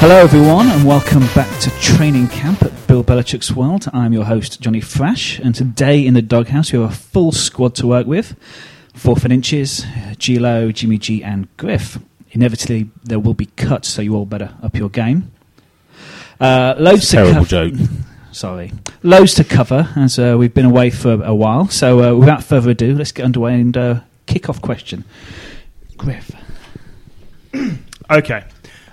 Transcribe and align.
Hello, 0.00 0.16
everyone, 0.16 0.68
and 0.68 0.86
welcome 0.86 1.26
back 1.34 1.58
to 1.60 1.70
training 1.80 2.28
camp 2.28 2.62
at 2.62 2.86
Bill 2.86 3.02
Belichick's 3.02 3.50
World. 3.52 3.86
I'm 3.92 4.12
your 4.12 4.24
host, 4.24 4.60
Johnny 4.60 4.80
Frash, 4.80 5.40
and 5.44 5.54
today 5.54 6.06
in 6.06 6.14
the 6.14 6.22
doghouse 6.22 6.72
we 6.72 6.78
have 6.80 6.90
a 6.90 6.94
full 6.94 7.32
squad 7.32 7.74
to 7.76 7.86
work 7.88 8.06
with. 8.06 8.36
Fourth 8.94 9.24
and 9.24 9.32
inches, 9.32 9.84
Gilo, 10.16 10.72
Jimmy 10.72 10.98
G, 10.98 11.22
and 11.24 11.48
Griff. 11.56 11.98
Inevitably, 12.30 12.90
there 13.02 13.18
will 13.18 13.34
be 13.34 13.46
cuts, 13.46 13.88
so 13.88 14.00
you 14.00 14.14
all 14.14 14.24
better 14.24 14.54
up 14.62 14.76
your 14.76 14.88
game. 14.88 15.32
Uh, 16.40 16.74
loads 16.78 17.08
to 17.10 17.16
Terrible 17.16 17.40
co- 17.40 17.44
joke. 17.44 17.74
Sorry, 18.32 18.72
loads 19.02 19.34
to 19.34 19.44
cover 19.44 19.88
as 19.96 20.16
uh, 20.18 20.36
we've 20.38 20.54
been 20.54 20.64
away 20.66 20.90
for 20.90 21.20
a 21.24 21.34
while. 21.34 21.68
So, 21.68 22.12
uh, 22.12 22.14
without 22.16 22.44
further 22.44 22.70
ado, 22.70 22.94
let's 22.94 23.10
get 23.10 23.24
underway 23.24 23.54
and 23.60 23.76
uh, 23.76 24.00
kick 24.26 24.48
off 24.48 24.62
question. 24.62 25.04
Griff. 25.96 26.30
Okay. 28.10 28.42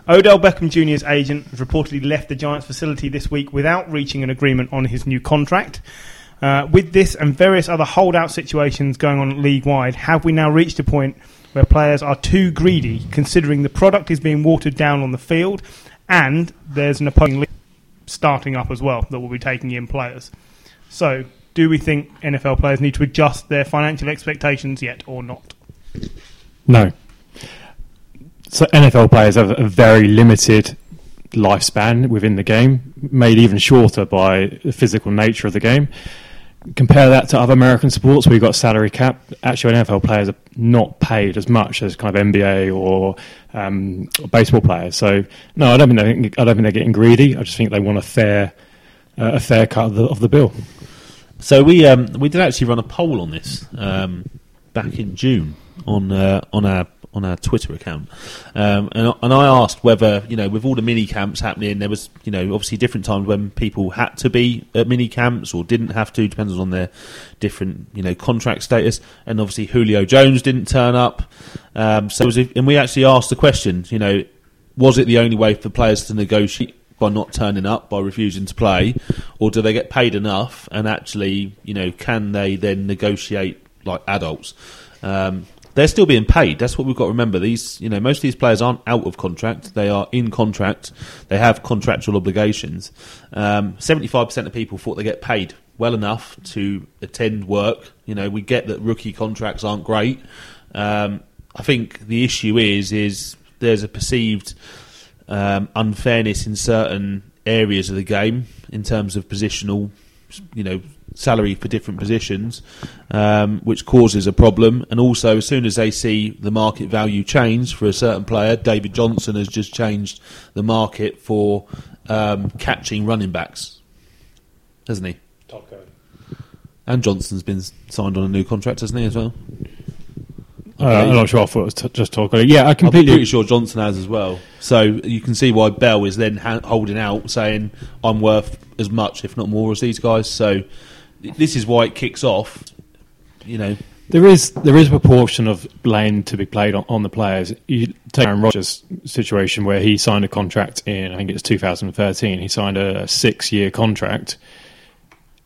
Odell 0.07 0.39
Beckham 0.39 0.69
Jr.'s 0.69 1.03
agent 1.03 1.47
has 1.47 1.59
reportedly 1.59 2.05
left 2.05 2.29
the 2.29 2.35
Giants 2.35 2.67
facility 2.67 3.09
this 3.09 3.31
week 3.31 3.51
without 3.51 3.91
reaching 3.91 4.21
an 4.21 4.29
agreement 4.29 4.71
on 4.71 4.85
his 4.85 5.07
new 5.07 5.19
contract. 5.19 5.81
Uh, 6.41 6.67
with 6.71 6.93
this 6.93 7.15
and 7.15 7.35
various 7.35 7.67
other 7.69 7.85
holdout 7.85 8.29
situations 8.29 8.97
going 8.97 9.19
on 9.19 9.41
league 9.41 9.65
wide, 9.65 9.95
have 9.95 10.23
we 10.23 10.31
now 10.31 10.49
reached 10.49 10.77
a 10.79 10.83
point 10.83 11.17
where 11.53 11.65
players 11.65 12.03
are 12.03 12.15
too 12.17 12.51
greedy, 12.51 13.01
considering 13.11 13.63
the 13.63 13.69
product 13.69 14.11
is 14.11 14.19
being 14.19 14.43
watered 14.43 14.75
down 14.75 15.01
on 15.01 15.11
the 15.11 15.17
field, 15.17 15.63
and 16.07 16.53
there's 16.69 16.99
an 16.99 17.07
opposing 17.07 17.39
league 17.39 17.49
starting 18.05 18.55
up 18.55 18.69
as 18.69 18.81
well 18.81 19.07
that 19.09 19.19
will 19.19 19.29
be 19.29 19.39
taking 19.39 19.71
in 19.71 19.87
players? 19.87 20.29
So, 20.89 21.23
do 21.55 21.69
we 21.69 21.77
think 21.77 22.11
NFL 22.21 22.59
players 22.59 22.81
need 22.81 22.93
to 22.95 23.03
adjust 23.03 23.49
their 23.49 23.65
financial 23.65 24.09
expectations 24.09 24.81
yet, 24.81 25.03
or 25.07 25.23
not? 25.23 25.53
No. 26.67 26.91
So 28.49 28.65
NFL 28.67 29.09
players 29.09 29.35
have 29.35 29.51
a 29.59 29.67
very 29.67 30.07
limited 30.07 30.77
lifespan 31.31 32.07
within 32.07 32.35
the 32.35 32.43
game, 32.43 32.93
made 33.11 33.37
even 33.37 33.57
shorter 33.57 34.05
by 34.05 34.59
the 34.63 34.71
physical 34.71 35.11
nature 35.11 35.47
of 35.47 35.53
the 35.53 35.59
game. 35.59 35.87
Compare 36.75 37.09
that 37.09 37.29
to 37.29 37.39
other 37.39 37.53
American 37.53 37.91
sports 37.91 38.25
where 38.25 38.33
you've 38.33 38.41
got 38.41 38.55
salary 38.55 38.89
cap. 38.89 39.21
Actually, 39.43 39.75
NFL 39.75 40.03
players 40.03 40.29
are 40.29 40.35
not 40.55 40.99
paid 40.99 41.37
as 41.37 41.47
much 41.47 41.83
as 41.83 41.95
kind 41.95 42.15
of 42.15 42.25
NBA 42.25 42.75
or, 42.75 43.15
um, 43.53 44.09
or 44.21 44.27
baseball 44.29 44.61
players. 44.61 44.95
So, 44.95 45.23
no, 45.55 45.67
I 45.67 45.77
don't 45.77 45.95
think 45.95 46.39
I 46.39 46.43
don't 46.43 46.55
think 46.55 46.63
they're 46.63 46.71
getting 46.71 46.91
greedy. 46.91 47.35
I 47.35 47.43
just 47.43 47.55
think 47.55 47.69
they 47.69 47.79
want 47.79 47.99
a 47.99 48.01
fair 48.01 48.53
uh, 49.17 49.31
a 49.33 49.39
fair 49.39 49.67
cut 49.67 49.85
of 49.85 49.95
the, 49.95 50.05
of 50.05 50.19
the 50.19 50.29
bill. 50.29 50.53
So 51.39 51.61
we 51.61 51.85
um, 51.85 52.07
we 52.13 52.29
did 52.29 52.41
actually 52.41 52.67
run 52.67 52.79
a 52.79 52.83
poll 52.83 53.21
on 53.21 53.29
this 53.29 53.65
um, 53.77 54.25
back 54.73 54.97
in 54.97 55.15
June 55.15 55.55
on 55.85 56.11
uh, 56.11 56.41
on 56.51 56.65
our 56.65 56.87
on 57.15 57.25
our 57.25 57.37
Twitter 57.37 57.73
account, 57.73 58.09
um, 58.53 58.89
and, 58.91 59.13
and 59.21 59.33
I 59.33 59.45
asked 59.45 59.83
whether 59.83 60.23
you 60.27 60.35
know 60.35 60.49
with 60.49 60.65
all 60.65 60.75
the 60.75 60.81
mini 60.81 61.07
camps 61.07 61.39
happening, 61.39 61.79
there 61.79 61.89
was 61.89 62.09
you 62.23 62.31
know 62.31 62.53
obviously 62.53 62.77
different 62.77 63.05
times 63.05 63.25
when 63.25 63.49
people 63.51 63.91
had 63.91 64.17
to 64.17 64.29
be 64.29 64.67
at 64.75 64.87
mini 64.87 65.07
camps 65.07 65.53
or 65.53 65.63
didn't 65.63 65.89
have 65.89 66.11
to, 66.13 66.27
depends 66.27 66.57
on 66.59 66.69
their 66.69 66.89
different 67.39 67.87
you 67.93 68.03
know 68.03 68.13
contract 68.13 68.63
status, 68.63 69.01
and 69.25 69.39
obviously 69.39 69.65
Julio 69.65 70.05
Jones 70.05 70.41
didn't 70.41 70.67
turn 70.67 70.95
up, 70.95 71.23
um, 71.75 72.09
so 72.09 72.25
was, 72.25 72.37
and 72.37 72.67
we 72.67 72.77
actually 72.77 73.05
asked 73.05 73.29
the 73.29 73.35
question, 73.35 73.85
you 73.89 73.99
know, 73.99 74.23
was 74.77 74.97
it 74.97 75.05
the 75.05 75.19
only 75.19 75.35
way 75.35 75.53
for 75.53 75.69
players 75.69 76.05
to 76.07 76.13
negotiate? 76.13 76.75
By 76.97 77.09
not 77.09 77.33
turning 77.33 77.65
up, 77.65 77.89
by 77.89 77.99
refusing 77.99 78.45
to 78.45 78.55
play, 78.55 78.95
or 79.37 79.51
do 79.51 79.61
they 79.61 79.73
get 79.73 79.89
paid 79.89 80.15
enough? 80.15 80.69
And 80.71 80.87
actually, 80.87 81.53
you 81.63 81.73
know, 81.73 81.91
can 81.91 82.31
they 82.31 82.55
then 82.55 82.87
negotiate 82.87 83.61
like 83.83 84.01
adults? 84.07 84.53
Um, 85.03 85.45
they're 85.75 85.87
still 85.87 86.05
being 86.05 86.25
paid. 86.25 86.57
That's 86.57 86.77
what 86.77 86.87
we've 86.87 86.95
got 86.95 87.05
to 87.05 87.11
remember. 87.11 87.37
These, 87.37 87.79
you 87.79 87.89
know, 87.89 87.99
most 87.99 88.17
of 88.17 88.21
these 88.23 88.35
players 88.35 88.61
aren't 88.61 88.81
out 88.87 89.05
of 89.05 89.17
contract. 89.17 89.75
They 89.75 89.89
are 89.89 90.07
in 90.11 90.31
contract. 90.31 90.91
They 91.27 91.37
have 91.37 91.63
contractual 91.63 92.15
obligations. 92.15 92.91
Um, 93.33 93.75
Seventy-five 93.77 94.27
percent 94.27 94.47
of 94.47 94.53
people 94.53 94.77
thought 94.77 94.95
they 94.95 95.03
get 95.03 95.21
paid 95.21 95.53
well 95.77 95.93
enough 95.93 96.37
to 96.43 96.87
attend 97.01 97.47
work. 97.47 97.91
You 98.05 98.15
know, 98.15 98.29
we 98.29 98.41
get 98.41 98.67
that 98.67 98.79
rookie 98.79 99.13
contracts 99.13 99.63
aren't 99.63 99.83
great. 99.83 100.19
Um, 100.73 101.21
I 101.55 101.63
think 101.63 102.07
the 102.07 102.23
issue 102.23 102.57
is 102.57 102.91
is 102.91 103.35
there's 103.59 103.83
a 103.83 103.87
perceived 103.87 104.53
um, 105.27 105.69
unfairness 105.75 106.47
in 106.47 106.55
certain 106.55 107.31
areas 107.45 107.89
of 107.89 107.95
the 107.95 108.03
game 108.03 108.45
in 108.69 108.83
terms 108.83 109.15
of 109.15 109.27
positional, 109.27 109.89
you 110.53 110.63
know, 110.63 110.81
salary 111.13 111.55
for 111.55 111.67
different 111.67 111.99
positions, 111.99 112.61
um, 113.11 113.59
which 113.61 113.85
causes 113.85 114.27
a 114.27 114.33
problem. 114.33 114.85
And 114.89 114.99
also, 114.99 115.37
as 115.37 115.45
soon 115.45 115.65
as 115.65 115.75
they 115.75 115.91
see 115.91 116.31
the 116.31 116.51
market 116.51 116.89
value 116.89 117.23
change 117.23 117.75
for 117.75 117.85
a 117.85 117.93
certain 117.93 118.25
player, 118.25 118.55
David 118.55 118.93
Johnson 118.93 119.35
has 119.35 119.47
just 119.47 119.73
changed 119.73 120.21
the 120.53 120.63
market 120.63 121.19
for 121.19 121.67
um, 122.09 122.49
catching 122.51 123.05
running 123.05 123.31
backs, 123.31 123.79
hasn't 124.87 125.07
he? 125.07 125.17
And 126.87 127.03
Johnson's 127.03 127.43
been 127.43 127.61
signed 127.61 128.17
on 128.17 128.23
a 128.23 128.29
new 128.29 128.43
contract, 128.43 128.81
hasn't 128.81 128.99
he, 128.99 129.05
as 129.05 129.15
well? 129.15 129.33
Uh, 130.79 130.87
I'm 130.87 131.13
not 131.15 131.29
sure. 131.29 131.41
I 131.41 131.45
thought 131.45 131.61
it 131.61 131.65
was 131.65 131.73
t- 131.73 131.89
just 131.89 132.11
talking. 132.11 132.49
Yeah, 132.49 132.63
I 132.63 132.69
I'm 132.71 132.75
completely. 132.75 133.13
pretty 133.13 133.25
sure 133.25 133.43
Johnson 133.43 133.79
has 133.81 133.97
as 133.97 134.07
well. 134.07 134.39
So 134.59 134.81
you 134.81 135.21
can 135.21 135.33
see 135.33 135.51
why 135.53 135.69
Bell 135.69 136.03
is 136.05 136.17
then 136.17 136.37
ha- 136.37 136.59
holding 136.63 136.97
out, 136.97 137.29
saying 137.31 137.71
I'm 138.03 138.19
worth 138.19 138.57
as 138.77 138.89
much, 138.89 139.23
if 139.23 139.37
not 139.37 139.47
more, 139.47 139.71
as 139.71 139.79
these 139.79 139.99
guys. 139.99 140.29
So 140.29 140.63
this 141.21 141.55
is 141.55 141.65
why 141.65 141.85
it 141.85 141.95
kicks 141.95 142.23
off. 142.25 142.61
You 143.45 143.57
know, 143.57 143.77
There 144.09 144.25
is 144.25 144.51
there 144.51 144.75
is 144.75 144.87
a 144.87 144.89
proportion 144.89 145.47
of 145.47 145.65
blame 145.81 146.23
to 146.23 146.35
be 146.35 146.45
played 146.45 146.75
on, 146.75 146.83
on 146.89 147.03
the 147.03 147.09
players. 147.09 147.53
You 147.67 147.93
take 148.11 148.27
Aaron 148.27 148.41
Rodgers' 148.41 148.83
situation 149.05 149.63
where 149.63 149.79
he 149.79 149.97
signed 149.97 150.25
a 150.25 150.27
contract 150.27 150.83
in 150.85 151.13
I 151.13 151.15
think 151.15 151.31
it's 151.31 151.41
2013. 151.43 152.39
He 152.39 152.47
signed 152.49 152.75
a 152.77 153.07
six 153.07 153.51
year 153.51 153.71
contract. 153.71 154.37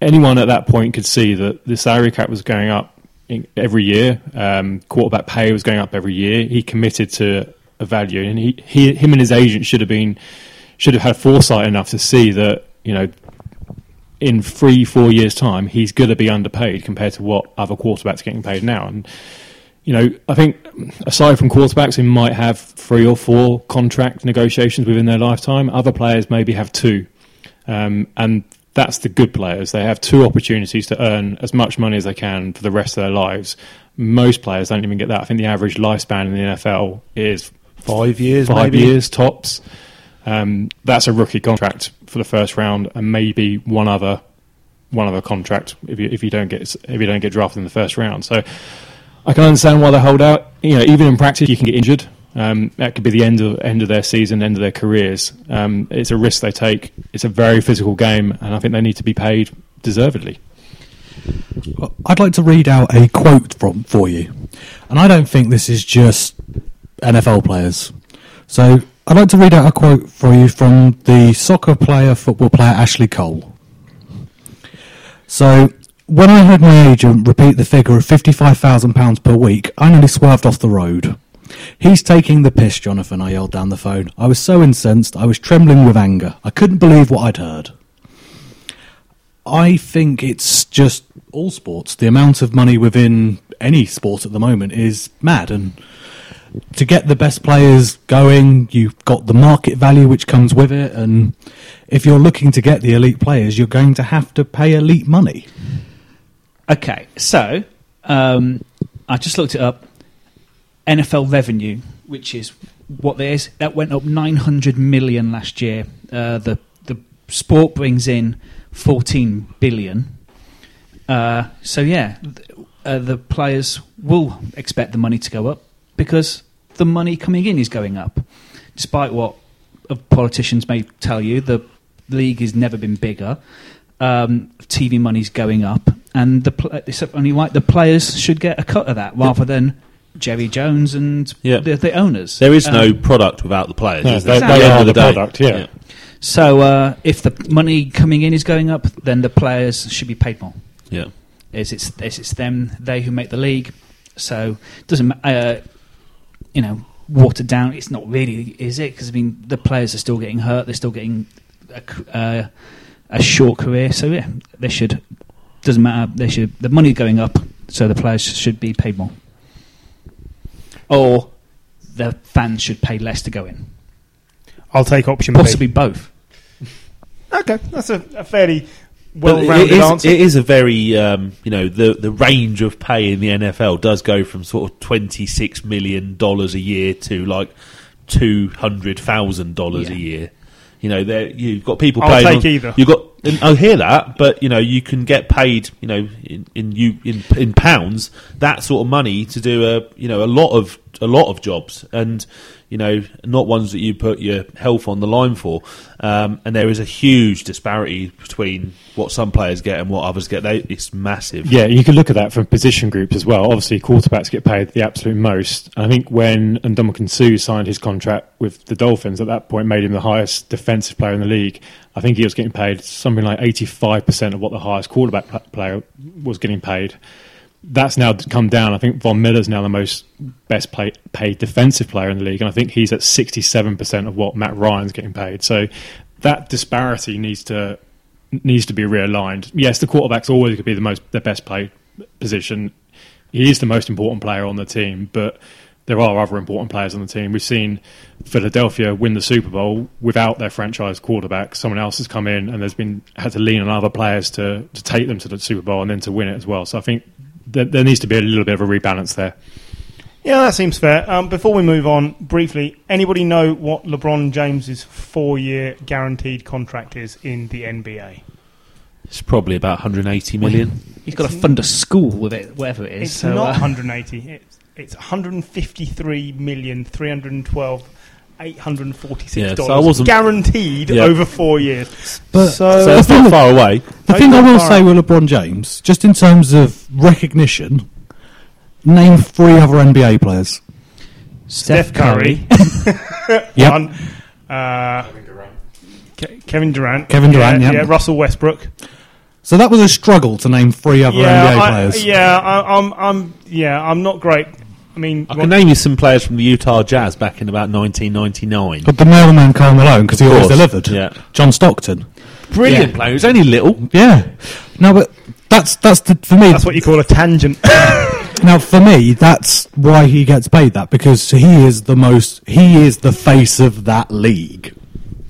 Anyone 0.01 0.38
at 0.38 0.47
that 0.47 0.66
point 0.66 0.94
could 0.95 1.06
see 1.06 1.35
that 1.35 1.66
the 1.66 1.75
salary 1.78 2.09
cap 2.09 2.29
was 2.29 2.41
going 2.41 2.69
up 2.69 2.98
every 3.56 3.84
year. 3.84 4.22
Um, 4.34 4.81
quarterback 4.90 5.28
pay 5.28 5.51
was 5.51 5.63
going 5.63 5.79
up 5.79 5.94
every 5.94 6.13
year. 6.13 6.45
He 6.45 6.62
committed 6.62 7.12
to 7.13 7.53
a 7.79 7.85
value, 7.85 8.23
and 8.23 8.38
he, 8.38 8.62
he 8.66 8.94
him 8.94 9.12
and 9.12 9.22
his 9.22 9.31
agent 9.31 9.66
should 9.66 9.81
have 9.81 9.90
been 9.90 10.17
should 10.78 10.94
have 10.94 11.03
had 11.03 11.17
foresight 11.17 11.68
enough 11.68 11.89
to 11.89 12.00
see 12.00 12.31
that 12.31 12.66
you 12.84 12.94
know 12.94 13.07
in 14.19 14.41
three, 14.41 14.84
four 14.84 15.12
years' 15.12 15.34
time, 15.34 15.68
he's 15.68 15.91
going 15.91 16.09
to 16.09 16.16
be 16.16 16.29
underpaid 16.29 16.84
compared 16.84 17.13
to 17.13 17.23
what 17.23 17.51
other 17.57 17.75
quarterbacks 17.75 18.22
are 18.22 18.25
getting 18.25 18.44
paid 18.44 18.63
now. 18.63 18.88
And 18.88 19.07
you 19.85 19.94
know, 19.94 20.09
I 20.28 20.35
think 20.35 20.57
aside 21.07 21.39
from 21.39 21.50
quarterbacks 21.50 21.95
who 21.95 22.03
might 22.03 22.34
have 22.34 22.59
three 22.59 23.07
or 23.07 23.16
four 23.16 23.62
contract 23.62 24.25
negotiations 24.25 24.88
within 24.88 25.06
their 25.06 25.18
lifetime, 25.18 25.69
other 25.69 25.91
players 25.91 26.29
maybe 26.29 26.53
have 26.53 26.72
two, 26.72 27.07
um, 27.68 28.07
and 28.18 28.44
that's 28.79 29.00
the 29.00 29.09
good 29.09 29.34
players. 29.34 29.73
They 29.73 29.84
have 29.84 30.00
two 30.00 30.23
opportunities 30.23 30.88
to 30.88 31.01
earn 31.01 31.38
as 31.41 31.53
much 31.53 31.78
money 31.78 31.97
as 31.97 32.06
they 32.06 32.13
can 32.13 32.53
for 32.53 32.63
the 32.63 32.72
rest 32.72 32.95
of 32.97 33.01
their 33.01 33.12
lives. 33.12 33.57
Most 33.97 34.41
players 34.41 34.69
don't 34.69 34.85
even 34.85 34.97
get 34.97 35.09
that. 35.09 35.19
I 35.19 35.25
think 35.25 35.38
the 35.38 35.47
average 35.47 35.75
lifespan 35.75 36.28
in 36.28 36.34
the 36.34 36.40
NFL 36.40 37.01
is 37.13 37.51
five 37.75 38.22
years, 38.22 38.47
five 38.47 38.72
maybe. 38.72 38.85
years 38.85 39.09
tops. 39.09 39.59
Um, 40.25 40.69
that's 40.85 41.07
a 41.07 41.13
rookie 41.13 41.41
contract 41.41 41.91
for 42.06 42.19
the 42.19 42.23
first 42.23 42.56
round, 42.56 42.89
and 42.95 43.12
maybe 43.12 43.57
one 43.57 43.89
other 43.89 44.22
one 44.91 45.09
other 45.09 45.22
contract 45.22 45.75
if 45.88 46.00
you 46.00 46.07
if 46.09 46.23
you 46.23 46.29
don't 46.29 46.47
get 46.47 46.62
if 46.62 47.01
you 47.01 47.06
don't 47.06 47.19
get 47.19 47.34
drafted 47.34 47.57
in 47.57 47.63
the 47.66 47.69
first 47.69 47.97
round. 47.97 48.23
So 48.23 48.41
I 49.25 49.34
can 49.34 49.44
understand 49.44 49.81
why 49.81 49.91
they 49.91 50.00
hold 50.00 50.22
out. 50.22 50.53
You 50.63 50.78
know, 50.78 50.84
even 50.84 51.06
in 51.07 51.18
practice, 51.18 51.50
you 51.50 51.57
can 51.57 51.66
get 51.66 51.75
injured. 51.75 52.07
Um, 52.35 52.72
that 52.78 52.95
could 52.95 53.03
be 53.03 53.09
the 53.09 53.23
end 53.23 53.41
of 53.41 53.59
end 53.62 53.81
of 53.81 53.88
their 53.88 54.03
season, 54.03 54.44
end 54.44 54.56
of 54.56 54.62
their 54.62 54.72
careers. 54.72 55.34
Um, 55.50 55.88
it's 55.90 56.12
a 56.12 56.17
risk 56.17 56.41
they 56.41 56.51
take. 56.51 56.94
It's 57.12 57.23
a 57.23 57.29
very 57.29 57.59
physical 57.62 57.95
game, 57.95 58.38
and 58.41 58.53
I 58.53 58.59
think 58.59 58.73
they 58.73 58.81
need 58.81 58.97
to 58.97 59.03
be 59.03 59.13
paid 59.13 59.50
deservedly. 59.81 60.39
I'd 62.06 62.19
like 62.19 62.33
to 62.33 62.44
read 62.44 62.68
out 62.68 62.94
a 62.94 63.09
quote 63.09 63.56
from 63.56 63.83
for 63.83 64.07
you, 64.07 64.31
and 64.89 65.00
I 65.00 65.07
don't 65.07 65.27
think 65.27 65.50
this 65.50 65.69
is 65.69 65.83
just 65.83 66.36
NFL 67.01 67.45
players. 67.45 67.92
So 68.48 68.80
I'd 69.07 69.18
like 69.18 69.30
to 69.30 69.38
read 69.38 69.53
out 69.53 69.68
a 69.68 69.71
quote 69.71 70.09
for 70.09 70.33
you 70.33 70.48
from 70.48 70.92
the 71.06 71.33
soccer 71.33 71.75
player, 71.75 72.13
football 72.15 72.50
player 72.50 72.69
Ashley 72.69 73.07
Cole. 73.07 73.53
So 75.27 75.69
when 76.06 76.30
I 76.30 76.44
heard 76.44 76.62
my 76.62 76.92
agent 76.92 77.27
repeat 77.27 77.57
the 77.57 77.65
figure 77.65 77.98
of 77.98 78.06
fifty-five 78.06 78.57
thousand 78.57 78.94
pounds 78.94 79.19
per 79.19 79.36
week, 79.36 79.71
I 79.77 79.89
nearly 79.92 80.07
swerved 80.07 80.45
off 80.45 80.59
the 80.59 80.69
road. 80.69 81.18
He's 81.78 82.04
taking 82.04 82.44
the 82.44 82.51
piss, 82.51 82.80
Jonathan. 82.80 83.22
I 83.22 83.31
yelled 83.31 83.51
down 83.51 83.69
the 83.69 83.78
phone. 83.78 84.12
I 84.18 84.28
was 84.28 84.40
so 84.40 84.62
incensed, 84.62 85.16
I 85.16 85.25
was 85.25 85.40
trembling 85.40 85.86
with 85.86 85.98
anger. 85.98 86.36
I 86.44 86.50
couldn't 86.50 86.78
believe 86.78 87.12
what 87.12 87.24
I'd 87.24 87.38
heard. 87.38 87.72
I 89.46 89.78
think 89.78 90.22
it's 90.22 90.66
just 90.66 91.06
all 91.31 91.51
sports. 91.51 91.96
The 91.96 92.07
amount 92.07 92.42
of 92.42 92.54
money 92.54 92.78
within 92.78 93.40
any 93.60 93.86
sport 93.86 94.25
at 94.25 94.31
the 94.31 94.40
moment 94.40 94.74
is 94.74 95.10
mad, 95.22 95.50
and 95.51 95.74
to 96.75 96.86
get 96.86 97.07
the 97.07 97.16
best 97.16 97.44
players 97.44 97.98
going, 98.07 98.69
you've 98.72 99.04
got 99.06 99.25
the 99.25 99.34
market 99.34 99.78
value 99.78 100.07
which 100.07 100.28
comes 100.28 100.54
with 100.54 100.72
it, 100.72 100.92
and 100.94 101.34
if 101.88 102.06
you're 102.06 102.19
looking 102.19 102.51
to 102.51 102.62
get 102.62 102.81
the 102.81 102.94
elite 102.94 103.19
players, 103.19 103.57
you're 103.57 103.68
going 103.68 103.94
to 103.96 104.04
have 104.04 104.34
to 104.36 104.46
pay 104.46 104.74
elite 104.74 105.07
money. 105.07 105.48
Okay, 106.69 107.07
so 107.18 107.63
um, 108.04 108.63
I 109.07 109.18
just 109.18 109.38
looked 109.38 109.56
it 109.56 109.62
up. 109.62 109.86
NFL 110.89 111.31
revenue, 111.31 111.80
which 112.07 112.33
is 112.33 112.51
what 112.88 113.18
there 113.18 113.31
is. 113.31 113.50
That 113.59 113.75
went 113.75 113.94
up 113.94 114.03
900 114.03 114.77
million 114.77 115.31
last 115.31 115.62
year. 115.62 115.86
Uh, 116.12 116.39
the 116.39 116.57
the 116.86 116.97
sport 117.27 117.75
brings 117.75 118.07
in 118.07 118.36
14 118.71 119.47
billion. 119.59 120.18
Uh, 121.07 121.50
so 121.62 121.81
yeah, 121.81 122.18
th- 122.21 122.68
uh, 122.86 123.00
the 123.00 123.18
players 123.18 123.80
will 124.01 124.39
expect 124.57 124.91
the 124.91 124.97
money 124.97 125.19
to 125.19 125.30
go 125.30 125.47
up 125.47 125.62
because 125.95 126.44
the 126.75 126.86
money 126.86 127.15
coming 127.15 127.45
in 127.45 127.59
is 127.59 127.69
going 127.69 127.97
up. 127.97 128.19
Despite 128.75 129.13
what 129.13 129.36
politicians 130.09 130.68
may 130.68 130.83
tell 131.00 131.21
you, 131.21 131.41
the 131.41 131.63
league 132.09 132.39
has 132.39 132.56
never 132.56 132.77
been 132.77 132.95
bigger. 132.95 133.38
Um, 134.00 134.51
TV 134.62 135.00
money's 135.00 135.30
going 135.30 135.63
up, 135.63 135.89
and 136.15 136.44
the 136.45 136.51
pl- 136.51 136.71
it's 136.88 137.03
only 137.03 137.31
right 137.33 137.51
the 137.51 137.62
players 137.62 138.18
should 138.18 138.39
get 138.39 138.57
a 138.57 138.63
cut 138.63 138.88
of 138.88 138.95
that 138.95 139.15
rather 139.18 139.44
than 139.45 139.80
Jerry 140.17 140.47
Jones 140.47 140.95
and 140.95 141.33
Yeah. 141.44 141.59
the, 141.59 141.75
the 141.75 141.91
owners. 141.94 142.39
There 142.39 142.53
is 142.53 142.67
no 142.67 142.88
Um, 142.88 143.01
product 143.01 143.44
without 143.44 143.67
the 143.67 143.73
players. 143.73 144.03
No, 144.06 144.19
they, 144.19 144.39
there? 144.39 144.59
they 144.59 144.65
are 144.65 144.79
of 144.81 144.85
the 144.88 144.94
product, 144.94 145.39
yeah. 145.39 145.67
So 146.19 146.59
uh, 146.61 146.95
if 147.03 147.21
the 147.21 147.33
money 147.50 147.85
coming 147.85 148.23
in 148.23 148.33
is 148.33 148.44
going 148.44 148.69
up, 148.69 148.83
then 149.03 149.21
the 149.21 149.29
players 149.29 149.91
should 149.91 150.07
be 150.07 150.15
paid 150.15 150.41
more. 150.41 150.53
yeah. 150.89 151.06
Is 151.51 151.71
it's 151.71 151.91
it's, 152.00 152.19
it's 152.19 152.33
them 152.35 152.71
they 152.79 153.01
who 153.01 153.09
make 153.11 153.29
the 153.31 153.38
league. 153.38 153.73
So 154.17 154.57
it 154.79 154.85
doesn't 154.88 155.07
ma- 155.07 155.15
uh, 155.23 155.61
you 156.53 156.62
know 156.62 156.85
watered 157.07 157.47
down. 157.47 157.73
It's 157.73 157.89
not 157.89 158.07
really, 158.07 158.55
is 158.59 158.77
it? 158.77 158.91
Because 158.94 159.09
I 159.09 159.13
mean 159.13 159.44
the 159.47 159.57
players 159.57 159.95
are 159.95 159.97
still 159.97 160.17
getting 160.19 160.39
hurt. 160.39 160.65
They're 160.67 160.75
still 160.75 160.91
getting 160.91 161.25
a, 161.73 161.81
c- 161.81 162.03
uh, 162.13 162.44
a 163.09 163.23
short 163.23 163.57
career. 163.57 163.91
So 163.91 164.07
yeah, 164.07 164.27
they 164.59 164.69
should. 164.69 165.01
Doesn't 165.63 165.81
matter. 165.81 166.12
They 166.15 166.29
should. 166.29 166.53
The 166.59 166.69
money 166.69 166.94
going 166.94 167.19
up, 167.19 167.39
so 167.67 167.88
the 167.88 167.95
players 167.95 168.21
should 168.21 168.59
be 168.59 168.73
paid 168.73 168.97
more, 169.00 169.09
or 170.89 171.30
the 171.95 172.12
fans 172.24 172.62
should 172.62 172.81
pay 172.81 172.97
less 173.00 173.21
to 173.24 173.31
go 173.31 173.45
in. 173.45 173.65
I'll 174.74 174.86
take 174.86 175.07
option 175.07 175.33
Possibly 175.33 175.68
both. 175.68 176.12
Okay, 177.31 177.57
that's 177.71 177.89
a, 177.89 178.03
a 178.18 178.24
fairly 178.24 178.68
well-rounded 179.15 179.71
it 179.71 179.77
is, 179.77 179.83
answer. 179.83 180.07
It 180.09 180.19
is 180.21 180.36
a 180.36 180.41
very, 180.41 180.97
um, 180.97 181.33
you 181.44 181.51
know, 181.51 181.69
the 181.69 181.94
the 181.94 182.12
range 182.12 182.62
of 182.62 182.80
pay 182.80 183.12
in 183.12 183.19
the 183.19 183.30
NFL 183.30 183.81
does 183.81 184.01
go 184.01 184.24
from 184.24 184.44
sort 184.44 184.71
of 184.71 184.80
twenty 184.80 185.25
six 185.25 185.63
million 185.63 186.18
dollars 186.18 186.56
a 186.56 186.59
year 186.59 186.94
to 186.95 187.25
like 187.25 187.53
two 188.07 188.50
hundred 188.50 189.00
thousand 189.00 189.56
dollars 189.56 189.89
Yeah. 189.89 189.95
a 189.95 190.00
year. 190.00 190.31
You 190.81 190.89
know, 190.89 191.03
there 191.03 191.27
you've 191.27 191.63
got 191.65 191.77
people 191.77 192.01
I'll 192.03 192.09
playing. 192.21 192.41
take 192.41 192.45
on- 192.45 192.51
either. 192.56 192.74
You've 192.77 192.88
got. 192.88 193.06
And 193.24 193.39
I 193.42 193.56
hear 193.56 193.75
that, 193.77 194.18
but 194.18 194.42
you 194.42 194.50
know, 194.50 194.60
you 194.60 194.81
can 194.81 195.06
get 195.06 195.30
paid, 195.30 195.69
you 195.81 195.88
know, 195.88 196.07
in 196.24 196.48
in 196.56 196.71
you 196.71 196.98
in 197.04 197.24
in 197.38 197.54
pounds 197.54 198.12
that 198.38 198.63
sort 198.63 198.86
of 198.86 198.89
money 198.89 199.25
to 199.25 199.42
do 199.42 199.66
a 199.66 199.89
you 199.95 200.07
know 200.07 200.24
a 200.24 200.27
lot 200.27 200.51
of 200.51 200.80
a 201.01 201.07
lot 201.07 201.30
of 201.30 201.42
jobs. 201.42 201.86
And 201.92 202.25
you 202.69 202.77
know 202.77 203.01
not 203.25 203.48
ones 203.48 203.71
that 203.71 203.80
you 203.80 203.94
put 203.94 204.19
your 204.19 204.45
health 204.56 204.88
on 204.88 205.00
the 205.00 205.07
line 205.07 205.36
for. 205.36 205.62
Um, 206.00 206.39
and 206.45 206.56
there 206.56 206.69
is 206.69 206.80
a 206.80 206.86
huge 206.86 207.44
disparity 207.44 208.07
between 208.07 208.74
what 208.95 209.12
some 209.12 209.31
players 209.31 209.62
get 209.62 209.80
and 209.80 209.89
what 209.89 210.04
others 210.04 210.27
get. 210.27 210.44
They, 210.44 210.60
it's 210.69 210.94
massive. 210.94 211.48
Yeah, 211.48 211.66
you 211.66 211.83
can 211.83 211.95
look 211.95 212.10
at 212.10 212.16
that 212.16 212.31
from 212.31 212.45
position 212.45 212.89
groups 212.89 213.16
as 213.16 213.25
well. 213.25 213.45
Obviously, 213.45 213.80
quarterbacks 213.80 214.31
get 214.31 214.45
paid 214.45 214.69
the 214.69 214.83
absolute 214.83 215.16
most. 215.16 215.69
I 215.75 215.88
think 215.88 216.10
when 216.10 216.60
Ndamukong 216.60 217.39
signed 217.39 217.68
his 217.68 217.80
contract 217.80 218.31
with 218.39 218.66
the 218.66 218.75
Dolphins, 218.75 219.19
at 219.19 219.27
that 219.27 219.50
point 219.50 219.68
made 219.68 219.83
him 219.83 219.92
the 219.92 220.01
highest 220.01 220.50
defensive 220.50 220.98
player 220.98 221.13
in 221.13 221.19
the 221.19 221.27
league. 221.27 221.62
I 221.95 222.01
think 222.01 222.18
he 222.18 222.24
was 222.24 222.33
getting 222.33 222.51
paid 222.51 222.81
something 222.81 223.25
like 223.25 223.39
85% 223.39 224.36
of 224.36 224.39
what 224.39 224.51
the 224.51 224.60
highest 224.60 224.89
quarterback 224.89 225.51
player 225.51 225.83
was 226.24 226.38
getting 226.38 226.62
paid. 226.62 226.95
That's 227.63 227.97
now 227.97 228.13
come 228.13 228.47
down. 228.47 228.73
I 228.73 228.77
think 228.77 229.01
Von 229.01 229.21
Miller's 229.21 229.50
now 229.50 229.61
the 229.61 229.69
most 229.69 230.06
best 230.47 230.71
play, 230.71 230.94
paid 231.11 231.39
defensive 231.39 231.89
player 231.89 232.09
in 232.09 232.17
the 232.17 232.23
league, 232.23 232.41
and 232.41 232.47
I 232.47 232.51
think 232.51 232.71
he's 232.71 232.94
at 232.94 233.01
67% 233.01 234.07
of 234.07 234.15
what 234.15 234.35
Matt 234.35 234.56
Ryan's 234.56 234.94
getting 234.94 235.13
paid. 235.13 235.44
So 235.44 235.67
that 236.21 236.50
disparity 236.50 237.17
needs 237.17 237.44
to 237.45 237.77
needs 238.31 238.65
to 238.67 238.73
be 238.73 238.83
realigned. 238.83 239.51
Yes, 239.53 239.79
the 239.79 239.88
quarterback's 239.88 240.29
always 240.29 240.51
going 240.51 240.57
to 240.57 240.63
be 240.63 240.73
the 240.73 240.81
most 240.81 241.01
the 241.11 241.21
best 241.21 241.45
paid 241.45 241.71
position. 242.19 242.71
He 243.31 243.50
is 243.50 243.59
the 243.59 243.65
most 243.65 243.89
important 243.89 244.21
player 244.21 244.45
on 244.45 244.55
the 244.55 244.65
team, 244.65 245.09
but 245.12 245.39
there 245.85 246.00
are 246.00 246.19
other 246.19 246.38
important 246.38 246.69
players 246.69 246.94
on 246.94 247.01
the 247.01 247.07
team. 247.07 247.31
We've 247.31 247.41
seen 247.41 247.79
Philadelphia 248.23 248.94
win 248.94 249.15
the 249.15 249.21
Super 249.21 249.50
Bowl 249.50 249.89
without 250.01 250.38
their 250.38 250.51
franchise 250.51 251.00
quarterback. 251.00 251.55
Someone 251.55 251.79
else 251.79 251.97
has 251.97 252.07
come 252.07 252.27
in 252.27 252.47
and 252.47 252.62
there's 252.62 252.75
been 252.75 253.01
had 253.15 253.31
to 253.31 253.39
lean 253.39 253.62
on 253.62 253.69
other 253.69 253.89
players 253.89 254.29
to 254.31 254.69
to 254.73 254.83
take 254.83 255.07
them 255.07 255.17
to 255.19 255.27
the 255.27 255.39
Super 255.39 255.63
Bowl 255.63 255.81
and 255.81 255.89
then 255.89 256.00
to 256.01 256.12
win 256.12 256.27
it 256.27 256.35
as 256.35 256.45
well. 256.45 256.65
So 256.65 256.77
I 256.77 256.81
think 256.81 257.03
there, 257.51 257.66
there 257.66 257.84
needs 257.84 258.00
to 258.01 258.07
be 258.07 258.18
a 258.18 258.22
little 258.22 258.46
bit 258.46 258.54
of 258.54 258.62
a 258.62 258.66
rebalance 258.66 259.16
there. 259.16 259.36
Yeah, 260.24 260.42
that 260.42 260.54
seems 260.54 260.78
fair. 260.78 261.10
Um, 261.10 261.30
before 261.30 261.54
we 261.54 261.63
move 261.63 261.88
on, 261.88 262.16
briefly, 262.19 262.75
anybody 262.90 263.24
know 263.24 263.54
what 263.54 263.86
LeBron 263.86 264.31
James's 264.31 264.84
four-year 264.84 265.78
guaranteed 265.86 266.44
contract 266.44 266.96
is 266.98 267.18
in 267.24 267.48
the 267.48 267.63
NBA? 267.63 268.22
It's 269.06 269.22
probably 269.22 269.56
about 269.56 269.80
180 269.80 270.38
million. 270.38 270.72
He's 271.06 271.16
got 271.16 271.30
to 271.30 271.36
fund 271.36 271.57
a 271.57 271.63
school 271.63 272.12
with 272.12 272.34
it, 272.34 272.56
whatever 272.57 272.86
it 272.86 273.01
is. 273.01 273.10
It's 273.10 273.19
so, 273.19 273.34
not 273.34 273.56
uh, 273.56 273.60
180. 273.60 274.30
It's 274.30 274.60
it's 274.75 274.96
153 274.96 276.31
million 276.34 276.86
312 276.86 277.90
846 278.39 279.36
Yeah, 279.36 279.50
so 279.50 279.56
dollars 279.56 279.69
I 279.69 279.80
wasn't- 279.86 280.07
guaranteed 280.07 280.89
Yeah. 280.89 281.03
over 281.03 281.25
four 281.25 281.59
years. 281.59 282.21
But 282.31 282.47
So- 282.50 282.86
So 282.86 282.97
it's 282.97 283.09
not 283.09 283.30
far 283.30 283.51
away. 283.51 283.81
The 284.06 284.13
thing 284.13 284.33
I 284.33 284.41
will 284.41 284.59
say 284.59 284.80
out. 284.80 284.86
with 284.86 284.97
LeBron 285.06 285.27
James, 285.27 285.81
just 285.81 286.06
in 286.06 286.13
terms 286.13 286.53
of 286.53 286.86
recognition, 286.95 287.89
name 288.86 289.18
three 289.18 289.53
other 289.59 289.77
NBA 289.80 290.18
players. 290.19 290.62
Steph 291.47 291.94
Curry, 291.94 292.45
Yep. 293.56 293.71
one, 293.71 293.94
uh, 294.50 295.03
Ke- 296.15 296.45
Kevin 296.45 296.71
Durant, 296.71 297.09
Kevin 297.09 297.31
Durant, 297.31 297.62
yeah, 297.62 297.71
yeah. 297.71 297.81
yeah, 297.81 297.86
Russell 297.88 298.15
Westbrook. 298.18 298.68
So 299.41 299.57
that 299.57 299.71
was 299.71 299.80
a 299.80 299.88
struggle 299.89 300.38
to 300.39 300.50
name 300.50 300.71
three 300.71 301.03
other 301.03 301.18
yeah, 301.18 301.53
NBA 301.53 301.59
I, 301.59 301.69
players. 301.71 302.06
yeah, 302.06 302.38
I, 302.39 302.77
I'm, 302.77 302.94
I'm, 302.94 303.33
yeah, 303.47 303.81
I'm 303.81 304.03
not 304.03 304.19
great. 304.19 304.47
I 304.95 305.00
mean, 305.00 305.27
I 305.30 305.33
what- 305.36 305.41
can 305.44 305.50
name 305.50 305.68
you 305.69 305.75
some 305.75 305.95
players 305.95 306.25
from 306.25 306.36
the 306.38 306.44
Utah 306.44 306.83
Jazz 306.83 307.15
back 307.15 307.41
in 307.41 307.50
about 307.50 307.69
1999. 307.69 308.83
But 308.86 308.97
the 308.97 309.06
mailman 309.06 309.53
Karl 309.53 309.75
Malone, 309.75 310.01
because 310.07 310.19
he 310.19 310.25
Of 310.25 310.33
always 310.33 310.47
delivered. 310.47 310.88
yeah. 310.88 311.13
John 311.33 311.51
Stockton. 311.51 312.06
Brilliant 312.51 312.89
Yeah. 312.91 312.95
player. 312.95 313.07
He 313.09 313.13
was 313.13 313.25
only 313.25 313.44
little. 313.44 313.88
Yeah. 313.94 314.24
No, 314.80 314.94
but 314.94 315.12
that's 315.50 315.75
that's 315.77 316.00
the, 316.01 316.18
for 316.24 316.36
me. 316.36 316.51
that's 316.51 316.65
what 316.65 316.75
you 316.75 316.81
call 316.81 317.00
a 317.00 317.03
tangent. 317.03 317.58
Now, 318.41 318.58
for 318.58 318.79
me, 318.79 319.12
that's 319.15 319.67
why 319.75 320.05
he 320.05 320.24
gets 320.24 320.48
paid 320.48 320.72
that 320.72 320.89
because 320.91 321.29
he 321.29 321.65
is 321.65 321.81
the 321.81 321.96
most. 321.98 322.41
He 322.48 322.77
is 322.77 323.00
the 323.00 323.12
face 323.12 323.60
of 323.60 323.84
that 323.84 324.12
league. 324.12 324.74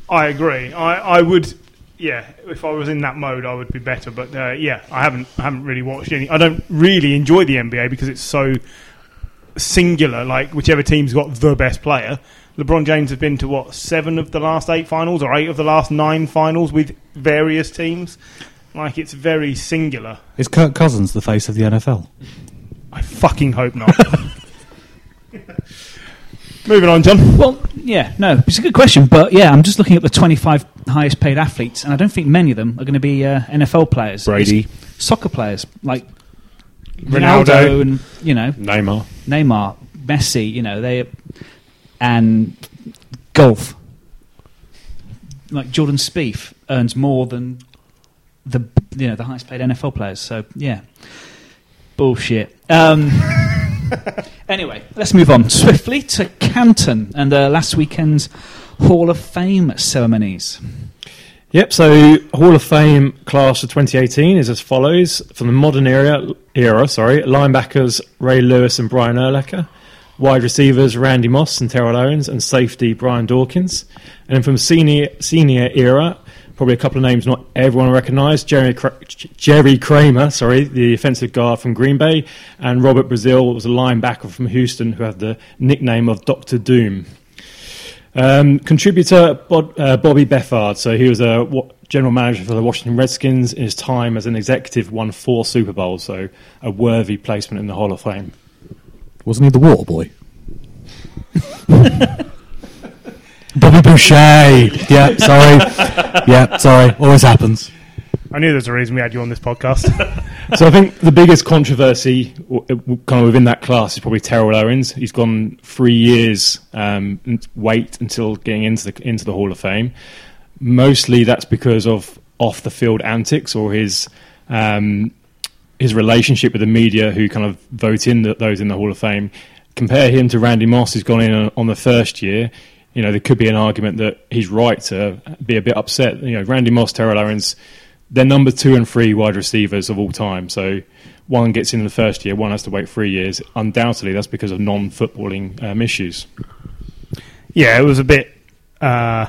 I 0.08 0.28
agree. 0.28 0.72
I, 0.74 1.18
I 1.18 1.22
would, 1.24 1.52
yeah. 1.98 2.26
If 2.46 2.64
I 2.64 2.70
was 2.70 2.88
in 2.88 3.02
that 3.02 3.18
mode, 3.18 3.46
I 3.48 3.56
would 3.56 3.70
be 3.70 3.80
better. 3.80 4.12
But 4.12 4.36
uh, 4.36 4.52
yeah, 4.52 4.82
I 4.92 5.02
haven't. 5.02 5.28
I 5.40 5.42
haven't 5.42 5.64
really 5.64 5.82
watched 5.82 6.12
any. 6.12 6.30
I 6.30 6.38
don't 6.38 6.64
really 6.70 7.16
enjoy 7.16 7.46
the 7.46 7.56
NBA 7.56 7.90
because 7.90 8.10
it's 8.10 8.22
so 8.22 8.54
singular. 9.60 10.24
Like 10.26 10.52
whichever 10.52 10.84
team's 10.84 11.14
got 11.14 11.36
the 11.36 11.56
best 11.56 11.82
player. 11.82 12.20
LeBron 12.58 12.86
James 12.86 13.10
has 13.10 13.20
been 13.20 13.38
to 13.38 13.48
what 13.48 13.74
seven 13.74 14.20
of 14.20 14.32
the 14.32 14.40
last 14.40 14.70
eight 14.70 14.88
finals 14.88 15.24
or 15.24 15.34
eight 15.34 15.48
of 15.48 15.56
the 15.56 15.64
last 15.64 15.92
nine 15.92 16.28
finals 16.28 16.74
with 16.74 16.96
various 17.14 17.72
teams. 17.72 18.18
Like 18.76 18.98
it's 18.98 19.14
very 19.14 19.56
singular. 19.56 20.20
Is 20.38 20.48
Kirk 20.48 20.76
Cousins 20.76 21.14
the 21.14 21.22
face 21.22 21.48
of 21.50 21.56
the 21.56 21.62
NFL? 21.62 22.08
I 22.92 23.02
fucking 23.02 23.54
hope 23.54 23.76
not. 23.76 23.96
Moving 26.68 26.90
on, 26.90 27.02
John. 27.02 27.38
Well, 27.38 27.60
yeah, 27.76 28.14
no, 28.20 28.44
it's 28.46 28.60
a 28.60 28.62
good 28.62 28.74
question, 28.74 29.06
but 29.06 29.34
yeah, 29.34 29.52
I'm 29.52 29.64
just 29.64 29.80
looking 29.80 29.96
at 29.96 30.04
the 30.04 30.10
25 30.10 30.66
highest 30.88 31.20
paid 31.20 31.38
athletes, 31.38 31.84
and 31.84 31.94
I 31.94 31.96
don't 31.96 32.12
think 32.12 32.28
many 32.28 32.52
of 32.52 32.58
them 32.58 32.72
are 32.80 32.84
going 32.84 32.94
to 32.94 33.00
be 33.00 33.26
uh, 33.26 33.40
NFL 33.42 33.90
players. 33.90 34.26
Brady. 34.26 34.68
It's 34.70 35.04
soccer 35.04 35.30
players 35.30 35.66
like 35.82 36.06
Ronaldo. 37.00 37.46
Ronaldo 37.46 37.82
and 37.82 38.00
you 38.22 38.34
know 38.34 38.52
Neymar. 38.52 39.06
Neymar, 39.28 39.78
Messi. 40.06 40.52
You 40.52 40.62
know 40.62 40.82
they 40.82 41.08
and 42.00 42.56
golf. 43.34 43.76
Like 45.52 45.72
Jordan 45.72 45.96
Spieth 45.96 46.54
earns 46.70 46.96
more 46.96 47.26
than 47.26 47.60
the 48.46 48.68
you 48.96 49.08
know 49.08 49.16
the 49.16 49.24
highest 49.24 49.48
paid 49.48 49.62
NFL 49.62 49.96
players. 49.96 50.20
So 50.20 50.46
yeah, 50.56 50.82
bullshit. 51.98 52.56
Um, 52.70 53.10
anyway, 54.50 54.84
let's 54.96 55.14
move 55.14 55.30
on 55.30 55.50
swiftly 55.50 56.02
to 56.04 56.26
Canton 56.26 57.12
and 57.16 57.34
uh, 57.34 57.50
last 57.50 57.76
weekend's 57.76 58.30
Hall 58.80 59.10
of 59.10 59.20
Fame 59.20 59.74
ceremonies. 59.78 60.60
Yep, 61.52 61.74
so 61.74 62.18
Hall 62.36 62.54
of 62.54 62.62
Fame 62.62 63.14
class 63.26 63.64
of 63.64 63.72
2018 63.72 64.38
is 64.38 64.52
as 64.52 64.62
follows. 64.62 65.20
From 65.34 65.48
the 65.48 65.54
modern 65.54 65.88
era, 65.88 66.28
era 66.54 66.88
sorry, 66.88 67.24
linebackers 67.24 68.02
Ray 68.20 68.40
Lewis 68.40 68.78
and 68.78 68.88
Brian 68.88 69.16
Urlacher, 69.16 69.68
wide 70.20 70.44
receivers 70.44 70.96
Randy 70.96 71.28
Moss 71.28 71.60
and 71.60 71.68
Terrell 71.68 71.98
Owens, 71.98 72.30
and 72.30 72.44
safety 72.44 72.94
Brian 72.94 73.26
Dawkins. 73.26 73.86
And 74.28 74.36
then 74.36 74.44
from 74.44 74.58
senior 74.60 75.08
senior 75.22 75.72
era, 75.74 76.20
probably 76.56 76.76
a 76.76 76.78
couple 76.78 77.00
of 77.00 77.04
names 77.04 77.26
not 77.26 77.44
everyone 77.56 77.90
recognised, 77.90 78.48
Jerry, 78.48 78.76
Jerry 79.36 79.80
Kramer, 79.80 80.30
sorry, 80.30 80.66
the 80.66 80.94
offensive 80.94 81.34
guard 81.34 81.60
from 81.60 81.74
Green 81.74 81.98
Bay, 81.98 82.26
and 82.60 82.84
Robert 82.84 83.10
Brazile 83.10 83.56
was 83.56 83.66
a 83.66 83.70
linebacker 83.70 84.30
from 84.30 84.46
Houston 84.46 84.94
who 84.94 85.04
had 85.04 85.18
the 85.18 85.36
nickname 85.58 86.10
of 86.10 86.24
Dr. 86.26 86.60
Doom. 86.60 87.08
Um, 88.20 88.60
contributor 88.60 89.36
Bod, 89.48 89.80
uh, 89.80 89.96
Bobby 89.96 90.26
Beathard. 90.26 90.76
So 90.76 90.98
he 90.98 91.08
was 91.08 91.22
a 91.22 91.48
general 91.88 92.12
manager 92.12 92.44
for 92.44 92.54
the 92.54 92.62
Washington 92.62 92.98
Redskins. 92.98 93.54
In 93.54 93.64
his 93.64 93.76
time 93.76 94.18
as 94.18 94.26
an 94.26 94.36
executive, 94.36 94.92
won 94.92 95.14
four 95.14 95.46
Super 95.46 95.72
Bowls. 95.72 96.04
So 96.04 96.28
a 96.62 96.70
worthy 96.70 97.16
placement 97.16 97.62
in 97.62 97.68
the 97.68 97.76
Hall 97.76 97.94
of 97.94 98.02
Fame. 98.02 98.34
Wasn't 99.24 99.46
he 99.46 99.50
the 99.50 99.60
water 99.60 99.86
boy? 99.86 100.12
Bobby 103.56 103.82
Boucher. 103.82 104.16
Yeah, 104.90 105.16
sorry. 105.16 105.60
Yeah, 106.28 106.58
sorry. 106.58 106.94
Always 107.00 107.22
happens. 107.22 107.72
I 108.32 108.40
knew 108.40 108.52
there's 108.52 108.68
a 108.68 108.74
reason 108.74 108.96
we 108.96 109.02
had 109.02 109.14
you 109.14 109.22
on 109.22 109.30
this 109.30 109.40
podcast. 109.40 109.86
so 110.58 110.68
I 110.68 110.72
think 110.72 111.00
the 111.00 111.12
biggest 111.12 111.46
controversy, 111.46 112.34
w- 112.34 112.64
w- 112.68 113.00
kind 113.08 113.22
of 113.22 113.28
within 113.28 113.46
that 113.46 113.62
class, 113.62 113.94
is 113.94 114.00
probably 114.00 114.20
Terrell 114.20 114.56
Owens. 114.56 114.92
He's 114.92 115.12
gone 115.12 115.60
three 115.64 115.96
years 115.96 116.60
um, 116.74 117.20
wait 117.56 118.00
until 118.02 118.36
getting 118.36 118.64
into 118.64 118.92
the 118.92 119.08
into 119.08 119.26
the 119.26 119.34
Hall 119.34 119.52
of 119.52 119.60
Fame. 119.60 119.94
Mostly 120.60 121.24
that's 121.24 121.46
because 121.46 121.88
of 121.88 122.20
off 122.38 122.62
the 122.62 122.70
field 122.70 123.02
antics 123.02 123.56
or 123.56 123.74
his 123.74 124.08
um, 124.48 125.12
his 125.80 125.96
relationship 125.96 126.54
with 126.54 126.60
the 126.60 126.68
media, 126.68 127.12
who 127.12 127.30
kind 127.30 127.46
of 127.46 127.60
vote 127.72 128.06
in 128.06 128.22
the, 128.22 128.36
those 128.36 128.62
in 128.62 128.68
the 128.68 128.76
Hall 128.76 128.92
of 128.92 128.98
Fame. 128.98 129.32
Compare 129.76 130.12
him 130.12 130.28
to 130.30 130.40
Randy 130.40 130.66
Moss, 130.66 130.94
who's 130.94 131.04
gone 131.04 131.22
in 131.22 131.34
on, 131.34 131.52
on 131.58 131.68
the 131.68 131.76
first 131.76 132.22
year. 132.22 132.52
You 132.94 133.02
know, 133.02 133.12
there 133.12 133.20
could 133.20 133.38
be 133.38 133.48
an 133.48 133.56
argument 133.56 133.98
that 133.98 134.26
he's 134.30 134.50
right 134.50 134.80
to 134.82 135.22
be 135.44 135.56
a 135.56 135.62
bit 135.62 135.78
upset. 135.78 136.22
You 136.22 136.40
know, 136.40 136.44
Randy 136.44 136.70
Moss, 136.70 136.92
Terrell 136.92 137.18
Owens 137.18 137.56
they're 138.12 138.26
number 138.26 138.52
two 138.52 138.76
and 138.76 138.88
three 138.88 139.14
wide 139.14 139.36
receivers 139.36 139.90
of 139.90 140.00
all 140.00 140.12
time. 140.12 140.50
So 140.50 140.82
one 141.28 141.52
gets 141.52 141.74
in 141.74 141.84
the 141.84 141.90
first 141.90 142.26
year, 142.26 142.36
one 142.36 142.52
has 142.52 142.64
to 142.64 142.70
wait 142.70 142.90
three 142.90 143.12
years. 143.12 143.42
Undoubtedly, 143.56 144.14
that's 144.14 144.28
because 144.28 144.52
of 144.52 144.60
non-footballing 144.60 145.62
um, 145.64 145.82
issues. 145.82 146.28
yeah, 147.54 147.80
it 147.80 147.84
was 147.84 148.00
a 148.00 148.04
bit. 148.04 148.36
Uh, 148.82 149.28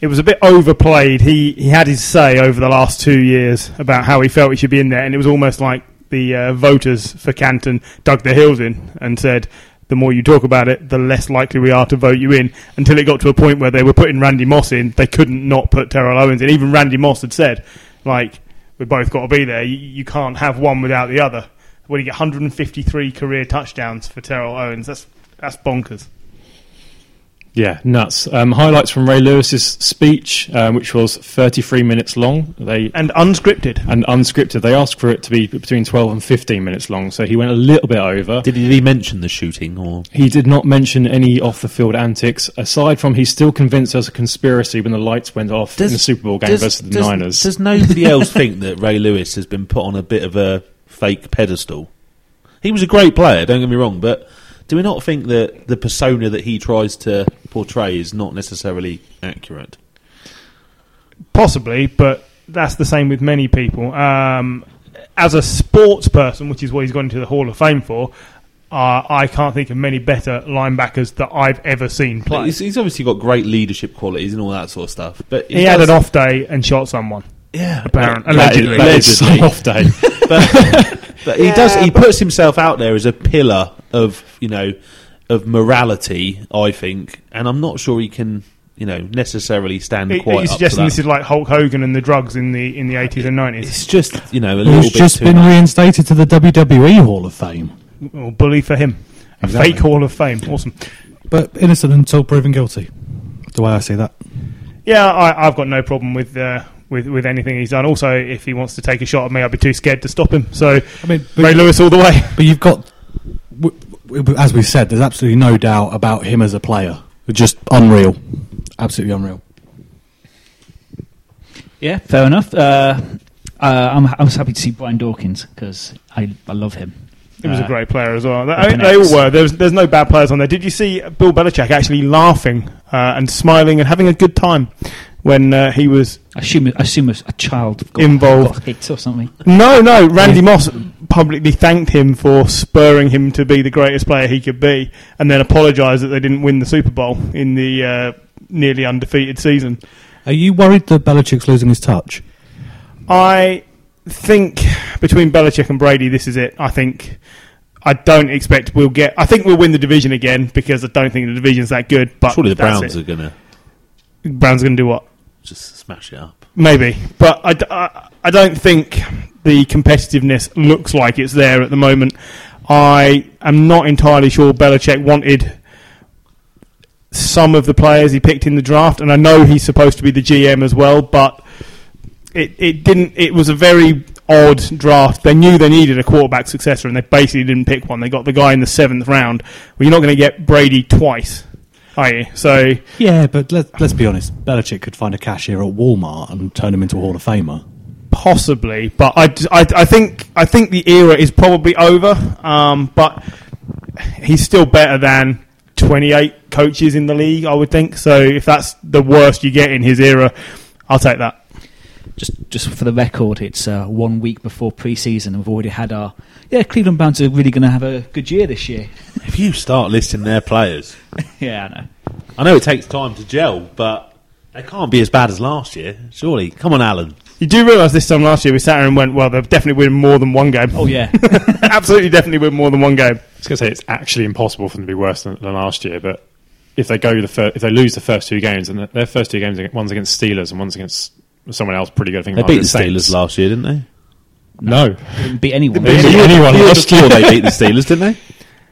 it 0.00 0.06
was 0.06 0.18
a 0.18 0.22
bit 0.22 0.38
overplayed. 0.40 1.20
He 1.20 1.52
he 1.52 1.68
had 1.68 1.86
his 1.86 2.02
say 2.02 2.38
over 2.38 2.60
the 2.60 2.68
last 2.68 3.00
two 3.00 3.22
years 3.22 3.70
about 3.78 4.04
how 4.04 4.20
he 4.20 4.28
felt 4.28 4.50
he 4.50 4.56
should 4.56 4.70
be 4.70 4.80
in 4.80 4.88
there, 4.88 5.04
and 5.04 5.14
it 5.14 5.18
was 5.18 5.26
almost 5.26 5.60
like 5.60 5.82
the 6.10 6.34
uh, 6.34 6.52
voters 6.52 7.12
for 7.12 7.32
Canton 7.32 7.80
dug 8.04 8.22
their 8.22 8.34
heels 8.34 8.60
in 8.60 8.90
and 9.00 9.18
said, 9.18 9.48
"The 9.90 9.96
more 9.96 10.12
you 10.12 10.22
talk 10.22 10.42
about 10.42 10.68
it, 10.68 10.88
the 10.88 10.98
less 10.98 11.28
likely 11.28 11.60
we 11.60 11.70
are 11.70 11.84
to 11.86 11.96
vote 11.96 12.18
you 12.18 12.32
in." 12.32 12.52
Until 12.78 12.98
it 12.98 13.04
got 13.04 13.20
to 13.20 13.28
a 13.28 13.34
point 13.34 13.58
where 13.58 13.70
they 13.70 13.82
were 13.82 13.92
putting 13.92 14.18
Randy 14.18 14.46
Moss 14.46 14.72
in, 14.72 14.90
they 14.92 15.06
couldn't 15.06 15.46
not 15.46 15.70
put 15.70 15.90
Terrell 15.90 16.18
Owens 16.18 16.40
in. 16.40 16.48
Even 16.48 16.72
Randy 16.72 16.96
Moss 16.96 17.20
had 17.20 17.34
said, 17.34 17.64
"Like 18.06 18.40
we 18.78 18.86
both 18.86 19.10
got 19.10 19.22
to 19.22 19.28
be 19.28 19.44
there. 19.44 19.62
You, 19.62 19.76
you 19.76 20.04
can't 20.06 20.38
have 20.38 20.58
one 20.58 20.80
without 20.80 21.10
the 21.10 21.20
other." 21.20 21.46
When 21.86 22.00
you 22.00 22.04
get 22.04 22.14
153 22.14 23.12
career 23.12 23.44
touchdowns 23.44 24.08
for 24.08 24.20
Terrell 24.20 24.56
Owens, 24.56 24.86
that's 24.86 25.06
that's 25.38 25.56
bonkers. 25.58 26.06
Yeah, 27.52 27.80
nuts. 27.82 28.32
Um, 28.32 28.52
highlights 28.52 28.90
from 28.90 29.08
Ray 29.08 29.20
Lewis's 29.20 29.64
speech, 29.64 30.50
um, 30.54 30.74
which 30.76 30.94
was 30.94 31.16
33 31.16 31.82
minutes 31.82 32.16
long. 32.16 32.54
They 32.58 32.90
And 32.94 33.10
unscripted. 33.10 33.86
and 33.88 34.04
unscripted. 34.06 34.62
They 34.62 34.74
asked 34.74 35.00
for 35.00 35.08
it 35.10 35.22
to 35.24 35.30
be 35.30 35.46
between 35.46 35.84
12 35.84 36.12
and 36.12 36.22
15 36.22 36.62
minutes 36.62 36.90
long, 36.90 37.10
so 37.10 37.26
he 37.26 37.36
went 37.36 37.50
a 37.50 37.54
little 37.54 37.88
bit 37.88 37.98
over. 37.98 38.40
Did 38.42 38.54
he, 38.56 38.80
mention 38.80 39.20
the 39.20 39.28
shooting 39.28 39.76
or? 39.78 40.04
He 40.12 40.28
did 40.28 40.46
not 40.46 40.64
mention 40.64 41.06
any 41.06 41.40
off 41.40 41.60
the 41.60 41.68
field 41.68 41.94
antics, 41.94 42.48
aside 42.56 43.00
from 43.00 43.14
he's 43.14 43.30
still 43.30 43.52
convinced 43.52 43.92
there's 43.94 44.08
a 44.08 44.12
conspiracy 44.12 44.80
when 44.80 44.92
the 44.92 44.98
lights 44.98 45.34
went 45.34 45.50
off 45.50 45.78
in 45.80 45.88
the 45.88 45.98
Super 45.98 46.22
Bowl 46.22 46.38
game 46.38 46.50
versus 46.50 46.78
the 46.78 46.90
does, 46.90 47.06
Niners. 47.06 47.40
Does 47.42 47.58
nobody 47.58 48.04
else 48.04 48.32
think 48.32 48.60
that 48.60 48.78
Ray 48.78 48.98
Lewis 48.98 49.34
has 49.34 49.46
been 49.46 49.66
put 49.66 49.84
on 49.84 49.96
a 49.96 50.02
bit 50.02 50.22
of 50.22 50.36
a 50.36 50.62
fake 50.86 51.30
pedestal? 51.30 51.90
He 52.62 52.70
was 52.72 52.82
a 52.82 52.86
great 52.86 53.16
player, 53.16 53.44
don't 53.44 53.60
get 53.60 53.68
me 53.68 53.76
wrong, 53.76 54.00
but 54.00 54.28
do 54.68 54.76
we 54.76 54.82
not 54.82 55.02
think 55.02 55.26
that 55.26 55.66
the 55.66 55.76
persona 55.76 56.30
that 56.30 56.44
he 56.44 56.58
tries 56.58 56.94
to 56.98 57.26
portray 57.50 57.98
is 57.98 58.14
not 58.14 58.34
necessarily 58.34 59.00
accurate? 59.22 59.76
Possibly, 61.32 61.86
but 61.86 62.24
that's 62.48 62.76
the 62.76 62.84
same 62.84 63.08
with 63.08 63.20
many 63.20 63.46
people. 63.48 63.92
Um, 63.92 64.64
as 65.16 65.34
a 65.34 65.42
sports 65.42 66.08
person, 66.08 66.48
which 66.48 66.62
is 66.62 66.72
what 66.72 66.80
he's 66.80 66.92
gone 66.92 67.04
into 67.06 67.20
the 67.20 67.26
Hall 67.26 67.48
of 67.48 67.56
Fame 67.56 67.82
for, 67.82 68.10
uh, 68.72 69.02
I 69.08 69.26
can't 69.26 69.52
think 69.52 69.70
of 69.70 69.76
many 69.76 69.98
better 69.98 70.42
linebackers 70.46 71.14
that 71.16 71.28
I've 71.32 71.58
ever 71.66 71.88
seen 71.88 72.22
play. 72.22 72.46
He's, 72.46 72.58
he's 72.58 72.78
obviously 72.78 73.04
got 73.04 73.14
great 73.14 73.44
leadership 73.44 73.94
qualities 73.94 74.32
and 74.32 74.40
all 74.40 74.50
that 74.50 74.70
sort 74.70 74.84
of 74.84 74.90
stuff. 74.90 75.22
But 75.28 75.50
he 75.50 75.64
had 75.64 75.78
does- 75.78 75.88
an 75.88 75.96
off 75.96 76.12
day 76.12 76.46
and 76.46 76.64
shot 76.64 76.88
someone. 76.88 77.24
yeah, 77.52 77.82
apparent- 77.84 78.24
but- 78.26 78.36
That 78.36 78.52
is- 78.56 78.58
allegedly. 78.60 78.76
that 78.78 78.98
is 78.98 79.18
some 79.18 79.40
off 79.40 79.62
day. 79.62 79.84
but, 80.28 81.14
but 81.24 81.38
he 81.40 81.50
does. 81.50 81.74
He 81.76 81.90
puts 81.90 82.18
himself 82.18 82.58
out 82.58 82.78
there 82.78 82.94
as 82.94 83.06
a 83.06 83.12
pillar 83.12 83.72
of 83.92 84.22
you 84.40 84.48
know 84.48 84.72
of 85.30 85.46
morality. 85.46 86.46
I 86.52 86.70
think, 86.72 87.22
and 87.32 87.48
I'm 87.48 87.60
not 87.60 87.80
sure 87.80 88.00
he 88.00 88.08
can 88.08 88.42
you 88.76 88.86
know 88.86 88.98
necessarily 88.98 89.78
stand 89.78 90.10
Are 90.12 90.18
quite 90.20 90.32
you 90.34 90.38
up 90.40 90.44
to 90.46 90.52
suggesting 90.52 90.84
that. 90.84 90.90
this 90.90 90.98
is 90.98 91.06
like 91.06 91.22
Hulk 91.22 91.48
Hogan 91.48 91.82
and 91.82 91.94
the 91.94 92.00
drugs 92.00 92.36
in 92.36 92.52
the 92.52 92.78
in 92.78 92.86
the 92.88 92.94
80s 92.96 93.26
and 93.26 93.38
90s? 93.38 93.58
It's 93.62 93.86
just 93.86 94.32
you 94.34 94.40
know 94.40 94.54
a 94.54 94.58
little 94.58 94.72
Who's 94.74 94.92
bit 94.92 94.98
just 94.98 95.18
too 95.18 95.24
been 95.24 95.36
much. 95.36 95.46
reinstated 95.48 96.06
to 96.08 96.14
the 96.14 96.24
WWE 96.26 97.02
Hall 97.04 97.24
of 97.26 97.32
Fame. 97.34 97.72
Or 98.14 98.32
bully 98.32 98.60
for 98.60 98.76
him. 98.76 98.96
A 99.42 99.46
Exactly. 99.46 99.72
fake 99.72 99.80
Hall 99.80 100.02
of 100.04 100.12
Fame. 100.12 100.40
Awesome. 100.50 100.74
But 101.28 101.56
innocent 101.58 101.92
until 101.92 102.24
proven 102.24 102.52
guilty. 102.52 102.90
The 103.54 103.62
way 103.62 103.72
I 103.72 103.78
see 103.80 103.94
that. 103.94 104.14
Yeah, 104.86 105.06
I, 105.10 105.46
I've 105.46 105.54
got 105.56 105.68
no 105.68 105.82
problem 105.82 106.14
with 106.14 106.36
uh, 106.36 106.64
with 106.88 107.06
with 107.06 107.26
anything 107.26 107.58
he's 107.58 107.70
done. 107.70 107.84
Also, 107.86 108.16
if 108.16 108.44
he 108.46 108.54
wants 108.54 108.74
to 108.76 108.82
take 108.82 109.02
a 109.02 109.06
shot 109.06 109.26
at 109.26 109.32
me, 109.32 109.42
I'd 109.42 109.50
be 109.50 109.58
too 109.58 109.72
scared 109.74 110.02
to 110.02 110.08
stop 110.08 110.32
him. 110.32 110.46
So, 110.52 110.80
I 111.02 111.06
mean, 111.06 111.24
Ray 111.36 111.54
Lewis 111.54 111.78
all 111.80 111.90
the 111.90 111.98
way. 111.98 112.22
But 112.36 112.44
you've 112.46 112.58
got, 112.60 112.76
w- 112.76 112.82
w- 112.82 112.89
as 114.38 114.52
we 114.52 114.62
said, 114.62 114.88
there's 114.88 115.00
absolutely 115.00 115.36
no 115.36 115.56
doubt 115.56 115.94
about 115.94 116.24
him 116.24 116.42
as 116.42 116.54
a 116.54 116.60
player. 116.60 117.02
Just 117.30 117.56
unreal, 117.70 118.16
absolutely 118.78 119.14
unreal. 119.14 119.40
Yeah, 121.80 121.98
fair 121.98 122.26
enough. 122.26 122.52
Uh, 122.52 123.00
uh, 123.60 123.90
I'm, 123.92 124.06
I 124.06 124.24
was 124.24 124.34
happy 124.34 124.52
to 124.52 124.60
see 124.60 124.70
Brian 124.70 124.98
Dawkins 124.98 125.46
because 125.46 125.94
I, 126.16 126.34
I 126.48 126.52
love 126.52 126.74
him. 126.74 126.92
He 127.40 127.48
was 127.48 127.60
Uh, 127.60 127.64
a 127.64 127.66
great 127.66 127.88
player 127.88 128.14
as 128.14 128.24
well. 128.26 128.44
They, 128.46 128.52
Up 128.52 128.80
they 128.80 128.96
all 128.96 129.14
were. 129.14 129.30
There's 129.30 129.52
there's 129.52 129.72
no 129.72 129.86
bad 129.86 130.08
players 130.08 130.30
on 130.30 130.38
there. 130.38 130.46
Did 130.48 130.62
you 130.62 130.70
see 130.70 131.00
Bill 131.00 131.32
Belichick 131.32 131.70
actually 131.70 132.02
laughing 132.02 132.68
uh, 132.92 133.14
and 133.16 133.30
smiling 133.30 133.80
and 133.80 133.88
having 133.88 134.08
a 134.08 134.12
good 134.12 134.36
time 134.36 134.68
when 135.22 135.54
uh, 135.54 135.72
he 135.72 135.88
was? 135.88 136.18
I 136.36 136.40
assume, 136.40 136.66
I 136.68 136.72
assume 136.82 137.08
a 137.08 137.14
a 137.26 137.32
child 137.32 137.90
got, 137.94 138.04
Involved. 138.04 138.54
got 138.54 138.64
hit 138.64 138.90
or 138.90 138.98
something. 138.98 139.30
No, 139.46 139.80
no. 139.80 140.06
Randy 140.08 140.42
Moss 140.42 140.68
publicly 141.10 141.50
thanked 141.52 141.90
him 141.90 142.14
for 142.14 142.48
spurring 142.48 143.10
him 143.10 143.32
to 143.32 143.44
be 143.44 143.62
the 143.62 143.70
greatest 143.70 144.06
player 144.06 144.26
he 144.26 144.40
could 144.40 144.60
be, 144.60 144.90
and 145.18 145.30
then 145.30 145.40
apologised 145.40 146.02
that 146.02 146.08
they 146.08 146.20
didn't 146.20 146.42
win 146.42 146.58
the 146.58 146.66
Super 146.66 146.90
Bowl 146.90 147.18
in 147.34 147.54
the 147.54 147.84
uh, 147.84 148.12
nearly 148.48 148.86
undefeated 148.86 149.38
season. 149.38 149.78
Are 150.26 150.32
you 150.32 150.52
worried 150.52 150.86
that 150.86 151.04
Belichick's 151.04 151.48
losing 151.48 151.68
his 151.68 151.80
touch? 151.80 152.22
I 153.08 153.64
think 154.06 154.62
between 155.00 155.30
Belichick 155.30 155.68
and 155.68 155.78
Brady, 155.78 156.08
this 156.08 156.26
is 156.26 156.36
it. 156.36 156.54
I 156.58 156.68
think 156.70 157.18
I 157.82 157.94
don't 157.94 158.30
expect 158.30 158.74
we'll 158.74 158.88
get. 158.88 159.14
I 159.18 159.26
think 159.26 159.44
we'll 159.44 159.56
win 159.56 159.72
the 159.72 159.78
division 159.78 160.12
again 160.12 160.50
because 160.54 160.84
I 160.84 160.88
don't 160.88 161.10
think 161.12 161.26
the 161.26 161.34
division's 161.34 161.70
that 161.70 161.88
good. 161.88 162.18
But 162.20 162.34
Surely 162.34 162.50
the 162.50 162.56
Browns 162.56 162.94
it. 162.94 163.00
are 163.00 163.02
gonna 163.02 163.34
Browns 164.24 164.62
are 164.62 164.66
going 164.66 164.76
to 164.76 164.82
do 164.82 164.86
what? 164.86 165.04
just 165.42 165.76
smash 165.76 166.12
it 166.12 166.18
up. 166.18 166.44
Maybe, 166.54 166.96
but 167.18 167.40
I 167.44 168.08
I 168.22 168.30
don't 168.30 168.56
think 168.56 169.00
the 169.42 169.64
competitiveness 169.64 170.50
looks 170.56 170.94
like 170.94 171.18
it's 171.18 171.32
there 171.32 171.62
at 171.62 171.70
the 171.70 171.76
moment. 171.76 172.14
I 172.68 173.28
am 173.40 173.66
not 173.66 173.86
entirely 173.86 174.30
sure 174.30 174.52
Belichick 174.52 175.02
wanted 175.02 175.58
some 177.10 177.54
of 177.54 177.66
the 177.66 177.74
players 177.74 178.12
he 178.12 178.20
picked 178.20 178.46
in 178.46 178.54
the 178.54 178.62
draft, 178.62 179.00
and 179.00 179.10
I 179.12 179.16
know 179.16 179.44
he's 179.44 179.62
supposed 179.62 179.98
to 179.98 180.04
be 180.04 180.10
the 180.10 180.22
GM 180.22 180.62
as 180.62 180.74
well, 180.74 181.02
but 181.02 181.44
it, 182.34 182.54
it 182.58 182.84
didn't. 182.84 183.14
It 183.16 183.34
was 183.34 183.48
a 183.48 183.54
very 183.54 184.04
odd 184.28 184.58
draft. 184.78 185.24
They 185.24 185.34
knew 185.34 185.58
they 185.58 185.68
needed 185.68 185.98
a 185.98 186.04
quarterback 186.04 186.46
successor, 186.46 186.86
and 186.86 186.96
they 186.96 187.00
basically 187.00 187.44
didn't 187.44 187.64
pick 187.64 187.88
one. 187.88 188.00
They 188.00 188.08
got 188.08 188.24
the 188.24 188.32
guy 188.32 188.52
in 188.52 188.60
the 188.60 188.66
seventh 188.66 189.08
round. 189.08 189.42
Well, 189.42 189.86
you're 189.86 189.90
not 189.90 189.98
going 189.98 190.14
to 190.14 190.16
get 190.16 190.46
Brady 190.46 190.84
twice, 190.84 191.44
are 191.96 192.14
you? 192.14 192.26
So 192.34 192.72
Yeah, 192.98 193.26
but 193.26 193.50
let, 193.50 193.80
let's 193.80 193.92
be 193.92 194.06
honest. 194.06 194.32
Belichick 194.44 194.82
could 194.82 194.94
find 194.94 195.14
a 195.14 195.18
cashier 195.18 195.60
at 195.62 195.74
Walmart 195.74 196.30
and 196.30 196.54
turn 196.54 196.72
him 196.72 196.82
into 196.82 196.96
a 196.96 197.00
Hall 197.00 197.16
of 197.16 197.24
Famer. 197.24 197.64
Possibly, 198.10 198.88
but 198.88 199.12
I, 199.16 199.34
I, 199.50 199.66
I 199.76 199.84
think 199.84 200.28
I 200.34 200.44
think 200.44 200.70
the 200.70 200.88
era 200.90 201.14
is 201.14 201.30
probably 201.30 201.76
over. 201.76 202.16
Um, 202.42 202.90
but 202.94 203.22
he's 204.22 204.42
still 204.44 204.66
better 204.66 204.98
than 204.98 205.44
28 205.76 206.50
coaches 206.50 206.94
in 206.94 207.06
the 207.06 207.14
league, 207.14 207.44
I 207.44 207.54
would 207.54 207.70
think. 207.70 207.96
So 207.96 208.20
if 208.20 208.44
that's 208.44 208.74
the 208.82 209.02
worst 209.02 209.44
you 209.44 209.50
get 209.50 209.70
in 209.70 209.82
his 209.82 210.00
era, 210.00 210.32
I'll 210.88 210.98
take 210.98 211.18
that. 211.18 211.46
Just, 212.16 212.32
just 212.50 212.68
for 212.68 212.84
the 212.84 212.92
record, 212.92 213.40
it's 213.40 213.66
uh, 213.66 213.86
one 213.86 214.20
week 214.20 214.42
before 214.42 214.72
pre-season. 214.72 215.36
We've 215.36 215.48
already 215.48 215.70
had 215.70 215.92
our 215.92 216.12
yeah. 216.50 216.62
Cleveland 216.64 216.98
Browns 216.98 217.20
are 217.20 217.30
really 217.30 217.50
going 217.50 217.62
to 217.62 217.70
have 217.70 217.82
a 217.82 218.00
good 218.00 218.30
year 218.30 218.46
this 218.46 218.68
year. 218.68 218.88
If 219.22 219.38
you 219.38 219.52
start 219.52 219.92
listing 219.92 220.22
their 220.22 220.40
players, 220.40 220.96
yeah, 221.40 221.66
I 221.66 221.68
know. 221.68 221.88
I 222.38 222.42
know 222.42 222.56
it 222.56 222.62
takes 222.62 222.86
time 222.86 223.14
to 223.14 223.24
gel, 223.24 223.60
but 223.60 224.14
they 224.52 224.62
can't 224.62 224.90
be 224.90 225.00
as 225.00 225.10
bad 225.10 225.30
as 225.30 225.38
last 225.40 225.76
year. 225.76 225.96
Surely, 226.10 226.50
come 226.50 226.72
on, 226.72 226.82
Alan. 226.82 227.14
You 227.40 227.46
do 227.46 227.66
realise 227.66 227.92
this 227.92 228.06
time 228.06 228.22
last 228.22 228.44
year 228.44 228.52
we 228.52 228.58
sat 228.60 228.78
here 228.78 228.86
and 228.86 228.94
went, 228.94 229.14
well, 229.14 229.30
they've 229.30 229.48
definitely 229.48 229.84
win 229.84 229.92
more 229.94 230.18
than 230.18 230.32
one 230.32 230.50
game. 230.50 230.70
Oh 230.74 230.86
yeah, 230.86 231.10
Absolutely, 231.62 232.10
definitely 232.10 232.38
win 232.38 232.54
more 232.54 232.70
than 232.70 232.80
one 232.80 232.94
game. 232.96 233.16
I 233.16 233.22
was 233.38 233.48
going 233.48 233.56
to 233.56 233.64
say 233.64 233.68
it's 233.68 233.82
actually 233.88 234.26
impossible 234.26 234.68
for 234.68 234.76
them 234.76 234.86
to 234.86 234.90
be 234.90 234.94
worse 234.94 235.22
than, 235.22 235.36
than 235.40 235.54
last 235.54 235.84
year, 235.84 235.98
but 236.00 236.26
if 236.76 236.88
they 236.88 236.98
go 236.98 237.20
the 237.20 237.26
fir- 237.28 237.52
if 237.54 237.62
they 237.62 237.70
lose 237.70 237.94
the 237.94 238.00
first 238.02 238.28
two 238.28 238.40
games, 238.40 238.68
and 238.68 238.78
their 238.92 239.06
first 239.06 239.30
two 239.30 239.40
games, 239.40 239.58
one's 239.72 239.90
against 239.90 240.20
Steelers 240.20 240.50
and 240.50 240.60
one's 240.60 240.74
against 240.76 241.12
someone 241.50 241.74
else 241.76 241.88
pretty 241.90 242.12
good. 242.12 242.20
I 242.20 242.22
think 242.22 242.36
They 242.36 242.42
it 242.42 242.46
beat 242.46 242.58
the 242.58 242.64
Saints. 242.64 243.08
Steelers 243.08 243.12
last 243.14 243.38
year, 243.38 243.48
didn't 243.48 243.64
they? 243.64 243.82
No, 244.60 244.88
Didn't 244.90 245.38
beat 245.40 245.54
anyone. 245.54 245.82
They 245.82 245.96
didn't 245.96 246.12
beat 246.12 246.18
did 246.18 246.30
anyone 246.30 246.54
last 246.66 246.92
year. 246.92 247.08
they 247.08 247.30
beat 247.30 247.40
the 247.40 247.48
Steelers, 247.48 247.86
didn't 247.88 248.00
they? 248.12 248.20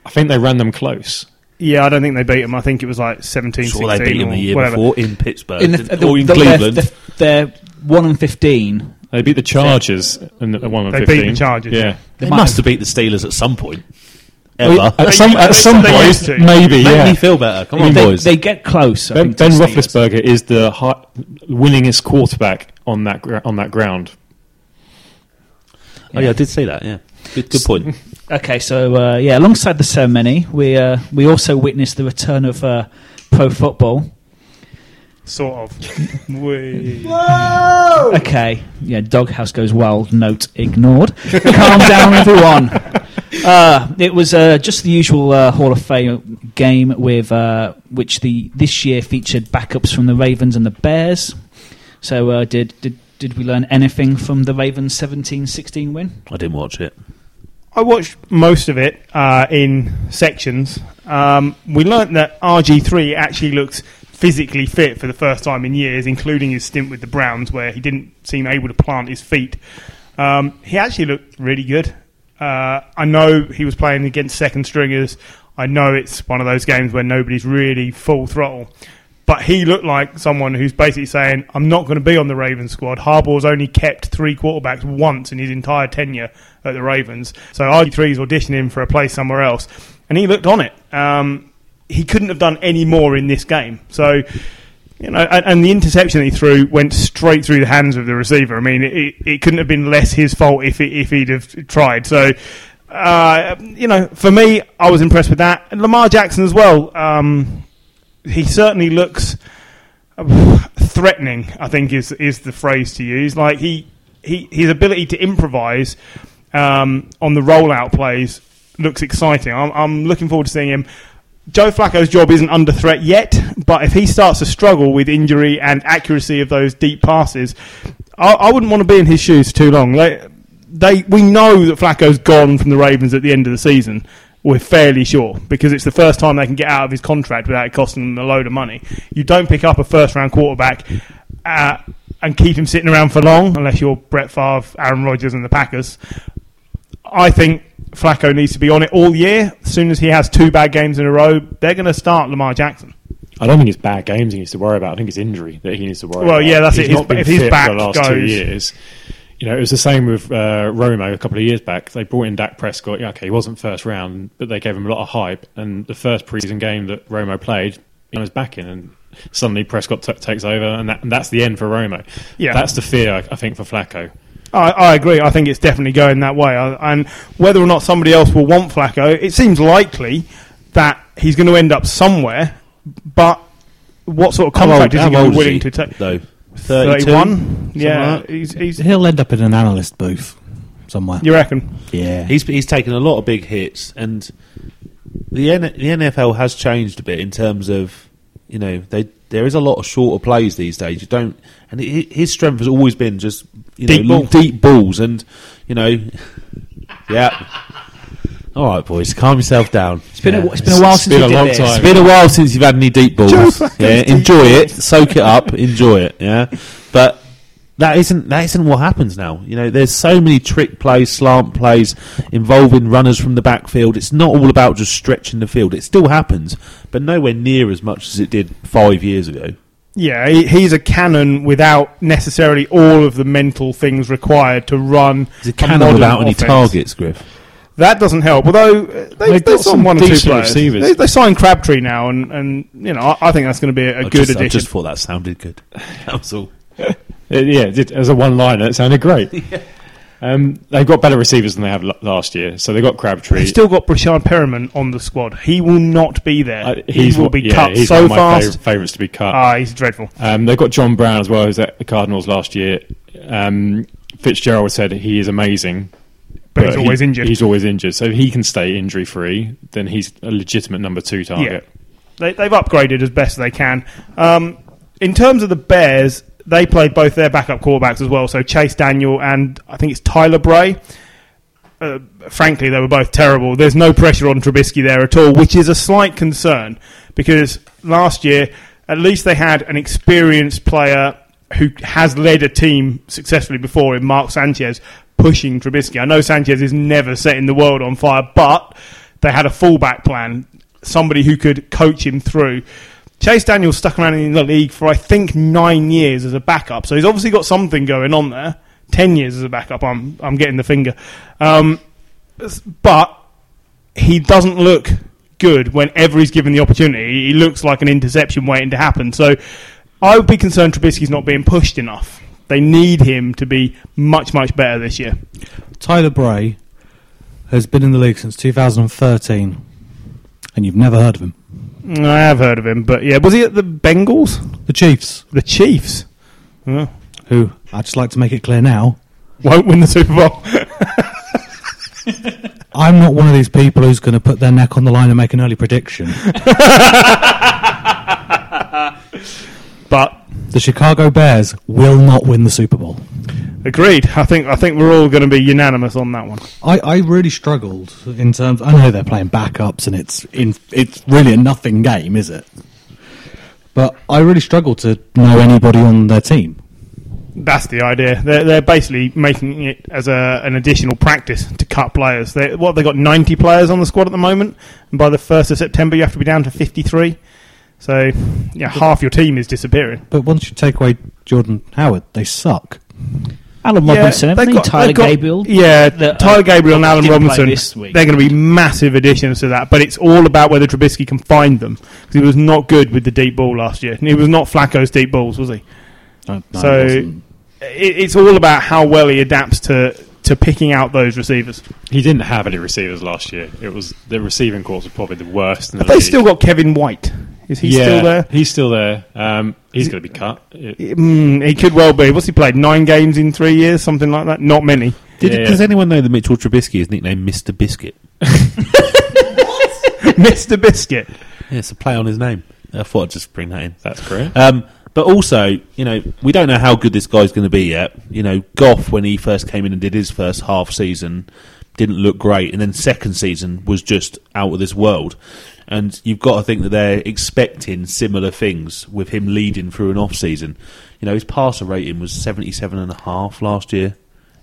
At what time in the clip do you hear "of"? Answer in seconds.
32.45-32.63, 35.71-36.29, 45.71-45.81, 58.69-58.79, 76.41-76.47, 97.97-98.07, 126.41-126.49, 133.47-133.53, 136.85-136.91, 138.47-138.53, 161.39-161.45, 165.01-165.09, 184.49-184.55, 193.19-193.25, 197.69-198.09, 199.75-199.87, 233.05-233.17, 258.05-258.11, 275.45-275.49, 331.17-331.23, 332.59-332.67, 343.27-343.33, 375.53-375.59, 434.53-434.59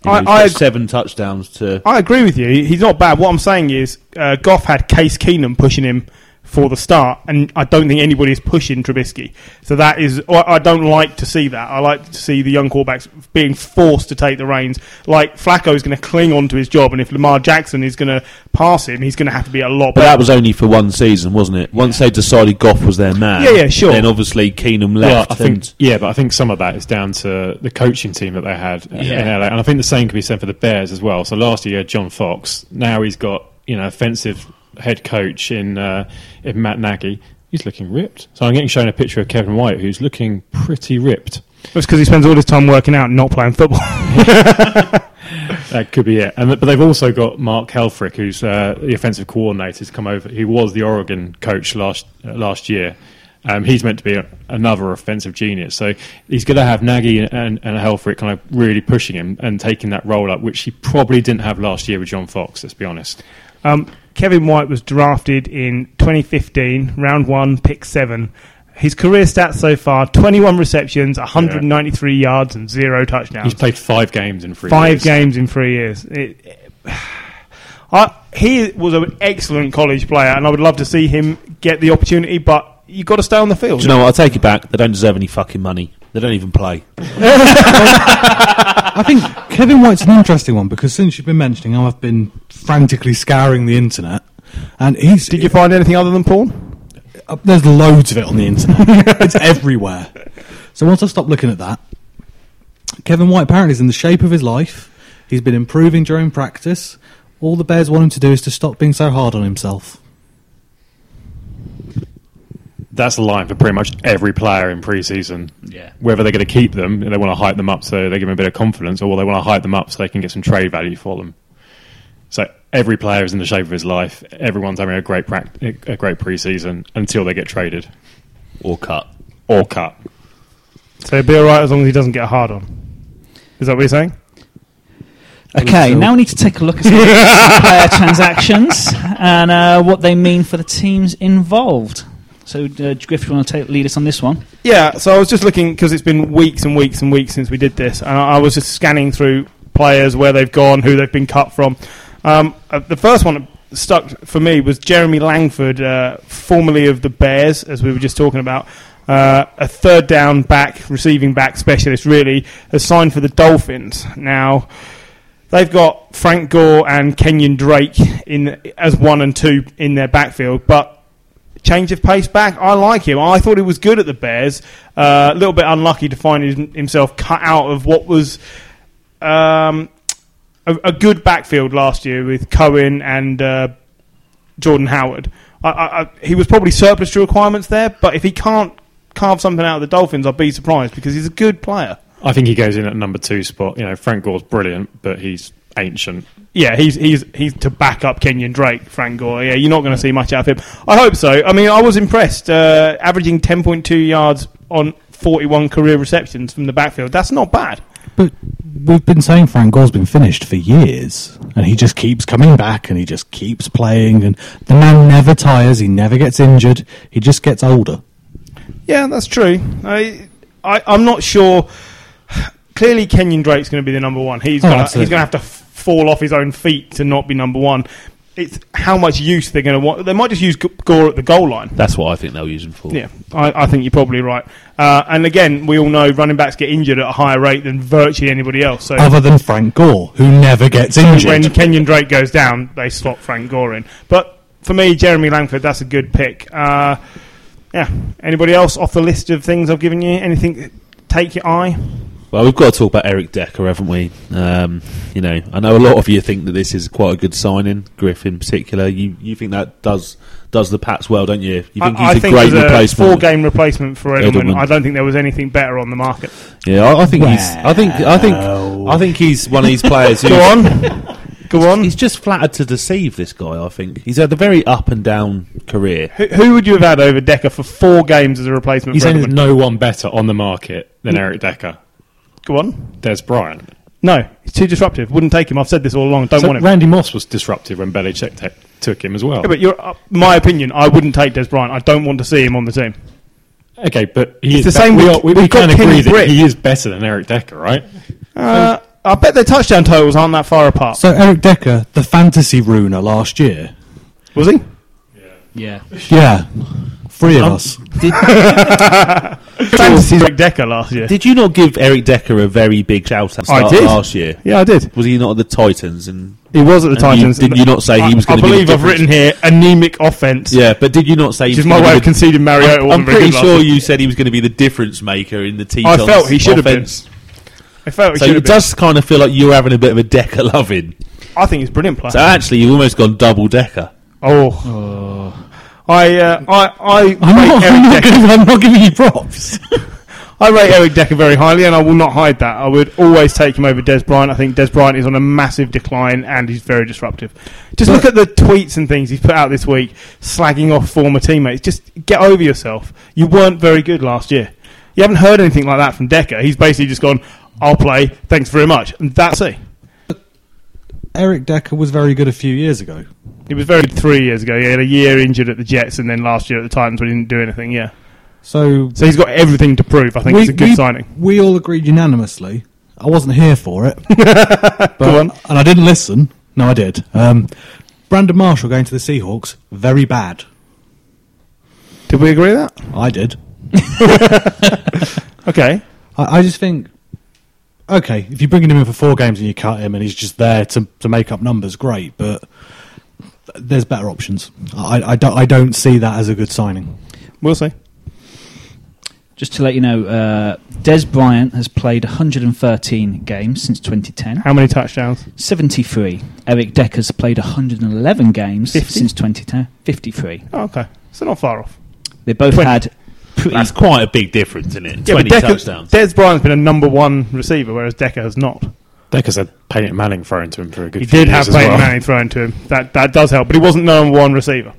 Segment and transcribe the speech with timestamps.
[0.04, 1.82] You know, I- I seven touchdowns to.
[1.84, 2.48] I agree with you.
[2.48, 3.18] He's not bad.
[3.18, 6.06] What I'm saying is, uh, Goff had Case Keenum pushing him
[6.46, 9.34] for the start, and I don't think anybody's pushing Trubisky.
[9.62, 11.70] So that is, I I don't like to see that.
[11.70, 14.80] I like to see the young quarterbacks being forced to take the reins.
[15.08, 17.96] Like Flacco is going to cling on to his job, and if Lamar Jackson is
[17.96, 20.08] going to pass him, he's going to have to be a lot But better.
[20.12, 21.74] that was only for one season, wasn't it?
[21.74, 23.92] Once they decided Goff was their man, Yeah, yeah, sure.
[23.92, 25.32] Then obviously Keenum Well, left.
[25.32, 28.14] I think and yeah, but I think some of that is down to the coaching
[28.14, 30.46] team that they had in LA, and I think the same can be said for
[30.46, 31.26] the Bears as well.
[31.26, 32.66] So last year John Fox.
[32.72, 34.46] Now he's got you know offensive
[34.80, 36.10] head coach in uh,
[36.44, 37.22] in Matt Nagy.
[37.52, 38.28] He's looking ripped.
[38.34, 41.42] So I'm getting shown a picture of Kevin White, who's looking pretty ripped.
[41.74, 43.80] That's because he spends all his time working out and not playing football.
[45.70, 46.34] That could be it.
[46.38, 50.30] And but they've also got Mark Helfrich, who's uh, the offensive coordinator, has come over.
[50.30, 52.96] He was the Oregon coach last uh, last year.
[53.44, 55.76] Um, he's meant to be a, another offensive genius.
[55.76, 55.94] So
[56.28, 59.60] he's going to have Nagy and, and, and Helfrich kind of really pushing him and
[59.60, 62.64] taking that role up, which he probably didn't have last year with John Fox.
[62.64, 63.22] Let's be honest.
[63.64, 68.32] Um, Kevin White was drafted in 2015, round one, pick seven.
[68.74, 73.46] His career stats so far 21 receptions, 193 yards, and zero touchdowns.
[73.46, 75.04] He's played five games in three Five years.
[75.04, 76.04] games in three years.
[76.06, 76.72] It, it-
[77.92, 81.80] I, he was an excellent college player, and I would love to see him get
[81.80, 83.80] the opportunity, but you've got to stay on the field.
[83.82, 84.08] Do you know what?
[84.08, 84.70] I'll take it back.
[84.70, 85.94] They don't deserve any fucking money.
[86.16, 86.86] They don't even play.
[86.98, 92.32] I think Kevin White's an interesting one because since you've been mentioning, him, I've been
[92.48, 94.24] frantically scouring the internet,
[94.80, 96.78] and he's Did you find anything other than porn?
[97.28, 98.88] Uh, there's loads of it on the internet.
[99.22, 100.10] it's everywhere.
[100.74, 101.82] So once I stopped looking at that,
[103.04, 104.90] Kevin White apparently is in the shape of his life.
[105.28, 106.98] He's been improving during practice.
[107.42, 110.02] All the Bears want him to do is to stop being so hard on himself.
[112.96, 115.52] That's the line for pretty much every player in preseason.
[115.64, 115.92] Yeah.
[116.00, 118.28] Whether they're going to keep them, they want to hype them up so they give
[118.28, 120.22] them a bit of confidence, or they want to hype them up so they can
[120.22, 121.36] get some trade value for them.
[122.30, 124.24] So every player is in the shape of his life.
[124.32, 127.88] Everyone's having a great prac- a great preseason until they get traded
[128.64, 129.08] Or cut.
[129.48, 129.96] or cut.
[131.00, 132.66] So he'll be alright as long as he doesn't get hard on.
[133.60, 134.14] Is that what you're saying?
[135.58, 136.94] Okay, now we need to take a look at some
[137.62, 142.04] player transactions and uh, what they mean for the teams involved.
[142.46, 144.46] So, uh, Griff, you want to take, lead us on this one?
[144.64, 147.50] Yeah, so I was just looking because it's been weeks and weeks and weeks since
[147.50, 150.96] we did this, and I, I was just scanning through players, where they've gone, who
[150.96, 151.76] they've been cut from.
[152.24, 157.02] Um, uh, the first one that stuck for me was Jeremy Langford, uh, formerly of
[157.02, 158.68] the Bears, as we were just talking about.
[159.08, 164.06] Uh, a third down back, receiving back specialist, really, has signed for the Dolphins.
[164.16, 164.68] Now,
[165.50, 170.66] they've got Frank Gore and Kenyan Drake in as one and two in their backfield,
[170.68, 170.95] but
[171.66, 172.58] change of pace back.
[172.58, 173.20] I like him.
[173.20, 174.62] I thought he was good at the Bears.
[174.96, 178.40] Uh, a little bit unlucky to find himself cut out of what was
[179.22, 179.90] um,
[180.66, 183.70] a, a, good backfield last year with Cohen and uh,
[184.60, 185.32] Jordan Howard.
[185.64, 188.74] I, I, I, he was probably surplus to requirements there, but if he can't
[189.16, 191.98] carve something out of the Dolphins, I'll be surprised because he's a good player.
[192.24, 193.78] I think he goes in at number two spot.
[193.78, 196.26] You know, Frank Gore's brilliant, but he's ancient.
[196.54, 199.44] Yeah, he's he's he's to back up Kenyan Drake, Frank Gore.
[199.44, 200.66] Yeah, you're not going to see much out of him.
[200.88, 201.44] I hope so.
[201.46, 206.74] I mean, I was impressed, uh, averaging 10.2 yards on 41 career receptions from the
[206.74, 207.12] backfield.
[207.12, 207.82] That's not bad.
[208.16, 208.32] But
[208.86, 212.90] we've been saying Frank Gore's been finished for years, and he just keeps coming back,
[212.90, 215.80] and he just keeps playing, and the man never tires.
[215.80, 216.86] He never gets injured.
[217.10, 218.02] He just gets older.
[218.88, 219.60] Yeah, that's true.
[219.84, 220.30] I,
[220.64, 221.68] I I'm not sure.
[222.76, 224.40] Clearly, Kenyan Drake's going to be the number one.
[224.42, 227.04] He's Oh, gonna, he's going to have to f- fall off his own feet to
[227.06, 227.86] not be number one.
[228.36, 230.06] It's how much use they're going to want.
[230.06, 231.70] They might just use Gore at the goal line.
[231.72, 232.92] That's what I think they'll use him for.
[232.92, 234.46] Yeah, I, I think you're probably right.
[234.78, 237.80] Uh, and again, we all know running backs get injured at a higher rate than
[237.80, 238.84] virtually anybody else.
[238.86, 241.30] So Other than Frank Gore, who never gets injured.
[241.30, 243.86] when Kenyan Drake goes down, they slot Frank Gore in.
[244.10, 246.54] But for me, Jeremy Langford, that's a good pick.
[246.54, 246.98] Uh,
[247.74, 247.90] yeah.
[248.20, 250.18] Anybody else off the list of things I've given you?
[250.18, 250.72] Anything
[251.08, 251.78] take your eye?
[252.32, 254.12] Well, we've got to talk about Eric Decker, haven't we?
[254.34, 254.82] Um,
[255.14, 257.34] you know, I know a lot of you think that this is quite a good
[257.34, 257.88] signing.
[257.98, 260.18] Griff, in particular, you you think that does
[260.52, 261.56] does the Pats well, don't you?
[261.56, 263.10] You think I, I he's a think great a replacement?
[263.12, 264.56] four-game replacement for Edelman, Edelman.
[264.56, 266.32] I don't think there was anything better on the market.
[266.66, 267.40] Yeah, I, I think he's.
[267.40, 267.94] I think.
[267.94, 268.36] I think.
[268.36, 270.30] I think he's one of these players who.
[270.30, 271.18] Go on,
[271.50, 271.84] go on.
[271.84, 273.64] He's just flattered to deceive this guy.
[273.64, 276.08] I think he's had a very up and down career.
[276.18, 279.04] Who, who would you have had over Decker for four games as a replacement He's
[279.04, 281.78] for saying there's no one better on the market than Eric Decker.
[282.46, 282.74] Go on.
[283.02, 283.70] Dez Bryant.
[284.02, 285.10] No, he's too disruptive.
[285.12, 285.58] Wouldn't take him.
[285.58, 286.28] I've said this all along.
[286.28, 286.64] Don't So want him.
[286.64, 289.42] Randy Moss was disruptive when Belichick ta- took him as well.
[289.42, 291.72] Yeah, but you're, uh, my opinion, I wouldn't take Dez Bryant.
[291.74, 292.94] I don't want to see him on the team.
[293.80, 295.78] okay, but he It's is the same we, with- are, we, we've we got can
[295.78, 296.30] Kenny agree that Britt.
[296.30, 297.84] he is better than Eric Decker, right?
[298.36, 300.98] Uh, I bet their touchdown totals aren't that far apart.
[300.98, 303.76] So Eric Decker, the fantasy ruiner last year.
[304.36, 304.62] Was he?
[305.56, 305.82] Yeah.
[306.10, 306.46] Yeah,
[307.10, 307.60] three of Um,
[309.60, 309.70] us.
[309.70, 311.08] Fantasy Eric Decker last year.
[311.08, 313.84] Did you not give Eric Decker a very big shout out I did.
[313.84, 314.40] last year?
[314.44, 314.96] Yeah, I did.
[314.96, 316.08] Was he not at the Titans?
[316.08, 317.42] And He was at the Titans.
[317.42, 319.00] you- did you not say he was I- gonna be I the believe I've difference?
[319.02, 320.54] written here anemic offense.
[320.54, 321.48] yeah, but did you not say?
[321.48, 324.08] he Which is my way of conceding Mariota I'm, I'm pretty sure you said he
[324.08, 325.86] was going to be the difference maker in the team.
[325.86, 326.86] I felt he should have been.
[327.88, 328.44] I felt he So it been.
[328.44, 330.96] does kind of feel like you're having a bit of a Decker loving.
[331.38, 332.12] I think he's a brilliant player.
[332.12, 333.92] So actually, you've almost gone double Decker.
[334.24, 334.62] oh.
[334.66, 335.42] oh.
[335.88, 338.10] I, uh, I, I rate I'm not, I'm, not Decker.
[338.10, 339.60] giving, I'm not giving you props.
[340.40, 342.58] I rate Eric Decker very highly, and I will not hide that.
[342.58, 344.30] I would always take him over Dez Bryant.
[344.30, 347.34] I think Dez Bryant is on a massive decline, and he's very disruptive.
[347.78, 351.22] Just look at the tweets and things he's put out this week, slagging off former
[351.22, 351.62] teammates.
[351.62, 352.92] Just get over yourself.
[353.14, 354.52] You weren't very good last year.
[354.96, 356.42] You haven't heard anything like that from Decker.
[356.42, 357.22] He's basically just gone,
[357.62, 359.56] "I'll play, thanks very much," and that's it.
[361.18, 363.06] Eric Decker was very good a few years ago.
[363.48, 364.60] He was very good three years ago.
[364.60, 367.00] He had a year injured at the Jets, and then last year at the Titans,
[367.00, 367.72] when he didn't do anything.
[367.72, 367.92] Yeah,
[368.42, 370.18] So so he's got everything to prove.
[370.18, 371.06] I think it's a good we, signing.
[371.18, 372.64] We all agreed unanimously.
[372.98, 375.32] I wasn't here for it, but, Go on.
[375.50, 376.32] and I didn't listen.
[376.56, 377.04] No, I did.
[377.14, 377.48] Um,
[378.08, 380.46] Brandon Marshall going to the Seahawks, very bad.
[382.08, 382.82] Did we agree with that?
[382.96, 383.36] I did.
[385.48, 385.82] Okay.
[386.18, 386.88] I, I just think,
[387.90, 390.16] okay, if you're bringing him in for four games and you cut him and he's
[390.16, 392.44] just there to, to make up numbers, great, but
[393.56, 394.52] there's better options.
[394.76, 396.98] I, I, don't, I don't see that as a good signing.
[397.42, 397.72] We'll see.
[399.36, 404.38] Just to let you know, uh, Dez Bryant has played 113 games since 2010.
[404.38, 405.26] How many touchdowns?
[405.36, 406.22] 73.
[406.48, 408.94] Eric Decker's played 111 games 50?
[408.94, 409.68] since 2010.
[409.84, 410.44] 53.
[410.54, 410.88] Oh, okay.
[411.12, 411.78] So not far off.
[412.24, 412.70] They both 20.
[412.70, 412.98] had pretty.
[413.36, 414.96] That's quite a big difference, isn't it?
[414.98, 415.92] Yeah, but Twenty Decker, touchdowns.
[415.92, 418.64] Dez Bryant's been a number one receiver, whereas Decker has not.
[419.12, 421.48] Decker's had Peyton Manning thrown to him for a good He few did years have
[421.50, 421.78] as Peyton well.
[421.80, 422.54] Manning thrown to him.
[422.68, 424.74] That that does help, but he wasn't number one receiver.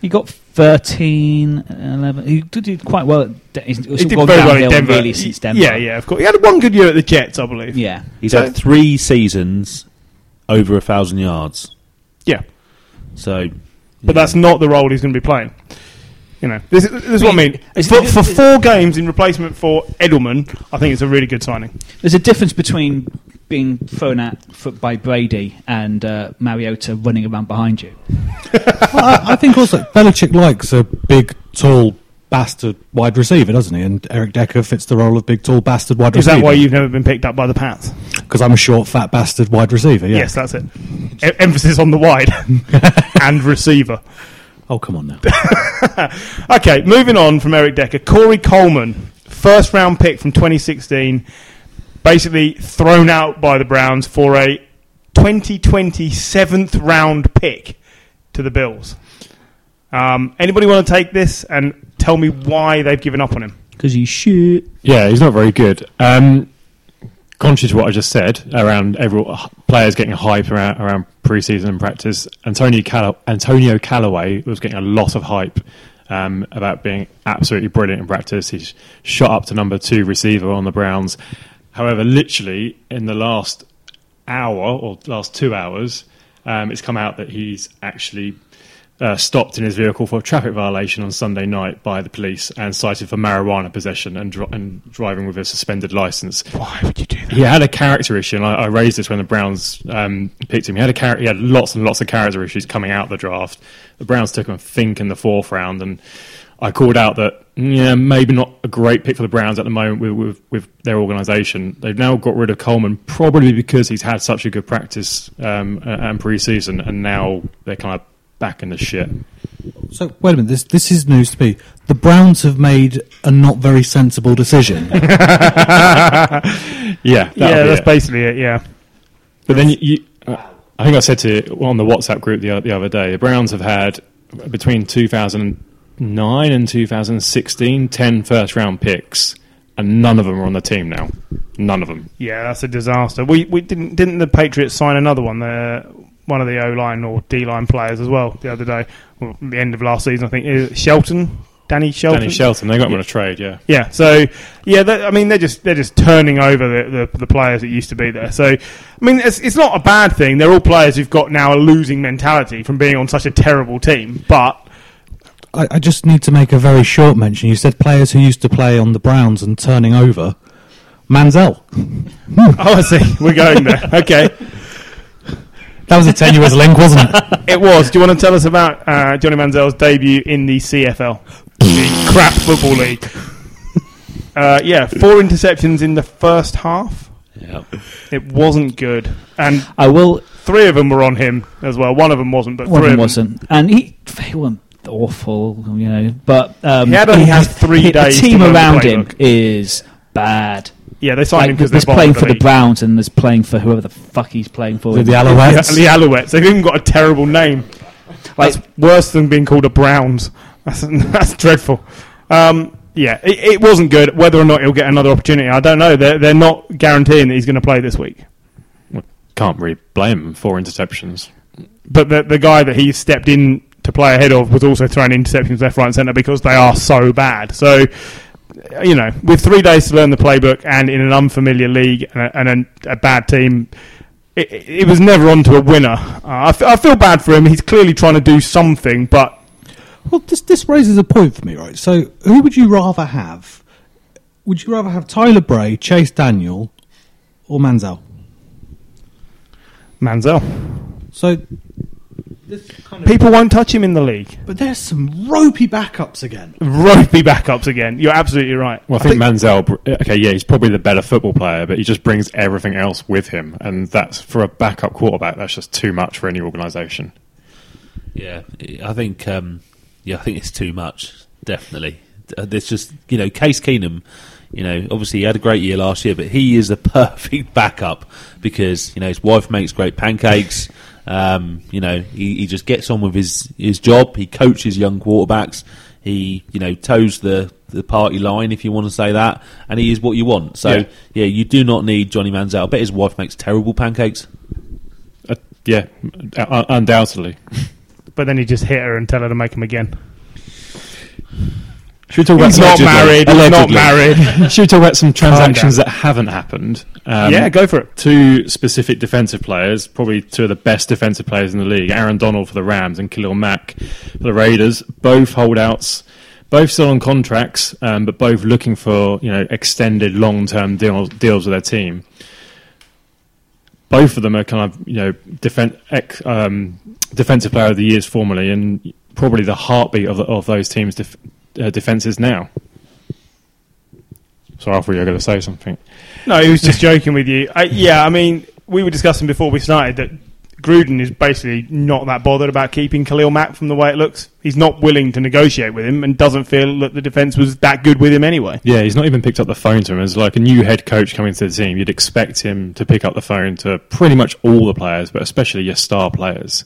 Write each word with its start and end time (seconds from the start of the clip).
He 0.00 0.08
got 0.08 0.28
13, 0.28 1.64
11. 1.68 2.26
He 2.26 2.40
did 2.42 2.64
do 2.64 2.78
quite 2.78 3.04
well. 3.06 3.22
At 3.22 3.52
De- 3.52 3.60
he's 3.62 3.78
He 3.78 3.96
did 4.04 4.14
gone 4.16 4.26
very 4.26 4.38
well 4.40 4.54
in 4.56 4.62
downhill 4.62 4.70
Denver. 4.70 4.92
really 4.94 5.12
since 5.12 5.38
Denver. 5.38 5.60
Yeah, 5.60 5.76
yeah, 5.76 5.98
of 5.98 6.06
course. 6.06 6.20
He 6.20 6.24
had 6.26 6.42
one 6.42 6.58
good 6.60 6.74
year 6.74 6.88
at 6.88 6.94
the 6.94 7.02
Jets, 7.02 7.38
I 7.38 7.46
believe. 7.46 7.76
Yeah. 7.76 8.02
He's 8.20 8.32
So- 8.32 8.42
had 8.44 8.54
three 8.56 8.96
seasons 8.96 9.86
over 10.48 10.76
a 10.76 10.80
thousand 10.80 11.18
yards. 11.18 11.74
Yeah. 12.24 12.42
So, 13.14 13.48
But 14.02 14.14
that's 14.14 14.34
not 14.34 14.60
the 14.60 14.68
role 14.68 14.88
he's 14.90 15.02
going 15.02 15.12
to 15.12 15.20
be 15.20 15.24
playing. 15.24 15.52
You 16.40 16.48
know, 16.48 16.60
this, 16.70 16.88
this 16.88 17.04
is 17.04 17.22
what 17.22 17.34
I 17.34 17.36
mean. 17.36 17.60
Is- 17.76 17.88
For, 17.88 18.04
for 18.06 18.22
four 18.22 18.58
games 18.58 18.96
in 18.96 19.06
replacement 19.06 19.56
for 19.56 19.82
Edelman, 20.00 20.48
I 20.72 20.78
think 20.78 20.92
it's 20.92 21.02
a 21.02 21.06
really 21.06 21.26
good 21.26 21.42
signing. 21.42 21.78
There's 22.00 22.14
a 22.14 22.18
difference 22.18 22.52
between 22.54 23.06
being 23.48 23.78
thrown 23.78 24.20
at 24.20 24.40
foot 24.54 24.80
by 24.80 24.96
Brady 24.96 25.56
and 25.66 26.04
uh, 26.04 26.30
Mariota 26.38 26.94
running 26.96 27.26
around 27.26 27.48
behind 27.48 27.82
you. 27.82 27.94
Well, 28.92 29.04
I, 29.04 29.34
I 29.34 29.36
think 29.36 29.56
also 29.56 29.78
Belichick 29.94 30.34
likes 30.34 30.72
a 30.72 30.82
big, 30.82 31.32
tall, 31.52 31.94
bastard 32.28 32.74
wide 32.92 33.16
receiver, 33.16 33.52
doesn't 33.52 33.72
he? 33.76 33.82
And 33.82 34.04
Eric 34.10 34.32
Decker 34.32 34.64
fits 34.64 34.84
the 34.86 34.96
role 34.96 35.16
of 35.16 35.26
big, 35.26 35.44
tall, 35.44 35.60
bastard 35.60 35.96
wide 35.98 36.16
Is 36.16 36.26
receiver. 36.26 36.38
that 36.40 36.44
why 36.44 36.52
you've 36.54 36.72
never 36.72 36.88
been 36.88 37.04
picked 37.04 37.24
up 37.24 37.36
by 37.36 37.46
the 37.46 37.54
Pats? 37.54 37.90
Because 38.16 38.42
I'm 38.42 38.50
a 38.50 38.56
short, 38.56 38.88
fat 38.88 39.12
bastard 39.12 39.50
wide 39.50 39.72
receiver. 39.72 40.08
Yeah. 40.08 40.16
Yes, 40.18 40.34
that's 40.34 40.54
it. 40.54 40.64
E- 41.22 41.30
emphasis 41.38 41.78
on 41.78 41.92
the 41.92 41.98
wide 41.98 42.30
and 43.22 43.44
receiver. 43.44 44.00
Oh, 44.70 44.78
come 44.78 44.96
on 44.96 45.06
now. 45.08 45.20
Okay, 46.50 46.82
moving 46.82 47.16
on 47.16 47.40
from 47.40 47.52
Eric 47.54 47.74
Decker. 47.74 47.98
Corey 47.98 48.38
Coleman, 48.38 48.94
first 49.24 49.72
round 49.72 49.98
pick 50.00 50.18
from 50.20 50.32
2016, 50.32 51.26
basically 52.02 52.52
thrown 52.54 53.10
out 53.10 53.40
by 53.40 53.58
the 53.58 53.64
Browns 53.64 54.06
for 54.06 54.36
a 54.36 54.56
2020 55.14 56.10
seventh 56.10 56.76
round 56.76 57.34
pick 57.34 57.78
to 58.32 58.42
the 58.42 58.50
Bills. 58.50 58.96
Um, 59.92 60.34
anybody 60.38 60.66
want 60.66 60.86
to 60.86 60.92
take 60.92 61.12
this 61.12 61.44
and 61.44 61.92
tell 61.98 62.16
me 62.16 62.28
why 62.28 62.82
they've 62.82 63.00
given 63.00 63.20
up 63.20 63.34
on 63.34 63.42
him? 63.42 63.58
Because 63.72 63.92
he's 63.92 64.08
shit. 64.08 64.64
Yeah, 64.82 65.08
he's 65.08 65.20
not 65.20 65.32
very 65.32 65.52
good. 65.52 65.88
Um, 65.98 66.52
conscious 67.40 67.70
to 67.70 67.76
what 67.76 67.88
I 67.88 67.90
just 67.90 68.10
said 68.10 68.42
around 68.54 68.96
every 68.96 69.24
players 69.66 69.96
getting 69.96 70.12
hype 70.12 70.50
around, 70.50 70.80
around 70.80 71.06
preseason 71.24 71.70
and 71.70 71.80
practice, 71.80 72.28
Antonio 72.46 72.82
Call- 72.82 73.16
Antonio 73.26 73.78
Callaway 73.78 74.42
was 74.42 74.60
getting 74.60 74.78
a 74.78 74.82
lot 74.82 75.16
of 75.16 75.24
hype 75.24 75.58
um, 76.10 76.46
about 76.52 76.82
being 76.82 77.08
absolutely 77.26 77.68
brilliant 77.68 78.02
in 78.02 78.06
practice. 78.06 78.50
He's 78.50 78.74
shot 79.02 79.30
up 79.30 79.46
to 79.46 79.54
number 79.54 79.78
two 79.78 80.04
receiver 80.04 80.50
on 80.50 80.64
the 80.64 80.70
Browns. 80.70 81.16
However, 81.72 82.04
literally 82.04 82.76
in 82.90 83.06
the 83.06 83.14
last 83.14 83.64
hour 84.28 84.78
or 84.78 84.98
last 85.06 85.34
two 85.34 85.54
hours, 85.54 86.04
um, 86.44 86.70
it's 86.70 86.82
come 86.82 86.96
out 86.96 87.16
that 87.16 87.30
he's 87.30 87.70
actually 87.82 88.34
uh, 89.00 89.16
stopped 89.16 89.56
in 89.56 89.64
his 89.64 89.76
vehicle 89.76 90.06
for 90.06 90.18
a 90.18 90.22
traffic 90.22 90.52
violation 90.52 91.02
on 91.02 91.10
Sunday 91.10 91.46
night 91.46 91.82
by 91.82 92.02
the 92.02 92.10
police 92.10 92.50
and 92.52 92.76
cited 92.76 93.08
for 93.08 93.16
marijuana 93.16 93.72
possession 93.72 94.16
and, 94.16 94.30
dri- 94.30 94.46
and 94.52 94.82
driving 94.92 95.26
with 95.26 95.38
a 95.38 95.44
suspended 95.44 95.92
license. 95.92 96.42
Why 96.52 96.80
would 96.82 96.98
you 96.98 97.06
do 97.06 97.16
that? 97.16 97.32
He 97.32 97.40
had 97.40 97.62
a 97.62 97.68
character 97.68 98.16
issue, 98.16 98.36
and 98.36 98.44
I, 98.44 98.54
I 98.54 98.66
raised 98.66 98.98
this 98.98 99.08
when 99.08 99.18
the 99.18 99.24
Browns 99.24 99.82
um, 99.88 100.30
picked 100.48 100.68
him. 100.68 100.76
He 100.76 100.80
had 100.80 100.90
a 100.90 100.94
char- 100.94 101.16
he 101.16 101.26
had 101.26 101.38
lots 101.38 101.74
and 101.74 101.84
lots 101.84 102.00
of 102.00 102.06
character 102.08 102.42
issues 102.44 102.66
coming 102.66 102.90
out 102.90 103.04
of 103.04 103.10
the 103.10 103.16
draft. 103.16 103.58
The 103.98 104.04
Browns 104.04 104.32
took 104.32 104.48
him, 104.48 104.54
I 104.54 104.58
think, 104.58 105.00
in 105.00 105.08
the 105.08 105.16
fourth 105.16 105.50
round, 105.50 105.80
and 105.80 106.00
I 106.60 106.70
called 106.70 106.96
out 106.96 107.16
that 107.16 107.46
yeah, 107.56 107.94
maybe 107.94 108.34
not 108.34 108.54
a 108.64 108.68
great 108.68 109.04
pick 109.04 109.16
for 109.16 109.22
the 109.22 109.28
Browns 109.28 109.58
at 109.58 109.64
the 109.64 109.70
moment 109.70 110.00
with, 110.00 110.12
with, 110.12 110.40
with 110.50 110.82
their 110.82 110.98
organisation. 110.98 111.76
They've 111.80 111.98
now 111.98 112.16
got 112.16 112.36
rid 112.36 112.50
of 112.50 112.58
Coleman 112.58 112.96
probably 112.98 113.52
because 113.52 113.88
he's 113.88 114.02
had 114.02 114.22
such 114.22 114.46
a 114.46 114.50
good 114.50 114.66
practice 114.66 115.30
um, 115.38 115.82
and 115.84 116.20
pre-season, 116.20 116.80
and 116.80 117.02
now 117.02 117.42
they're 117.64 117.76
kind 117.76 118.00
of 118.00 118.06
back 118.40 118.62
in 118.64 118.70
the 118.70 118.76
shit. 118.76 119.08
So 119.92 120.10
wait 120.20 120.32
a 120.34 120.36
minute. 120.38 120.48
This 120.48 120.64
this 120.64 120.90
is 120.90 121.06
news 121.06 121.30
to 121.36 121.42
me. 121.42 121.56
The 121.86 121.94
Browns 121.94 122.42
have 122.42 122.58
made 122.58 123.00
a 123.22 123.30
not 123.30 123.58
very 123.58 123.82
sensible 123.84 124.34
decision. 124.34 124.90
Yeah, 127.02 127.30
Yeah, 127.34 127.62
be 127.62 127.68
that's 127.68 127.80
it. 127.80 127.84
basically 127.84 128.24
it. 128.24 128.36
Yeah, 128.36 128.62
But 129.46 129.56
then 129.56 129.68
you, 129.70 129.76
you 129.80 130.04
uh, 130.26 130.36
I 130.78 130.84
think 130.84 130.96
I 130.96 131.00
said 131.00 131.18
to 131.20 131.28
you 131.48 131.56
on 131.64 131.76
the 131.76 131.84
WhatsApp 131.84 132.20
group 132.20 132.40
the, 132.40 132.60
the 132.60 132.72
other 132.72 132.88
day, 132.88 133.12
the 133.12 133.18
Browns 133.18 133.52
have 133.52 133.60
had 133.60 134.00
between 134.50 134.84
2009 134.86 136.52
and 136.52 136.68
2016 136.68 137.88
10 137.88 138.22
first 138.22 138.56
round 138.56 138.80
picks, 138.80 139.34
and 139.78 140.02
none 140.02 140.18
of 140.18 140.26
them 140.26 140.38
are 140.40 140.44
on 140.44 140.52
the 140.52 140.60
team 140.60 140.88
now. 140.88 141.08
None 141.58 141.82
of 141.82 141.88
them. 141.88 142.10
yeah, 142.18 142.42
that's 142.44 142.62
a 142.62 142.68
disaster. 142.68 143.24
We 143.24 143.44
we 143.46 143.60
didn't 143.60 143.94
didn't 143.96 144.18
the 144.18 144.26
Patriots 144.26 144.74
sign 144.74 144.96
another 144.96 145.22
one? 145.22 145.38
The 145.40 145.84
one 146.26 146.40
of 146.40 146.46
the 146.46 146.64
O 146.64 146.72
line 146.72 147.04
or 147.04 147.22
D 147.28 147.44
line 147.44 147.66
players 147.66 148.00
as 148.00 148.08
well 148.08 148.36
the 148.40 148.52
other 148.52 148.64
day. 148.64 148.86
Well, 149.20 149.36
the 149.40 149.58
end 149.58 149.74
of 149.74 149.82
last 149.82 150.04
season, 150.04 150.26
I 150.26 150.30
think. 150.30 150.46
Is 150.46 150.72
it 150.72 150.78
Shelton, 150.78 151.38
Danny 151.70 151.92
Shelton. 151.92 152.22
Danny 152.22 152.32
Shelton, 152.32 152.66
they 152.66 152.78
got 152.78 152.88
him 152.88 152.94
on 152.94 153.00
a 153.00 153.04
trade, 153.04 153.38
yeah. 153.38 153.58
Yeah, 153.68 153.90
so 153.90 154.26
yeah, 154.64 154.82
that, 154.82 155.04
I 155.04 155.12
mean 155.12 155.28
they're 155.28 155.38
just 155.38 155.62
they're 155.62 155.76
just 155.76 155.96
turning 155.96 156.40
over 156.40 156.66
the, 156.66 157.08
the, 157.12 157.18
the 157.18 157.26
players 157.28 157.60
that 157.60 157.68
used 157.68 157.90
to 157.90 157.94
be 157.94 158.10
there. 158.10 158.32
So 158.32 158.44
I 158.44 158.58
mean 159.00 159.20
it's, 159.20 159.38
it's 159.38 159.54
not 159.54 159.76
a 159.76 159.78
bad 159.78 160.16
thing. 160.16 160.38
They're 160.38 160.50
all 160.50 160.58
players 160.58 160.96
who've 160.96 161.08
got 161.08 161.30
now 161.30 161.54
a 161.54 161.56
losing 161.56 162.02
mentality 162.02 162.64
from 162.64 162.76
being 162.76 162.96
on 162.96 163.06
such 163.06 163.24
a 163.24 163.30
terrible 163.30 163.78
team. 163.78 164.24
But 164.28 164.66
I, 165.54 165.68
I 165.70 165.78
just 165.78 166.04
need 166.04 166.22
to 166.22 166.32
make 166.32 166.52
a 166.52 166.58
very 166.58 166.82
short 166.82 167.16
mention. 167.16 167.48
You 167.48 167.54
said 167.54 167.78
players 167.78 168.10
who 168.10 168.18
used 168.18 168.42
to 168.42 168.48
play 168.48 168.76
on 168.76 168.92
the 168.92 169.00
Browns 169.00 169.40
and 169.40 169.56
turning 169.56 169.94
over. 169.94 170.34
Manziel. 171.08 171.62
oh, 172.38 172.54
I 172.58 172.80
see, 172.82 173.24
we're 173.24 173.34
going 173.34 173.62
there. 173.62 173.82
Okay, 173.92 174.28
That 175.90 175.96
was 175.98 176.06
a 176.06 176.12
tenuous 176.12 176.54
link, 176.54 176.78
wasn't 176.78 177.10
it? 177.12 177.40
it 177.48 177.60
was. 177.60 177.90
Do 177.90 177.98
you 177.98 178.06
want 178.06 178.18
to 178.18 178.24
tell 178.26 178.32
us 178.34 178.44
about 178.44 178.88
uh, 178.88 179.16
Johnny 179.18 179.34
Manziel's 179.34 179.74
debut 179.74 180.22
in 180.24 180.46
the 180.46 180.58
CFL, 180.58 181.20
the 181.58 182.08
crap 182.12 182.32
football 182.32 182.74
league? 182.76 183.04
Uh, 184.36 184.60
yeah, 184.64 184.86
four 184.86 185.14
interceptions 185.20 185.82
in 185.82 185.94
the 185.94 186.02
first 186.04 186.54
half. 186.54 187.10
Yeah. 187.34 187.64
It 188.12 188.24
wasn't 188.32 188.76
good, 188.76 189.10
and 189.36 189.66
I 189.76 189.88
will. 189.88 190.18
three 190.18 190.68
of 190.68 190.76
them 190.76 190.90
were 190.90 191.02
on 191.02 191.16
him 191.16 191.44
as 191.62 191.76
well. 191.76 191.92
One 191.94 192.12
of 192.12 192.18
them 192.18 192.30
wasn't, 192.30 192.56
but 192.58 192.68
One 192.68 192.82
three 192.82 192.90
of 192.90 192.92
them 192.92 193.00
wasn't, 193.00 193.44
and 193.50 193.68
he, 193.68 193.96
he 194.22 194.36
wasn't 194.36 194.60
awful, 194.86 195.64
you 195.76 195.88
know. 195.88 196.14
But 196.24 196.54
um, 196.64 196.88
He 196.90 196.94
had 196.94 197.10
only 197.10 197.24
had 197.24 197.44
three 197.44 197.80
he- 197.82 197.92
days 197.92 198.20
The 198.20 198.28
team 198.28 198.38
learn 198.40 198.54
around 198.54 198.84
him 198.84 199.08
is 199.18 199.82
bad. 200.14 200.70
Yeah, 201.00 201.14
they 201.14 201.24
signed 201.24 201.50
him 201.50 201.56
because 201.56 201.70
there's 201.70 201.84
they're 201.86 201.94
playing 201.94 202.14
for 202.14 202.26
the 202.26 202.34
Browns 202.34 202.82
and 202.82 202.96
there's 202.98 203.08
playing 203.08 203.42
for 203.44 203.58
whoever 203.58 203.80
the 203.80 203.88
fuck 203.88 204.28
he's 204.30 204.48
playing 204.48 204.78
for. 204.78 204.92
With 204.92 205.06
the 205.06 205.12
Yeah, 205.12 205.24
Alouettes. 205.24 205.74
the 205.74 205.86
Alouettes. 205.86 206.30
They've 206.30 206.44
even 206.44 206.60
got 206.62 206.76
a 206.76 206.80
terrible 206.80 207.24
name. 207.26 207.64
Like- 208.36 208.54
That's 208.54 208.68
worse 208.78 209.10
than 209.12 209.28
being 209.28 209.46
called 209.46 209.64
a 209.64 209.70
Browns. 209.70 210.30
That's, 210.64 210.82
that's 210.82 211.34
dreadful. 211.34 211.82
Um, 212.28 212.76
yeah, 212.94 213.18
it, 213.24 213.38
it 213.54 213.60
wasn't 213.62 213.90
good. 213.90 214.14
Whether 214.14 214.38
or 214.38 214.44
not 214.44 214.60
he'll 214.60 214.74
get 214.74 214.86
another 214.88 215.08
opportunity, 215.10 215.48
I 215.48 215.58
don't 215.60 215.78
know. 215.78 215.96
They're, 215.96 216.18
they're 216.18 216.34
not 216.34 216.66
guaranteeing 216.76 217.28
that 217.28 217.34
he's 217.34 217.46
going 217.46 217.54
to 217.54 217.62
play 217.62 217.80
this 217.80 217.96
week. 217.96 218.24
Can't 219.36 219.58
really 219.58 219.80
blame 219.94 220.18
him 220.26 220.34
for 220.34 220.60
interceptions. 220.60 221.30
But 221.88 222.10
the, 222.10 222.22
the 222.22 222.38
guy 222.38 222.62
that 222.62 222.76
he 222.76 222.92
stepped 222.92 223.26
in 223.26 223.62
to 223.84 223.90
play 223.92 224.14
ahead 224.14 224.32
of 224.32 224.52
was 224.52 224.62
also 224.62 224.86
throwing 224.86 225.12
interceptions 225.12 225.62
left, 225.62 225.78
right, 225.78 225.86
and 225.86 225.94
centre 225.94 226.12
because 226.12 226.42
they 226.42 226.54
are 226.54 226.76
so 226.76 227.10
bad. 227.10 227.54
So, 227.54 227.86
you 228.82 228.94
know, 228.94 229.10
with 229.22 229.40
three 229.42 229.62
days 229.62 229.88
to 229.88 229.96
learn 229.96 230.10
the 230.10 230.16
playbook 230.16 230.64
and 230.64 230.88
in 230.90 231.00
an 231.00 231.12
unfamiliar 231.12 231.68
league 231.68 232.08
and 232.14 232.22
a, 232.22 232.38
and 232.38 232.66
a, 232.86 232.92
a 232.92 232.96
bad 232.96 233.28
team, 233.28 233.68
it, 234.36 234.52
it 234.52 234.88
was 234.88 235.00
never 235.00 235.28
on 235.28 235.42
to 235.44 235.56
a 235.56 235.60
winner. 235.60 235.96
Uh, 235.98 236.20
I, 236.24 236.48
f- 236.50 236.62
I 236.62 236.76
feel 236.76 236.96
bad 236.96 237.22
for 237.24 237.32
him. 237.32 237.46
He's 237.46 237.60
clearly 237.60 237.94
trying 237.94 238.14
to 238.14 238.20
do 238.20 238.40
something, 238.40 239.06
but 239.06 239.38
Well, 240.10 240.20
this 240.20 240.40
this 240.42 240.68
raises 240.68 240.96
a 240.98 241.04
point 241.04 241.34
for 241.34 241.44
me, 241.44 241.56
right? 241.56 241.76
So, 241.76 242.10
who 242.24 242.42
would 242.42 242.56
you 242.56 242.68
rather 242.68 243.04
have? 243.06 243.62
Would 244.44 244.64
you 244.64 244.72
rather 244.72 244.88
have 244.90 245.06
Tyler 245.06 245.40
Bray, 245.42 245.76
Chase 245.76 246.10
Daniel, 246.10 246.72
or 247.46 247.58
Manziel? 247.60 248.00
Manziel. 250.00 250.42
So, 251.12 251.36
People 253.06 253.30
won't 253.30 253.50
touch 253.52 253.74
him 253.74 253.84
in 253.84 253.94
the 253.94 254.00
league. 254.00 254.38
but 254.46 254.58
there's 254.58 254.78
some 254.78 255.28
ropey 255.28 255.66
backups 255.68 256.22
again. 256.22 256.54
Ropey 256.60 257.22
backups 257.22 257.66
again. 257.66 257.98
You're 257.98 258.14
absolutely 258.14 258.54
right. 258.54 258.82
Well, 258.88 259.00
I 259.00 259.02
think 259.02 259.16
Manziel, 259.20 259.68
okay, 260.00 260.16
yeah, 260.16 260.30
he's 260.32 260.44
probably 260.44 260.68
the 260.70 260.78
better 260.78 261.02
football 261.02 261.32
player, 261.32 261.66
but 261.66 261.78
he 261.78 261.84
just 261.84 262.02
brings 262.02 262.30
everything 262.34 262.74
else 262.74 263.08
with 263.08 263.28
him, 263.28 263.56
and 263.60 263.86
that's 263.88 264.20
for 264.20 264.42
a 264.42 264.48
backup 264.48 264.92
quarterback. 264.94 265.36
That's 265.36 265.54
just 265.54 265.72
too 265.72 265.92
much 265.92 266.18
for 266.18 266.28
any 266.28 266.40
organisation. 266.40 267.12
Yeah, 268.14 268.42
I 268.82 268.92
think 268.92 269.26
um, 269.28 269.60
yeah, 270.04 270.16
I 270.16 270.20
think 270.20 270.36
it's 270.38 270.50
too 270.50 270.72
much. 270.72 271.14
Definitely, 271.44 272.00
Uh, 272.36 272.44
there's 272.44 272.66
just 272.66 272.92
you 273.08 273.18
know 273.18 273.30
Case 273.30 273.60
Keenum. 273.60 274.02
You 274.52 274.64
know, 274.64 274.88
obviously 274.90 275.20
he 275.20 275.24
had 275.24 275.36
a 275.36 275.38
great 275.38 275.62
year 275.62 275.76
last 275.76 276.04
year, 276.04 276.16
but 276.16 276.26
he 276.26 276.56
is 276.56 276.66
the 276.68 276.76
perfect 276.76 277.54
backup 277.54 278.10
because 278.40 278.94
you 278.96 279.00
know 279.00 279.06
his 279.08 279.22
wife 279.22 279.48
makes 279.50 279.72
great 279.72 279.96
pancakes. 279.96 280.68
Um, 281.10 281.62
you 281.72 281.80
know, 281.80 281.98
he, 282.00 282.36
he 282.36 282.46
just 282.46 282.66
gets 282.66 282.88
on 282.88 283.00
with 283.00 283.14
his 283.14 283.52
his 283.58 283.80
job. 283.80 284.16
He 284.16 284.26
coaches 284.26 284.78
young 284.78 285.00
quarterbacks. 285.00 285.64
He 286.02 286.44
you 286.52 286.60
know 286.60 286.74
toes 286.76 287.18
the 287.18 287.52
the 287.70 287.82
party 287.82 288.18
line, 288.20 288.52
if 288.52 288.64
you 288.64 288.70
want 288.70 288.86
to 288.86 288.90
say 288.92 289.10
that, 289.12 289.42
and 289.68 289.80
he 289.80 289.90
is 289.90 290.00
what 290.00 290.12
you 290.16 290.24
want. 290.24 290.56
So 290.56 290.70
Yeah. 290.76 290.84
yeah, 291.14 291.24
you 291.24 291.44
do 291.44 291.64
not 291.64 291.84
need 291.84 292.10
Johnny 292.12 292.30
Manziel. 292.30 292.62
I 292.62 292.66
bet 292.66 292.78
his 292.80 292.92
wife 292.92 293.18
makes 293.18 293.34
terrible 293.34 293.74
pancakes. 293.74 294.28
Uh, 295.28 295.34
yeah, 295.64 295.86
uh, 296.36 296.64
undoubtedly. 296.68 297.36
But 298.14 298.26
then 298.28 298.38
he 298.38 298.44
just 298.44 298.64
hit 298.64 298.78
her 298.80 298.96
and 298.96 299.08
tell 299.08 299.20
her 299.20 299.28
to 299.28 299.34
make 299.34 299.52
him 299.54 299.62
again. 299.64 299.96
Should 302.10 302.28
we 302.28 302.36
talk 302.36 302.44
He's 302.44 302.58
about 302.58 302.78
not 302.80 302.84
married. 302.84 303.28
He's 303.28 303.50
not 303.50 303.70
married. 303.70 304.16
Should 304.52 304.62
we 304.62 304.66
talk 304.66 304.78
about 304.78 304.96
some 304.96 305.12
transactions 305.12 305.76
that 305.76 305.88
haven't 305.88 306.26
happened? 306.26 306.84
Um, 307.06 307.32
yeah, 307.32 307.48
go 307.48 307.66
for 307.66 307.78
it. 307.80 307.96
Two 307.96 308.48
specific 308.48 308.98
defensive 308.98 309.42
players, 309.42 309.86
probably 309.86 310.20
two 310.20 310.42
of 310.42 310.48
the 310.48 310.56
best 310.56 310.88
defensive 310.88 311.26
players 311.26 311.54
in 311.54 311.60
the 311.60 311.66
league. 311.66 311.90
Aaron 311.90 312.18
Donald 312.18 312.48
for 312.48 312.54
the 312.54 312.64
Rams 312.64 312.98
and 312.98 313.10
Khalil 313.10 313.34
Mack 313.34 313.72
for 313.78 314.18
the 314.18 314.32
Raiders. 314.32 314.82
Both 314.82 315.34
holdouts 315.34 316.02
both 316.50 316.72
still 316.72 316.88
on 316.88 316.98
contracts, 316.98 317.74
um, 317.80 318.04
but 318.04 318.18
both 318.18 318.42
looking 318.42 318.74
for 318.74 319.20
you 319.22 319.30
know 319.30 319.46
extended 319.50 320.14
long 320.14 320.46
term 320.46 320.76
deals 320.76 321.08
deals 321.08 321.46
with 321.46 321.52
their 321.52 321.60
team. 321.60 322.04
Both 323.88 324.16
of 324.16 324.22
them 324.22 324.36
are 324.36 324.44
kind 324.44 324.70
of 324.70 324.86
you 324.86 324.94
know 324.94 325.12
defen- 325.12 325.78
ex, 325.90 326.24
um, 326.26 326.78
defensive 327.14 327.52
player 327.52 327.70
of 327.70 327.76
the 327.76 327.84
years 327.84 328.04
formerly, 328.04 328.50
and 328.50 328.92
probably 329.14 329.44
the 329.44 329.54
heartbeat 329.54 330.08
of, 330.08 330.16
the, 330.16 330.24
of 330.24 330.46
those 330.46 330.68
teams' 330.68 330.96
def- 330.96 331.16
uh, 331.58 331.70
defenses 331.70 332.18
now. 332.18 332.50
Sorry, 334.58 334.76
I 334.76 334.80
thought 334.80 334.92
you 334.92 334.98
were 334.98 335.06
going 335.06 335.16
to 335.16 335.22
say 335.22 335.40
something. 335.40 335.78
No, 336.26 336.42
he 336.42 336.50
was 336.50 336.60
just 336.60 336.80
joking 336.80 337.14
with 337.14 337.26
you. 337.28 337.48
I, 337.54 337.64
yeah, 337.64 338.04
I 338.04 338.10
mean, 338.10 338.46
we 338.66 338.82
were 338.82 338.90
discussing 338.90 339.26
before 339.26 339.50
we 339.50 339.58
started 339.58 339.96
that 339.96 340.10
Gruden 340.60 341.00
is 341.00 341.10
basically 341.10 341.66
not 341.70 342.06
that 342.06 342.22
bothered 342.22 342.50
about 342.50 342.72
keeping 342.72 343.04
Khalil 343.04 343.30
Mack 343.30 343.54
from 343.54 343.68
the 343.68 343.74
way 343.74 343.90
it 343.90 343.96
looks. 343.96 344.28
He's 344.42 344.56
not 344.56 344.82
willing 344.82 345.12
to 345.12 345.20
negotiate 345.20 345.72
with 345.72 345.86
him 345.86 346.04
and 346.04 346.16
doesn't 346.16 346.44
feel 346.44 346.80
that 346.80 346.92
the 346.92 347.00
defence 347.00 347.36
was 347.36 347.56
that 347.58 347.82
good 347.82 348.00
with 348.00 348.12
him 348.12 348.24
anyway. 348.24 348.60
Yeah, 348.62 348.82
he's 348.82 348.96
not 348.96 349.06
even 349.06 349.22
picked 349.22 349.40
up 349.40 349.46
the 349.46 349.54
phone 349.54 349.82
to 349.84 349.94
him. 349.94 350.00
As 350.00 350.16
like 350.16 350.36
a 350.36 350.40
new 350.40 350.62
head 350.62 350.84
coach 350.84 351.14
coming 351.14 351.32
to 351.32 351.48
the 351.48 351.54
team, 351.54 351.78
you'd 351.78 351.88
expect 351.88 352.40
him 352.40 352.74
to 352.74 352.84
pick 352.84 353.04
up 353.04 353.14
the 353.14 353.22
phone 353.22 353.56
to 353.56 353.78
pretty 353.78 354.14
much 354.14 354.36
all 354.42 354.66
the 354.66 354.74
players, 354.74 355.10
but 355.10 355.22
especially 355.22 355.62
your 355.62 355.76
star 355.76 356.10
players. 356.10 356.64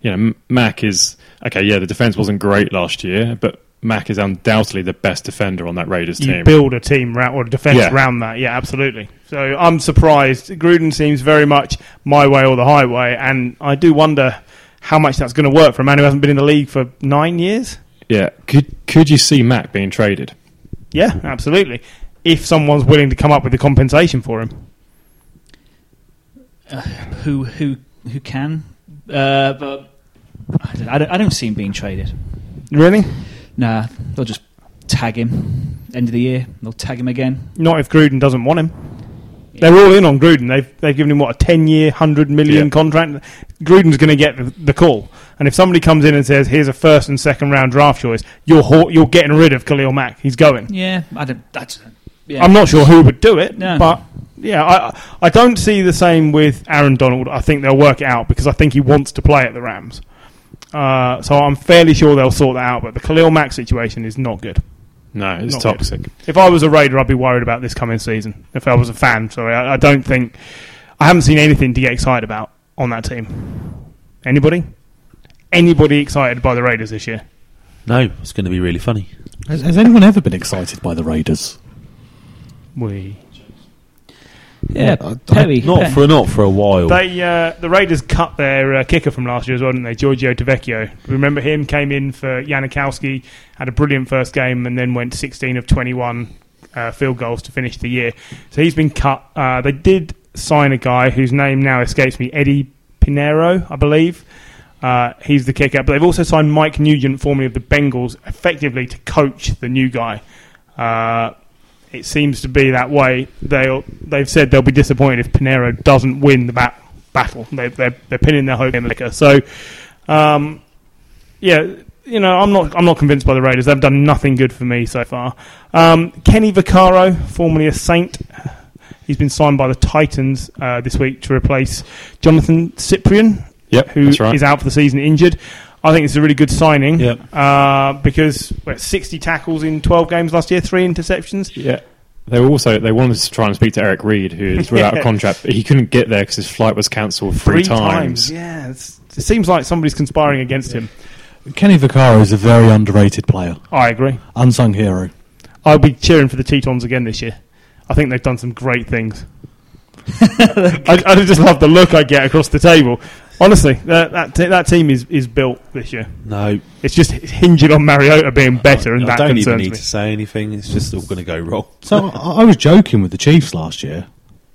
You 0.00 0.16
know, 0.16 0.34
Mack 0.48 0.82
is 0.82 1.16
okay. 1.44 1.62
Yeah, 1.62 1.78
the 1.78 1.86
defense 1.86 2.16
wasn't 2.16 2.38
great 2.38 2.72
last 2.72 3.04
year, 3.04 3.36
but 3.38 3.63
Mack 3.84 4.08
is 4.10 4.18
undoubtedly 4.18 4.82
the 4.82 4.92
best 4.94 5.24
defender 5.24 5.66
on 5.68 5.74
that 5.76 5.86
Raiders 5.88 6.18
You 6.20 6.32
team. 6.32 6.44
build 6.44 6.72
a 6.74 6.80
team 6.80 7.14
ra- 7.16 7.28
or 7.32 7.42
a 7.42 7.50
defence 7.50 7.78
Yeah. 7.78 7.92
around 7.92 8.20
that. 8.20 8.38
Yeah, 8.38 8.56
absolutely. 8.56 9.08
So 9.28 9.56
I'm 9.58 9.78
surprised. 9.78 10.48
Gruden 10.50 10.92
seems 10.92 11.20
very 11.20 11.44
much 11.46 11.76
my 12.04 12.26
way 12.26 12.44
or 12.46 12.56
the 12.56 12.64
highway, 12.64 13.16
and 13.18 13.56
I 13.60 13.74
do 13.74 13.92
wonder 13.92 14.36
how 14.80 14.98
much 14.98 15.16
that's 15.18 15.32
going 15.32 15.48
to 15.48 15.54
work 15.54 15.74
for 15.74 15.82
a 15.82 15.84
man 15.84 15.98
who 15.98 16.04
hasn't 16.04 16.20
been 16.22 16.30
in 16.30 16.36
the 16.36 16.44
league 16.44 16.68
for 16.68 16.88
nine 17.02 17.38
years. 17.38 17.78
yeah, 18.08 18.30
could 18.46 18.74
could 18.86 19.08
you 19.10 19.16
see 19.18 19.42
Mack 19.42 19.72
being 19.72 19.90
traded? 19.90 20.32
Yeah, 20.92 21.20
absolutely. 21.24 21.80
If 22.24 22.44
someone's 22.46 22.84
willing 22.84 23.10
to 23.10 23.16
come 23.16 23.32
up 23.32 23.42
with 23.44 23.52
the 23.52 23.58
compensation 23.58 24.22
for 24.22 24.40
him. 24.40 24.50
Who 27.24 27.44
who 27.44 27.76
who 28.10 28.20
can? 28.20 28.64
Uh, 29.08 29.52
but 29.54 29.90
I 30.60 30.72
don't, 30.74 30.88
I 30.88 30.98
don't. 30.98 31.10
I 31.10 31.16
don't 31.18 31.30
see 31.32 31.46
him 31.46 31.54
being 31.54 31.72
traded. 31.72 32.12
Really? 32.70 33.04
Nah, 33.56 33.86
they'll 34.14 34.24
just 34.24 34.42
tag 34.88 35.16
him. 35.16 35.78
End 35.94 36.08
of 36.08 36.12
the 36.12 36.20
year, 36.20 36.46
they'll 36.62 36.72
tag 36.72 36.98
him 36.98 37.08
again. 37.08 37.50
Not 37.56 37.78
if 37.80 37.88
Gruden 37.88 38.18
doesn't 38.20 38.44
want 38.44 38.58
him. 38.60 38.72
They're 39.56 39.72
all 39.72 39.94
in 39.94 40.04
on 40.04 40.18
Gruden. 40.18 40.48
They've 40.48 40.80
they've 40.80 40.96
given 40.96 41.12
him 41.12 41.20
what 41.20 41.36
a 41.36 41.38
ten 41.44 41.68
year, 41.68 41.92
hundred 41.92 42.28
million 42.28 42.64
Yeah. 42.64 42.70
contract. 42.70 43.24
Gruden's 43.62 43.96
going 43.96 44.08
to 44.10 44.16
get 44.16 44.36
the, 44.36 44.44
the 44.58 44.74
call. 44.74 45.08
And 45.38 45.46
if 45.46 45.54
somebody 45.54 45.78
comes 45.78 46.04
in 46.04 46.14
and 46.16 46.26
says, 46.26 46.48
"Here's 46.48 46.66
a 46.66 46.72
first 46.72 47.08
and 47.08 47.20
second 47.20 47.52
round 47.52 47.70
draft 47.70 48.00
choice," 48.02 48.24
you're 48.44 48.64
ho- 48.64 48.88
you're 48.88 49.06
getting 49.06 49.32
rid 49.36 49.52
of 49.52 49.64
Khalil 49.64 49.92
Mack. 49.92 50.18
He's 50.20 50.34
going. 50.34 50.66
Yeah, 50.74 51.04
I 51.14 51.24
don't. 51.24 51.52
That's. 51.52 51.78
Yeah. 52.26 52.42
I'm 52.42 52.52
not 52.52 52.66
sure 52.68 52.84
who 52.84 53.02
would 53.02 53.20
do 53.20 53.38
it, 53.38 53.56
No. 53.56 53.78
but 53.78 54.00
yeah, 54.38 54.64
I 54.64 55.00
I 55.22 55.28
don't 55.28 55.56
see 55.56 55.82
the 55.82 55.92
same 55.92 56.32
with 56.32 56.64
Aaron 56.68 56.96
Donald. 56.96 57.28
I 57.28 57.38
think 57.40 57.62
they'll 57.62 57.76
work 57.76 58.00
it 58.00 58.06
out 58.06 58.26
because 58.26 58.48
I 58.48 58.52
think 58.52 58.72
he 58.72 58.80
wants 58.80 59.12
to 59.12 59.22
play 59.22 59.42
at 59.44 59.54
the 59.54 59.62
Rams. 59.62 60.00
Uh, 60.74 61.22
so 61.22 61.36
I'm 61.36 61.56
fairly 61.56 61.94
sure 61.94 62.16
they'll 62.16 62.30
sort 62.30 62.54
that 62.56 62.64
out. 62.64 62.82
But 62.82 62.94
the 62.94 63.00
Khalil 63.00 63.30
Mack 63.30 63.52
situation 63.52 64.04
is 64.04 64.18
not 64.18 64.40
good. 64.42 64.62
No, 65.16 65.36
it's 65.36 65.54
Not 65.54 65.62
good. 65.62 65.72
toxic. 65.78 66.00
If 66.26 66.36
I 66.36 66.48
was 66.50 66.64
a 66.64 66.68
Raider, 66.70 66.98
I'd 66.98 67.06
be 67.06 67.14
worried 67.14 67.44
about 67.44 67.62
this 67.62 67.72
coming 67.72 67.98
season. 68.00 68.44
If 68.52 68.66
I 68.66 68.74
was 68.74 68.88
a 68.88 68.94
fan, 68.94 69.30
sorry, 69.30 69.54
I, 69.54 69.74
I 69.74 69.76
don't 69.76 70.02
think 70.02 70.36
I 70.98 71.06
haven't 71.06 71.22
seen 71.22 71.38
anything 71.38 71.72
to 71.74 71.80
get 71.80 71.92
excited 71.92 72.24
about 72.24 72.50
on 72.76 72.90
that 72.90 73.04
team. 73.04 73.28
Anybody? 74.26 74.64
Anybody 75.52 75.98
excited 75.98 76.42
by 76.42 76.56
the 76.56 76.62
Raiders 76.64 76.90
this 76.90 77.06
year? 77.06 77.22
No, 77.86 78.10
it's 78.20 78.32
going 78.32 78.46
to 78.46 78.50
be 78.50 78.58
really 78.58 78.80
funny. 78.80 79.08
Has, 79.46 79.60
has 79.60 79.78
anyone 79.78 80.02
ever 80.02 80.20
been 80.20 80.32
excited 80.34 80.82
by 80.82 80.94
the 80.94 81.04
Raiders? 81.04 81.58
We 82.76 83.16
Yeah, 84.70 84.96
I- 85.00 85.16
I- 85.30 85.44
Not 85.64 85.80
Per- 85.84 85.90
for 85.90 86.06
not 86.06 86.28
for 86.28 86.42
a 86.42 86.48
while. 86.50 86.88
they 86.88 87.20
uh, 87.22 87.52
the 87.60 87.68
Raiders 87.70 88.00
cut 88.02 88.36
their 88.36 88.74
uh, 88.76 88.84
kicker 88.84 89.10
from 89.10 89.26
last 89.26 89.46
year 89.48 89.54
as 89.56 89.62
well, 89.62 89.72
didn't 89.72 89.84
they? 89.84 89.94
Giorgio 89.94 90.34
Tavecchio. 90.34 90.90
Remember 91.08 91.40
him? 91.40 91.64
Came 91.66 91.92
in 91.92 92.12
for 92.12 92.42
Janikowski, 92.42 93.24
had 93.56 93.68
a 93.68 93.72
brilliant 93.72 94.08
first 94.08 94.32
game, 94.32 94.66
and 94.66 94.78
then 94.78 94.94
went 94.94 95.14
16 95.14 95.56
of 95.56 95.66
21 95.66 96.28
uh, 96.74 96.90
field 96.90 97.18
goals 97.18 97.42
to 97.42 97.52
finish 97.52 97.76
the 97.78 97.88
year. 97.88 98.12
So 98.50 98.62
he's 98.62 98.74
been 98.74 98.90
cut. 98.90 99.24
Uh, 99.36 99.60
they 99.60 99.72
did 99.72 100.14
sign 100.34 100.72
a 100.72 100.78
guy 100.78 101.10
whose 101.10 101.32
name 101.32 101.60
now 101.62 101.80
escapes 101.80 102.18
me, 102.18 102.30
Eddy 102.32 102.70
Pineiro, 103.00 103.70
I 103.70 103.76
believe. 103.76 104.24
Uh, 104.82 105.12
he's 105.24 105.46
the 105.46 105.52
kicker, 105.52 105.82
but 105.82 105.92
they've 105.92 106.02
also 106.02 106.22
signed 106.22 106.52
Mike 106.52 106.78
Nugent, 106.80 107.20
formerly 107.20 107.46
of 107.46 107.54
the 107.54 107.60
Bengals, 107.60 108.16
effectively 108.26 108.86
to 108.86 108.98
coach 109.00 109.48
the 109.60 109.68
new 109.68 109.88
guy. 109.88 110.20
It 111.94 112.04
seems 112.04 112.42
to 112.42 112.48
be 112.48 112.70
that 112.70 112.90
way. 112.90 113.28
They 113.42 113.82
they've 114.02 114.28
said 114.28 114.50
they'll 114.50 114.62
be 114.62 114.72
disappointed 114.72 115.20
if 115.20 115.32
Pineiro 115.32 115.82
doesn't 115.82 116.20
win 116.20 116.46
the 116.46 116.52
bat, 116.52 116.80
battle. 117.12 117.46
They, 117.52 117.68
they're 117.68 117.94
they're 118.08 118.18
pinning 118.18 118.46
their 118.46 118.56
hope 118.56 118.74
in 118.74 118.86
Liquor. 118.86 119.10
So, 119.10 119.40
um, 120.08 120.60
yeah, 121.40 121.74
you 122.04 122.20
know, 122.20 122.38
I'm 122.38 122.52
not 122.52 122.76
I'm 122.76 122.84
not 122.84 122.98
convinced 122.98 123.26
by 123.26 123.34
the 123.34 123.42
Raiders. 123.42 123.64
They've 123.66 123.80
done 123.80 124.04
nothing 124.04 124.34
good 124.34 124.52
for 124.52 124.64
me 124.64 124.86
so 124.86 125.04
far. 125.04 125.34
Um, 125.72 126.10
Kenny 126.22 126.52
Vaccaro, 126.52 127.16
formerly 127.28 127.66
a 127.66 127.72
Saint, 127.72 128.18
he's 129.06 129.16
been 129.16 129.30
signed 129.30 129.58
by 129.58 129.68
the 129.68 129.74
Titans 129.74 130.50
uh, 130.60 130.80
this 130.80 130.96
week 130.96 131.22
to 131.22 131.34
replace 131.34 131.82
Johnathan 132.20 132.72
Cyprien, 132.74 133.44
Yep, 133.70 133.88
who 133.90 134.10
right. 134.20 134.34
is 134.34 134.42
out 134.42 134.58
for 134.58 134.64
the 134.64 134.70
season 134.70 134.98
injured. 134.98 135.38
I 135.84 135.92
think 135.92 136.06
it's 136.06 136.16
a 136.16 136.20
really 136.22 136.34
good 136.34 136.50
signing 136.50 136.98
Yep. 136.98 137.20
uh, 137.32 137.92
because 137.92 138.48
what, 138.64 138.80
60 138.80 139.18
tackles 139.18 139.62
in 139.62 139.82
12 139.82 140.08
games 140.08 140.32
last 140.32 140.50
year, 140.50 140.60
three 140.62 140.84
interceptions. 140.86 141.54
Yeah. 141.54 141.80
They 142.26 142.40
were 142.40 142.48
also 142.48 142.78
they 142.80 142.90
wanted 142.90 143.16
to 143.18 143.30
try 143.30 143.44
and 143.46 143.54
speak 143.54 143.74
to 143.74 143.82
Eric 143.84 144.02
Reid, 144.02 144.32
who 144.32 144.46
is 144.46 144.70
without 144.70 144.94
Yeah. 144.94 145.00
a 145.00 145.02
contract. 145.02 145.42
But 145.42 145.52
he 145.52 145.62
couldn't 145.62 145.90
get 145.90 146.08
there 146.08 146.20
because 146.22 146.36
his 146.36 146.50
flight 146.50 146.74
was 146.74 146.88
cancelled 146.88 147.38
three, 147.38 147.62
times. 147.62 148.30
Yeah, 148.30 148.70
it 148.70 148.76
seems 149.22 149.46
like 149.46 149.66
somebody's 149.66 149.92
conspiring 149.92 150.40
against 150.40 150.72
him. 150.72 150.88
Kenny 151.54 151.76
Vaccaro 151.76 152.22
is 152.22 152.32
a 152.32 152.38
very 152.38 152.70
underrated 152.70 153.26
player, 153.26 153.56
I 153.70 153.90
agree. 153.90 154.18
unsung 154.34 154.72
hero. 154.72 155.10
I'll 155.66 155.78
be 155.78 155.92
cheering 155.92 156.28
for 156.28 156.36
the 156.36 156.44
Tetons 156.44 156.82
again 156.84 157.04
this 157.04 157.20
year. 157.20 157.36
I 157.90 157.92
think 157.92 158.08
they've 158.08 158.22
done 158.22 158.38
some 158.38 158.54
great 158.54 158.86
things. 158.86 159.26
I, 160.20 161.02
I 161.06 161.24
just 161.24 161.40
love 161.40 161.60
the 161.60 161.68
look 161.68 161.92
I 161.94 162.02
get 162.02 162.24
across 162.24 162.48
the 162.48 162.58
table. 162.58 163.00
Honestly, 163.40 163.74
that 163.84 164.12
that, 164.12 164.34
te- 164.34 164.46
that 164.46 164.66
team 164.66 164.90
is, 164.90 165.06
is 165.10 165.26
built 165.26 165.60
this 165.72 165.92
year. 165.92 166.06
no, 166.24 166.60
It's 166.82 166.94
just 166.94 167.10
hinging 167.10 167.72
on 167.72 167.84
Mariota 167.84 168.30
being 168.30 168.58
better, 168.58 168.94
and 168.94 169.02
I 169.04 169.06
that 169.08 169.18
don't 169.18 169.38
even 169.38 169.56
need 169.56 169.70
me. 169.72 169.76
to 169.76 169.82
say 169.82 170.12
anything. 170.12 170.52
It's 170.52 170.68
just 170.68 170.94
all 170.94 171.02
going 171.02 171.18
to 171.18 171.24
go 171.24 171.38
wrong. 171.38 171.66
So 171.82 172.10
I, 172.10 172.42
I 172.42 172.44
was 172.44 172.56
joking 172.56 173.02
with 173.02 173.10
the 173.10 173.18
Chiefs 173.18 173.52
last 173.54 173.82
year. 173.82 174.06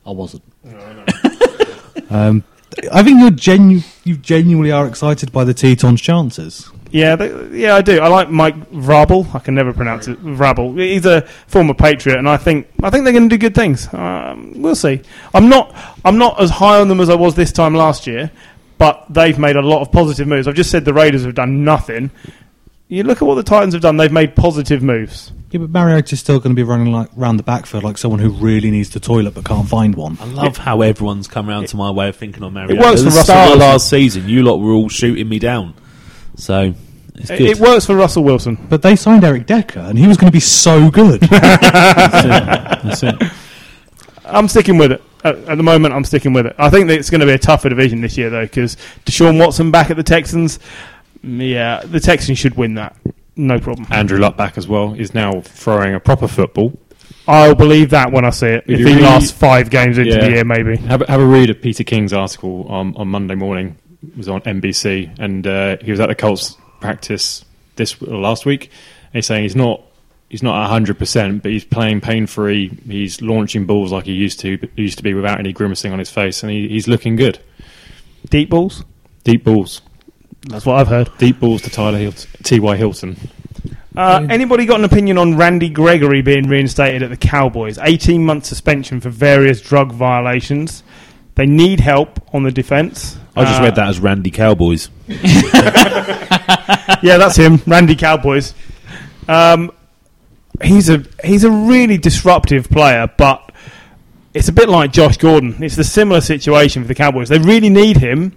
I 0.05 0.11
wasn't. 0.11 0.43
um, 2.09 2.43
I 2.91 3.03
think 3.03 3.19
you're 3.19 3.31
genu- 3.31 3.81
you 4.03 4.15
genuinely 4.17 4.71
are 4.71 4.87
excited 4.87 5.31
by 5.31 5.43
the 5.43 5.53
Tetons' 5.53 6.01
chances. 6.01 6.69
Yeah, 6.91 7.15
they, 7.15 7.59
yeah, 7.59 7.75
I 7.75 7.81
do. 7.83 7.99
I 7.99 8.07
like 8.07 8.31
Mike 8.31 8.71
Vrabel. 8.71 9.33
I 9.35 9.39
can 9.39 9.53
never 9.53 9.73
pronounce 9.73 10.07
it. 10.07 10.23
Vrabel. 10.23 10.79
He's 10.79 11.05
a 11.05 11.21
former 11.47 11.75
Patriot, 11.75 12.17
and 12.17 12.27
I 12.27 12.37
think 12.37 12.67
I 12.81 12.89
think 12.89 13.03
they're 13.03 13.13
going 13.13 13.29
to 13.29 13.35
do 13.35 13.39
good 13.39 13.53
things. 13.53 13.93
Um, 13.93 14.53
we'll 14.59 14.75
see. 14.75 15.01
I'm 15.33 15.49
not 15.49 15.75
I'm 16.03 16.17
not 16.17 16.41
as 16.41 16.49
high 16.49 16.79
on 16.79 16.87
them 16.87 16.99
as 16.99 17.09
I 17.09 17.15
was 17.15 17.35
this 17.35 17.51
time 17.51 17.75
last 17.75 18.07
year, 18.07 18.31
but 18.79 19.05
they've 19.09 19.37
made 19.37 19.55
a 19.57 19.61
lot 19.61 19.81
of 19.81 19.91
positive 19.91 20.27
moves. 20.27 20.47
I've 20.47 20.55
just 20.55 20.71
said 20.71 20.85
the 20.85 20.93
Raiders 20.95 21.23
have 21.25 21.35
done 21.35 21.63
nothing. 21.63 22.09
You 22.87 23.03
look 23.03 23.21
at 23.21 23.25
what 23.27 23.35
the 23.35 23.43
Titans 23.43 23.75
have 23.75 23.83
done; 23.83 23.97
they've 23.97 24.11
made 24.11 24.35
positive 24.35 24.81
moves. 24.81 25.31
Yeah, 25.51 25.59
but 25.59 25.69
Mariota's 25.69 26.19
still 26.19 26.39
going 26.39 26.55
to 26.55 26.59
be 26.59 26.63
running 26.63 26.91
like 26.91 27.09
round 27.15 27.37
the 27.37 27.43
backfield 27.43 27.83
like 27.83 27.97
someone 27.99 28.19
who 28.19 28.29
really 28.31 28.69
needs 28.71 28.89
the 28.91 28.99
toilet 28.99 29.33
but 29.35 29.45
can't 29.45 29.67
find 29.69 29.93
one. 29.95 30.17
I 30.19 30.25
love 30.25 30.57
how 30.57 30.81
everyone's 30.81 31.27
come 31.27 31.49
around 31.49 31.67
to 31.67 31.75
my 31.77 31.91
way 31.91 32.09
of 32.09 32.15
thinking 32.15 32.41
on 32.43 32.53
Mariota. 32.53 32.73
It 32.75 32.79
works 32.79 33.01
At 33.01 33.05
for 33.05 33.09
the 33.11 33.15
Russell 33.17 33.23
start 33.23 33.43
of 33.45 33.49
Wilson. 33.57 33.69
last 33.71 33.89
season, 33.89 34.29
you 34.29 34.41
lot 34.43 34.57
were 34.57 34.71
all 34.71 34.89
shooting 34.89 35.27
me 35.29 35.37
down. 35.39 35.75
So 36.35 36.73
it's 37.15 37.29
It, 37.29 37.37
good. 37.37 37.49
it 37.49 37.59
works 37.59 37.85
for 37.85 37.95
Russell 37.95 38.23
Wilson. 38.23 38.57
But 38.69 38.81
they 38.83 38.95
signed 38.95 39.23
Eric 39.23 39.45
Decker, 39.47 39.79
and 39.81 39.97
he 39.99 40.07
was 40.07 40.17
going 40.17 40.29
to 40.31 40.35
be 40.35 40.39
so 40.39 40.89
good. 40.89 41.21
That's 41.29 43.03
it. 43.03 43.15
I'm 44.25 44.47
sticking 44.47 44.77
with 44.77 44.91
it. 44.93 45.03
At, 45.23 45.35
at 45.49 45.55
the 45.57 45.63
moment, 45.63 45.93
I'm 45.93 46.03
sticking 46.05 46.33
with 46.33 46.45
it. 46.45 46.55
I 46.57 46.69
think 46.69 46.87
that 46.87 46.97
it's 46.97 47.09
going 47.09 47.21
to 47.21 47.27
be 47.27 47.33
a 47.33 47.37
tougher 47.39 47.69
division 47.69 48.01
this 48.01 48.17
year, 48.17 48.29
though, 48.29 48.45
because 48.45 48.77
Deshaun 49.05 49.37
Watson 49.39 49.71
back 49.71 49.89
at 49.91 49.97
the 49.97 50.03
Texans. 50.03 50.59
Yeah, 51.23 51.81
the 51.83 51.99
Texans 51.99 52.37
should 52.39 52.55
win 52.55 52.75
that. 52.75 52.95
No 53.35 53.59
problem. 53.59 53.87
Andrew 53.91 54.17
Luck 54.19 54.37
back 54.37 54.57
as 54.57 54.67
well 54.67 54.93
is 54.93 55.13
now 55.13 55.41
throwing 55.41 55.93
a 55.95 55.99
proper 55.99 56.27
football. 56.27 56.77
I'll 57.27 57.55
believe 57.55 57.91
that 57.91 58.11
when 58.11 58.25
I 58.25 58.29
see 58.31 58.47
it. 58.47 58.63
If 58.67 58.71
If 58.71 58.77
he 58.79 58.83
really- 58.85 59.01
lasts 59.01 59.31
five 59.31 59.69
games 59.69 59.97
into 59.97 60.11
Yeah. 60.11 60.25
the 60.25 60.29
year, 60.31 60.43
maybe. 60.45 60.77
Have, 60.77 61.01
a- 61.03 61.07
have 61.11 61.21
a 61.21 61.25
read 61.25 61.49
of 61.49 61.61
Peter 61.61 61.83
King's 61.83 62.13
article 62.13 62.65
on, 62.69 62.95
on 62.95 63.07
Monday 63.07 63.35
morning. 63.35 63.75
It 64.07 64.17
was 64.17 64.29
on 64.29 64.41
NBC, 64.41 65.19
and 65.19 65.45
uh, 65.45 65.77
he 65.81 65.91
was 65.91 65.99
at 65.99 66.07
the 66.07 66.15
Colts 66.15 66.55
practice 66.79 67.43
this 67.75 68.01
last 68.01 68.45
week. 68.45 68.65
And 68.65 69.13
he's 69.15 69.25
saying 69.25 69.43
he's 69.43 69.55
not 69.55 69.81
he's 70.29 70.43
not 70.43 70.69
hundred 70.69 70.97
percent, 70.99 71.43
but 71.43 71.51
he's 71.51 71.65
playing 71.65 72.01
pain 72.01 72.27
free. 72.27 72.69
He's 72.87 73.21
launching 73.21 73.65
balls 73.65 73.91
like 73.91 74.05
he 74.05 74.13
used 74.13 74.39
to 74.41 74.57
used 74.75 74.97
to 74.97 75.03
be 75.03 75.13
without 75.13 75.39
any 75.39 75.53
grimacing 75.53 75.91
on 75.91 75.99
his 75.99 76.09
face, 76.09 76.43
and 76.43 76.51
he, 76.51 76.67
he's 76.69 76.87
looking 76.87 77.15
good. 77.15 77.39
Deep 78.29 78.49
balls. 78.49 78.83
Deep 79.23 79.43
balls, 79.43 79.81
That's 80.47 80.65
what 80.65 80.77
I've 80.77 80.87
heard. 80.87 81.09
deep 81.17 81.39
balls 81.39 81.61
to 81.63 81.69
Tyler 81.69 81.97
Hilton, 81.97 82.29
T. 82.43 82.59
Y. 82.59 82.77
Hilton. 82.77 83.17
Uh, 83.95 84.25
anybody 84.29 84.65
got 84.65 84.79
an 84.79 84.85
opinion 84.85 85.17
on 85.17 85.35
Randy 85.35 85.69
Gregory 85.69 86.21
being 86.21 86.47
reinstated 86.47 87.03
at 87.03 87.09
the 87.09 87.17
Cowboys? 87.17 87.77
18 87.77 88.25
month 88.25 88.45
suspension 88.45 89.01
for 89.01 89.09
various 89.09 89.61
drug 89.61 89.91
violations. 89.91 90.83
They 91.35 91.45
need 91.45 91.79
help 91.81 92.21
on 92.33 92.43
the 92.43 92.51
defence. 92.51 93.17
I 93.35 93.43
just 93.43 93.59
Uh, 93.59 93.63
read 93.65 93.75
that 93.75 93.89
as 93.89 93.99
Randy 93.99 94.31
Cowboys. 94.31 94.89
yeah, 95.07 95.17
that's 97.17 97.35
him, 97.35 97.61
Randy 97.67 97.95
Cowboys. 97.95 98.53
Um, 99.27 99.71
he's 100.63 100.89
a 100.89 101.03
he's 101.23 101.43
a 101.43 101.51
really 101.51 101.97
disruptive 101.97 102.69
player, 102.69 103.09
but 103.17 103.51
it's 104.33 104.47
a 104.47 104.53
bit 104.53 104.69
like 104.69 104.91
Josh 104.91 105.17
Gordon. 105.17 105.61
It's 105.63 105.75
the 105.75 105.83
similar 105.83 106.21
situation 106.21 106.83
for 106.83 106.87
the 106.87 106.95
Cowboys. 106.95 107.29
They 107.29 107.39
really 107.39 107.69
need 107.69 107.97
him, 107.97 108.35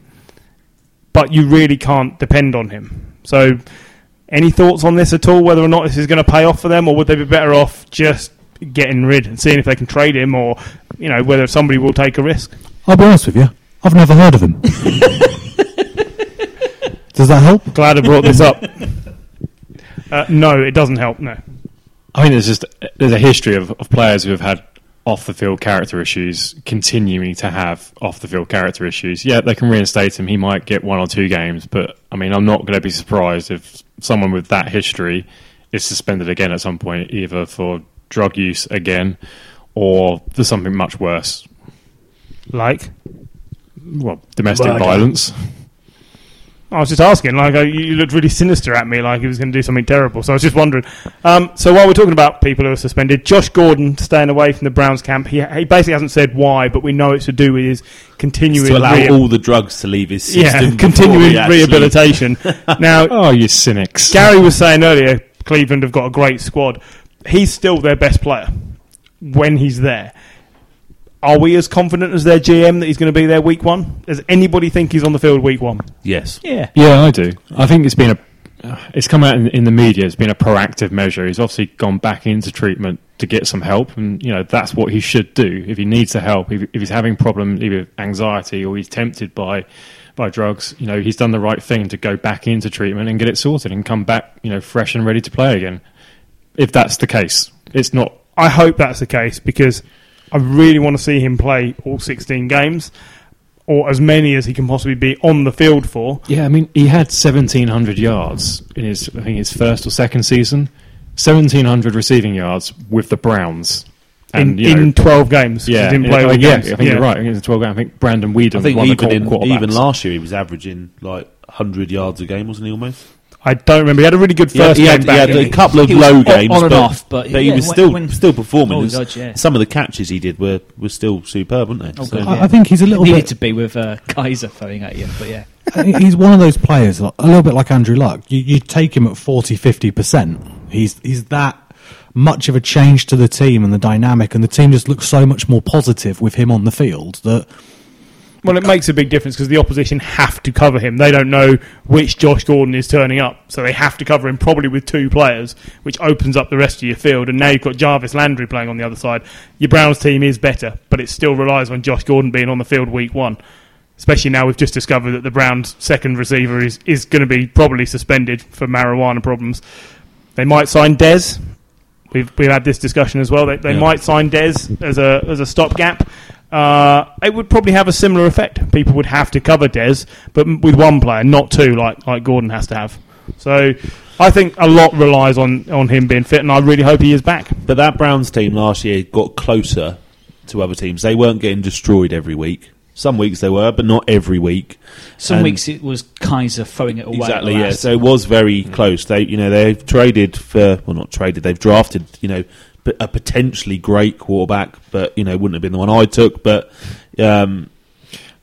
but 1.12 1.32
you 1.32 1.46
really 1.48 1.76
can't 1.76 2.18
depend 2.18 2.54
on 2.54 2.70
him. 2.70 3.14
So, 3.24 3.58
any 4.28 4.50
thoughts 4.50 4.84
on 4.84 4.94
this 4.94 5.12
at 5.12 5.28
all? 5.28 5.42
Whether 5.42 5.62
or 5.62 5.68
not 5.68 5.84
this 5.84 5.96
is 5.96 6.06
going 6.06 6.22
to 6.22 6.30
pay 6.30 6.44
off 6.44 6.60
for 6.60 6.68
them, 6.68 6.88
or 6.88 6.96
would 6.96 7.06
they 7.06 7.16
be 7.16 7.24
better 7.24 7.52
off 7.54 7.88
just 7.90 8.32
getting 8.72 9.04
rid 9.04 9.26
and 9.26 9.38
seeing 9.38 9.58
if 9.58 9.64
they 9.64 9.76
can 9.76 9.86
trade 9.86 10.16
him, 10.16 10.34
or 10.34 10.56
you 10.98 11.08
know 11.08 11.22
whether 11.22 11.46
somebody 11.46 11.78
will 11.78 11.92
take 11.92 12.18
a 12.18 12.22
risk? 12.22 12.56
I'll 12.86 12.96
be 12.96 13.04
honest 13.04 13.26
with 13.26 13.36
you. 13.36 13.48
I've 13.84 13.94
never 13.94 14.14
heard 14.14 14.34
of 14.34 14.42
him. 14.42 14.60
Does 17.12 17.28
that 17.28 17.42
help? 17.42 17.74
Glad 17.74 17.98
I 17.98 18.00
brought 18.00 18.22
this 18.22 18.40
up. 18.40 18.64
Uh, 20.10 20.24
no, 20.28 20.62
it 20.62 20.72
doesn't 20.72 20.96
help. 20.96 21.18
No. 21.18 21.36
I 22.14 22.22
mean, 22.22 22.32
there's 22.32 22.46
just 22.46 22.64
there's 22.96 23.12
a 23.12 23.18
history 23.18 23.54
of, 23.56 23.70
of 23.72 23.88
players 23.90 24.24
who 24.24 24.30
have 24.30 24.40
had 24.40 24.64
off 25.04 25.26
the 25.26 25.34
field 25.34 25.60
character 25.60 26.00
issues 26.00 26.54
continuing 26.64 27.34
to 27.34 27.50
have 27.50 27.92
off 28.00 28.20
the 28.20 28.28
field 28.28 28.48
character 28.48 28.86
issues. 28.86 29.24
Yeah, 29.24 29.40
they 29.40 29.54
can 29.54 29.68
reinstate 29.68 30.18
him. 30.18 30.26
He 30.28 30.36
might 30.36 30.64
get 30.64 30.84
one 30.84 31.00
or 31.00 31.06
two 31.06 31.28
games, 31.28 31.66
but 31.66 31.98
I 32.12 32.16
mean, 32.16 32.32
I'm 32.32 32.44
not 32.44 32.60
going 32.60 32.74
to 32.74 32.80
be 32.80 32.90
surprised 32.90 33.50
if 33.50 33.82
someone 34.00 34.30
with 34.30 34.48
that 34.48 34.68
history 34.68 35.26
is 35.72 35.84
suspended 35.84 36.28
again 36.28 36.52
at 36.52 36.60
some 36.60 36.78
point, 36.78 37.10
either 37.12 37.46
for 37.46 37.82
drug 38.10 38.36
use 38.36 38.66
again 38.66 39.16
or 39.74 40.22
for 40.32 40.44
something 40.44 40.76
much 40.76 41.00
worse. 41.00 41.48
Like, 42.52 42.90
Well, 43.84 44.22
domestic 44.36 44.78
violence. 44.78 45.32
I 46.72 46.80
was 46.80 46.88
just 46.88 47.00
asking, 47.00 47.36
like, 47.36 47.54
uh, 47.54 47.60
you 47.60 47.80
you 47.80 47.94
looked 47.96 48.12
really 48.12 48.28
sinister 48.28 48.74
at 48.74 48.86
me, 48.86 49.02
like 49.02 49.20
he 49.20 49.26
was 49.26 49.38
going 49.38 49.52
to 49.52 49.58
do 49.58 49.62
something 49.62 49.84
terrible. 49.84 50.22
So 50.22 50.32
I 50.32 50.34
was 50.34 50.42
just 50.42 50.56
wondering. 50.56 50.84
Um, 51.24 51.50
so 51.54 51.72
while 51.72 51.86
we're 51.86 51.92
talking 51.92 52.12
about 52.12 52.40
people 52.40 52.64
who 52.64 52.72
are 52.72 52.76
suspended, 52.76 53.24
Josh 53.24 53.48
Gordon 53.50 53.96
staying 53.98 54.30
away 54.30 54.52
from 54.52 54.64
the 54.64 54.70
Browns 54.70 55.02
camp. 55.02 55.26
He, 55.28 55.42
he 55.44 55.64
basically 55.64 55.92
hasn't 55.92 56.10
said 56.10 56.34
why, 56.34 56.68
but 56.68 56.82
we 56.82 56.92
know 56.92 57.12
it's 57.12 57.26
to 57.26 57.32
do 57.32 57.52
with 57.52 57.64
his 57.64 57.82
continuing 58.18 58.66
to 58.68 58.76
allow 58.78 58.94
rea- 58.94 59.10
all 59.10 59.28
the 59.28 59.38
drugs 59.38 59.80
to 59.80 59.88
leave 59.88 60.10
his 60.10 60.24
system. 60.24 60.42
yeah, 60.72 60.76
continuing 60.76 61.34
rehabilitation. 61.48 62.36
now, 62.80 63.06
Oh, 63.08 63.30
you 63.30 63.48
cynics! 63.48 64.12
Gary 64.12 64.40
was 64.40 64.56
saying 64.56 64.82
earlier, 64.82 65.20
Cleveland 65.44 65.82
have 65.82 65.92
got 65.92 66.06
a 66.06 66.10
great 66.10 66.40
squad. 66.40 66.80
He's 67.26 67.52
still 67.52 67.78
their 67.78 67.96
best 67.96 68.20
player 68.22 68.48
when 69.20 69.56
he's 69.56 69.80
there. 69.80 70.12
Are 71.22 71.38
we 71.38 71.54
as 71.56 71.68
confident 71.68 72.12
as 72.14 72.24
their 72.24 72.40
GM 72.40 72.80
that 72.80 72.86
he's 72.86 72.96
going 72.98 73.12
to 73.12 73.18
be 73.18 73.26
there 73.26 73.40
week 73.40 73.62
one? 73.62 74.02
Does 74.06 74.22
anybody 74.28 74.70
think 74.70 74.92
he's 74.92 75.04
on 75.04 75.12
the 75.12 75.18
field 75.20 75.40
week 75.42 75.60
one? 75.60 75.78
Yes. 76.02 76.40
Yeah. 76.42 76.70
Yeah, 76.74 77.02
I 77.02 77.10
do. 77.10 77.32
I 77.56 77.66
think 77.66 77.86
it's 77.86 77.94
been 77.94 78.10
a. 78.64 78.66
uh, 78.68 78.76
It's 78.92 79.06
come 79.06 79.22
out 79.22 79.36
in, 79.36 79.46
in 79.48 79.64
the 79.64 79.70
media. 79.70 80.04
It's 80.04 80.16
been 80.16 80.30
a 80.30 80.34
proactive 80.34 80.90
measure. 80.90 81.24
He's 81.26 81.38
obviously 81.38 81.66
gone 81.66 81.98
back 81.98 82.26
into 82.26 82.50
treatment 82.50 82.98
to 83.18 83.26
get 83.26 83.46
some 83.46 83.60
help, 83.60 83.96
and 83.96 84.20
you 84.20 84.32
know 84.32 84.42
that's 84.42 84.74
what 84.74 84.92
he 84.92 84.98
should 84.98 85.32
do. 85.34 85.64
If 85.68 85.78
he 85.78 85.84
needs 85.84 86.12
the 86.12 86.20
help, 86.20 86.50
if, 86.50 86.62
if 86.72 86.80
he's 86.80 86.88
having 86.88 87.14
problems 87.14 87.62
either 87.62 87.78
with 87.80 87.88
anxiety 87.98 88.64
or 88.64 88.76
he's 88.76 88.88
tempted 88.88 89.32
by 89.32 89.64
by 90.16 90.28
drugs, 90.28 90.74
you 90.78 90.88
know 90.88 91.00
he's 91.00 91.14
done 91.16 91.30
the 91.30 91.38
right 91.40 91.62
thing 91.62 91.88
to 91.90 91.96
go 91.96 92.16
back 92.16 92.48
into 92.48 92.68
treatment 92.68 93.08
and 93.08 93.20
get 93.20 93.28
it 93.28 93.38
sorted 93.38 93.70
and 93.70 93.84
come 93.86 94.02
back, 94.02 94.38
you 94.42 94.50
know, 94.50 94.60
fresh 94.60 94.96
and 94.96 95.06
ready 95.06 95.20
to 95.20 95.30
play 95.30 95.56
again. 95.56 95.80
If 96.56 96.72
that's 96.72 96.96
the 96.96 97.06
case, 97.06 97.52
it's 97.72 97.94
not. 97.94 98.12
I 98.36 98.48
hope 98.48 98.76
that's 98.76 98.98
the 98.98 99.06
case 99.06 99.38
because 99.38 99.82
I 100.32 100.38
really 100.38 100.78
want 100.78 100.96
to 100.96 101.02
see 101.02 101.20
him 101.20 101.36
play 101.36 101.74
all 101.84 101.98
16 101.98 102.48
games 102.48 102.90
or 103.66 103.88
as 103.90 104.00
many 104.00 104.34
as 104.34 104.44
he 104.46 104.54
can 104.54 104.66
possibly 104.66 104.94
be 104.94 105.16
on 105.22 105.44
the 105.44 105.52
field 105.52 105.88
for. 105.88 106.20
Yeah, 106.26 106.44
I 106.44 106.48
mean, 106.48 106.68
he 106.74 106.86
had 106.88 107.12
seventeen 107.12 107.68
hundred 107.68 107.98
yards 107.98 108.62
in 108.74 108.84
his, 108.84 109.08
I 109.10 109.22
think, 109.22 109.36
his 109.38 109.52
first 109.52 109.86
or 109.86 109.90
second 109.90 110.24
season. 110.24 110.68
Seventeen 111.14 111.66
hundred 111.66 111.94
receiving 111.94 112.34
yards 112.34 112.72
with 112.90 113.08
the 113.08 113.16
Browns. 113.16 113.84
In, 114.34 114.56
you 114.56 114.74
know, 114.74 114.80
in 114.82 114.92
12 114.94 115.28
games. 115.28 115.68
Yeah, 115.68 115.84
he 115.90 115.98
didn't 115.98 116.08
play 116.10 116.24
all 116.24 116.30
I- 116.30 116.34
yeah, 116.34 116.56
games. 116.56 116.72
I 116.72 116.76
think 116.76 116.90
you're 116.90 117.00
right. 117.00 117.18
I 117.18 117.20
think 117.22 117.36
it's 117.36 117.44
12 117.44 117.60
games. 117.62 117.70
I 117.70 117.74
think 117.74 118.00
Brandon 118.00 118.32
Weeden 118.32 118.56
I 118.56 118.62
think 118.62 118.78
won 118.78 118.86
the 118.88 118.92
even 118.94 119.10
in, 119.10 119.28
quarterbacks. 119.28 119.46
even 119.46 119.70
last 119.70 120.04
year 120.06 120.12
he 120.14 120.18
was 120.18 120.32
averaging 120.32 120.90
like 121.02 121.26
100 121.48 121.90
yards 121.90 122.20
a 122.22 122.26
game, 122.26 122.48
wasn't 122.48 122.64
he? 122.66 122.72
Almost. 122.72 123.06
I 123.44 123.54
don't 123.54 123.80
remember. 123.80 124.02
He 124.02 124.04
had 124.04 124.14
a 124.14 124.18
really 124.18 124.34
good 124.34 124.54
Yeah, 124.54 124.68
first 124.68 124.78
he 124.78 124.84
game 124.86 124.92
had, 124.98 125.06
back. 125.06 125.14
he 125.14 125.18
had 125.20 125.26
didn't 125.26 125.46
a 125.46 125.50
couple 125.50 125.80
of 125.80 125.88
He 125.88 125.94
was 125.96 126.02
low 126.10 126.16
on- 126.18 126.22
games, 126.22 126.50
on 126.52 126.62
and 126.62 126.70
but, 126.70 126.78
off, 126.80 127.08
but 127.08 127.26
he 127.28 127.40
yeah, 127.40 127.54
was 127.56 127.64
when- 127.66 127.72
still 127.74 127.92
when- 127.92 128.08
still 128.08 128.32
performing. 128.32 128.78
Oh, 128.84 128.88
God, 128.88 129.16
yeah. 129.16 129.34
Some 129.34 129.54
of 129.56 129.58
the 129.58 129.66
catches 129.66 130.08
he 130.10 130.18
did 130.20 130.38
were, 130.38 130.60
were 130.78 130.88
still 130.88 131.24
superb, 131.24 131.68
weren't 131.68 131.82
they? 131.82 131.92
Oh, 131.98 132.04
So- 132.04 132.18
God, 132.18 132.28
I, 132.28 132.36
yeah. 132.36 132.44
I 132.44 132.48
think 132.48 132.68
he's 132.68 132.82
a 132.82 132.86
little 132.86 133.04
Needed 133.04 133.18
bit. 133.22 133.26
to 133.28 133.34
be 133.34 133.52
with 133.52 133.76
uh, 133.76 133.96
Kizer 134.08 134.50
throwing 134.50 134.82
at 134.84 134.94
you, 134.96 135.08
but 135.18 135.28
yeah. 135.28 135.44
he's 135.98 136.14
one 136.14 136.32
of 136.32 136.38
those 136.38 136.56
players, 136.56 137.00
like- 137.00 137.14
a 137.18 137.26
little 137.26 137.42
bit 137.42 137.54
like 137.54 137.70
Andrew 137.72 137.96
Luck. 137.96 138.22
You, 138.30 138.38
you 138.38 138.60
take 138.60 138.96
him 138.96 139.06
at 139.08 139.16
40, 139.16 139.56
50%. 139.56 140.70
He's, 140.70 141.00
he's 141.02 141.24
that 141.26 141.58
much 142.14 142.48
of 142.48 142.54
a 142.54 142.60
change 142.60 143.06
to 143.06 143.16
the 143.16 143.26
team 143.28 143.64
and 143.64 143.72
the 143.72 143.78
dynamic, 143.78 144.34
and 144.34 144.44
the 144.44 144.48
team 144.48 144.70
just 144.70 144.88
looks 144.88 145.08
so 145.08 145.26
much 145.26 145.48
more 145.48 145.62
positive 145.62 146.20
with 146.20 146.34
him 146.36 146.50
on 146.52 146.64
the 146.64 146.70
field 146.70 147.16
that 147.24 147.46
Well, 148.44 148.56
it 148.56 148.66
makes 148.66 148.88
a 148.88 148.94
big 148.94 149.08
difference 149.08 149.36
because 149.36 149.46
the 149.46 149.58
opposition 149.58 150.00
have 150.00 150.42
to 150.42 150.50
cover 150.50 150.80
him. 150.80 150.96
They 150.96 151.12
don't 151.12 151.30
know 151.30 151.58
which 151.86 152.18
Josh 152.18 152.42
Gordon 152.42 152.74
is 152.74 152.88
turning 152.88 153.20
up, 153.20 153.36
so 153.52 153.62
they 153.62 153.70
have 153.70 153.96
to 153.98 154.04
cover 154.04 154.26
him 154.28 154.36
probably 154.36 154.66
with 154.68 154.84
two 154.84 155.08
players, 155.08 155.54
which 155.84 156.00
opens 156.00 156.36
up 156.36 156.50
the 156.50 156.56
rest 156.56 156.78
of 156.78 156.82
your 156.82 156.96
field. 156.96 157.28
And 157.28 157.38
now 157.38 157.50
you've 157.50 157.62
got 157.62 157.76
Jarvis 157.76 158.14
Landry 158.14 158.48
playing 158.48 158.68
on 158.68 158.76
the 158.78 158.84
other 158.84 158.96
side. 158.96 159.22
Your 159.58 159.68
Browns 159.68 160.00
team 160.00 160.24
is 160.24 160.38
better, 160.38 160.76
but 160.90 161.00
it 161.00 161.08
still 161.08 161.36
relies 161.36 161.70
on 161.70 161.82
Josh 161.82 162.02
Gordon 162.02 162.32
being 162.32 162.48
on 162.48 162.58
the 162.58 162.64
field 162.64 162.88
week 162.88 163.14
one. 163.14 163.36
Especially 163.96 164.30
now 164.32 164.46
we've 164.46 164.56
just 164.56 164.74
discovered 164.74 165.12
that 165.12 165.22
the 165.22 165.30
Browns' 165.30 165.76
second 165.78 166.18
receiver 166.18 166.58
is, 166.64 166.80
is 166.84 167.04
going 167.04 167.20
to 167.20 167.26
be 167.26 167.46
probably 167.46 167.86
suspended 167.86 168.42
for 168.42 168.66
marijuana 168.66 169.22
problems. 169.22 169.62
They 170.34 170.44
might 170.44 170.68
sign 170.68 170.96
Dez. 170.96 171.40
We've 172.12 172.30
we've 172.36 172.50
had 172.50 172.64
this 172.64 172.78
discussion 172.78 173.20
as 173.20 173.30
well. 173.30 173.46
They, 173.46 173.56
they 173.58 173.74
Yeah. 173.74 173.78
might 173.80 174.00
sign 174.00 174.30
Dez 174.30 174.82
as 174.82 174.98
a 174.98 175.24
as 175.28 175.38
a 175.38 175.46
stopgap. 175.46 176.08
Uh, 176.52 177.06
it 177.22 177.32
would 177.32 177.48
probably 177.48 177.72
have 177.72 177.88
a 177.88 177.92
similar 177.92 178.26
effect. 178.26 178.70
People 178.72 178.92
would 178.94 179.06
have 179.06 179.30
to 179.32 179.40
cover 179.40 179.68
Dez, 179.68 180.06
but 180.34 180.46
with 180.46 180.74
one 180.74 181.00
player, 181.00 181.24
not 181.24 181.50
two, 181.50 181.74
like 181.74 182.06
like 182.06 182.22
Gordon 182.22 182.50
has 182.50 182.66
to 182.68 182.74
have. 182.74 182.98
So 183.38 183.72
I 184.20 184.30
think 184.30 184.54
a 184.58 184.68
lot 184.68 184.92
relies 184.92 185.38
on 185.38 185.70
on 185.70 185.88
him 185.88 186.06
being 186.08 186.24
fit, 186.24 186.40
and 186.40 186.52
I 186.52 186.58
really 186.58 186.82
hope 186.82 187.00
he 187.00 187.12
is 187.12 187.22
back. 187.22 187.48
But 187.66 187.78
that 187.78 187.96
Browns 187.96 188.30
team 188.30 188.52
last 188.54 188.84
year 188.84 189.02
got 189.02 189.36
closer 189.36 189.96
to 190.48 190.62
other 190.62 190.74
teams. 190.74 191.02
They 191.02 191.14
weren't 191.14 191.40
getting 191.40 191.62
destroyed 191.62 192.12
every 192.12 192.34
week. 192.34 192.70
Some 192.94 193.16
weeks 193.16 193.40
they 193.40 193.48
were, 193.48 193.72
but 193.72 193.86
not 193.86 194.04
every 194.06 194.38
week. 194.38 194.78
Some 195.16 195.36
And- 195.38 195.44
weeks 195.44 195.66
it 195.66 195.82
was 195.82 196.02
Kizer 196.02 196.66
throwing 196.66 196.98
it 196.98 197.06
away. 197.06 197.16
Exactly, 197.16 197.54
yeah. 197.54 197.70
So 197.70 197.90
it 197.92 198.00
was 198.00 198.26
very 198.26 198.64
close. 198.64 199.06
They, 199.06 199.20
you 199.22 199.38
know, 199.38 199.48
they've 199.48 199.86
traded 199.86 200.36
for 200.36 200.78
well, 200.84 200.96
not 200.96 201.10
traded. 201.10 201.42
They've 201.42 201.58
drafted, 201.58 202.04
you 202.20 202.28
know, 202.28 202.42
p- 202.42 202.48
a 202.86 203.08
potentially 203.08 203.78
great 203.78 204.18
quarterback, 204.18 204.76
but 204.90 205.16
you 205.16 205.24
know, 205.24 205.36
wouldn't 205.36 205.54
have 205.54 205.62
been 205.62 205.72
the 205.72 205.78
one 205.78 205.90
I 205.90 206.04
took. 206.04 206.42
But 206.42 206.72
um, 207.18 207.70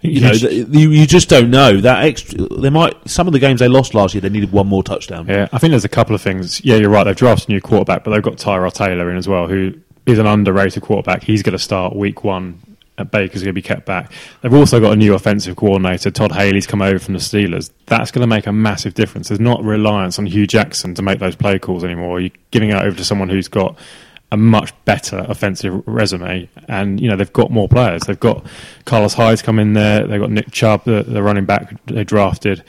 you 0.01 0.21
know, 0.21 0.31
you, 0.31 0.91
you 0.91 1.05
just 1.05 1.29
don't 1.29 1.49
know 1.49 1.81
that 1.81 2.05
extra. 2.05 2.47
They 2.47 2.69
might 2.69 2.95
some 3.09 3.27
of 3.27 3.33
the 3.33 3.39
games 3.39 3.59
they 3.59 3.67
lost 3.67 3.93
last 3.93 4.13
year. 4.13 4.21
They 4.21 4.29
needed 4.29 4.51
one 4.51 4.67
more 4.67 4.83
touchdown. 4.83 5.27
Yeah, 5.27 5.47
I 5.51 5.57
think 5.57 5.71
there's 5.71 5.85
a 5.85 5.89
couple 5.89 6.15
of 6.15 6.21
things. 6.21 6.63
Yeah, 6.63 6.77
you're 6.77 6.89
right. 6.89 7.03
They've 7.03 7.15
drafted 7.15 7.49
a 7.49 7.53
new 7.53 7.61
quarterback, 7.61 8.03
but 8.03 8.11
they've 8.11 8.23
got 8.23 8.37
Tyrod 8.37 8.73
Taylor 8.73 9.11
in 9.11 9.17
as 9.17 9.27
well, 9.27 9.47
who 9.47 9.73
is 10.05 10.19
an 10.19 10.25
underrated 10.25 10.83
quarterback. 10.83 11.23
He's 11.23 11.43
going 11.43 11.53
to 11.53 11.59
start 11.59 11.95
week 11.95 12.23
one. 12.23 12.61
Baker's 13.05 13.43
going 13.43 13.49
to 13.49 13.53
be 13.53 13.61
kept 13.61 13.85
back. 13.85 14.11
They've 14.41 14.53
also 14.53 14.79
got 14.79 14.93
a 14.93 14.95
new 14.95 15.13
offensive 15.13 15.55
coordinator. 15.55 16.11
Todd 16.11 16.31
Haley's 16.33 16.67
come 16.67 16.81
over 16.81 16.99
from 16.99 17.13
the 17.13 17.19
Steelers. 17.19 17.71
That's 17.85 18.11
going 18.11 18.21
to 18.21 18.27
make 18.27 18.47
a 18.47 18.51
massive 18.51 18.93
difference. 18.93 19.29
There's 19.29 19.39
not 19.39 19.63
reliance 19.63 20.19
on 20.19 20.25
Hue 20.25 20.45
Jackson 20.45 20.95
to 20.95 21.01
make 21.01 21.19
those 21.19 21.35
play 21.35 21.59
calls 21.59 21.83
anymore. 21.83 22.19
You're 22.19 22.31
giving 22.51 22.69
it 22.69 22.75
over 22.75 22.97
to 22.97 23.05
someone 23.05 23.29
who's 23.29 23.47
got 23.47 23.77
a 24.31 24.37
much 24.37 24.73
better 24.85 25.25
offensive 25.27 25.81
resume, 25.87 26.47
and 26.67 26.99
you 26.99 27.09
know 27.09 27.15
they've 27.15 27.33
got 27.33 27.49
more 27.51 27.67
players. 27.67 28.03
They've 28.03 28.19
got 28.19 28.45
Carlos 28.85 29.13
Hyde's 29.13 29.41
come 29.41 29.57
in 29.59 29.73
there. 29.73 30.05
They've 30.05 30.21
got 30.21 30.29
Nick 30.31 30.51
Chubb, 30.51 30.83
the, 30.83 31.03
the 31.03 31.23
running 31.23 31.45
back 31.45 31.83
they 31.85 32.03
drafted 32.03 32.63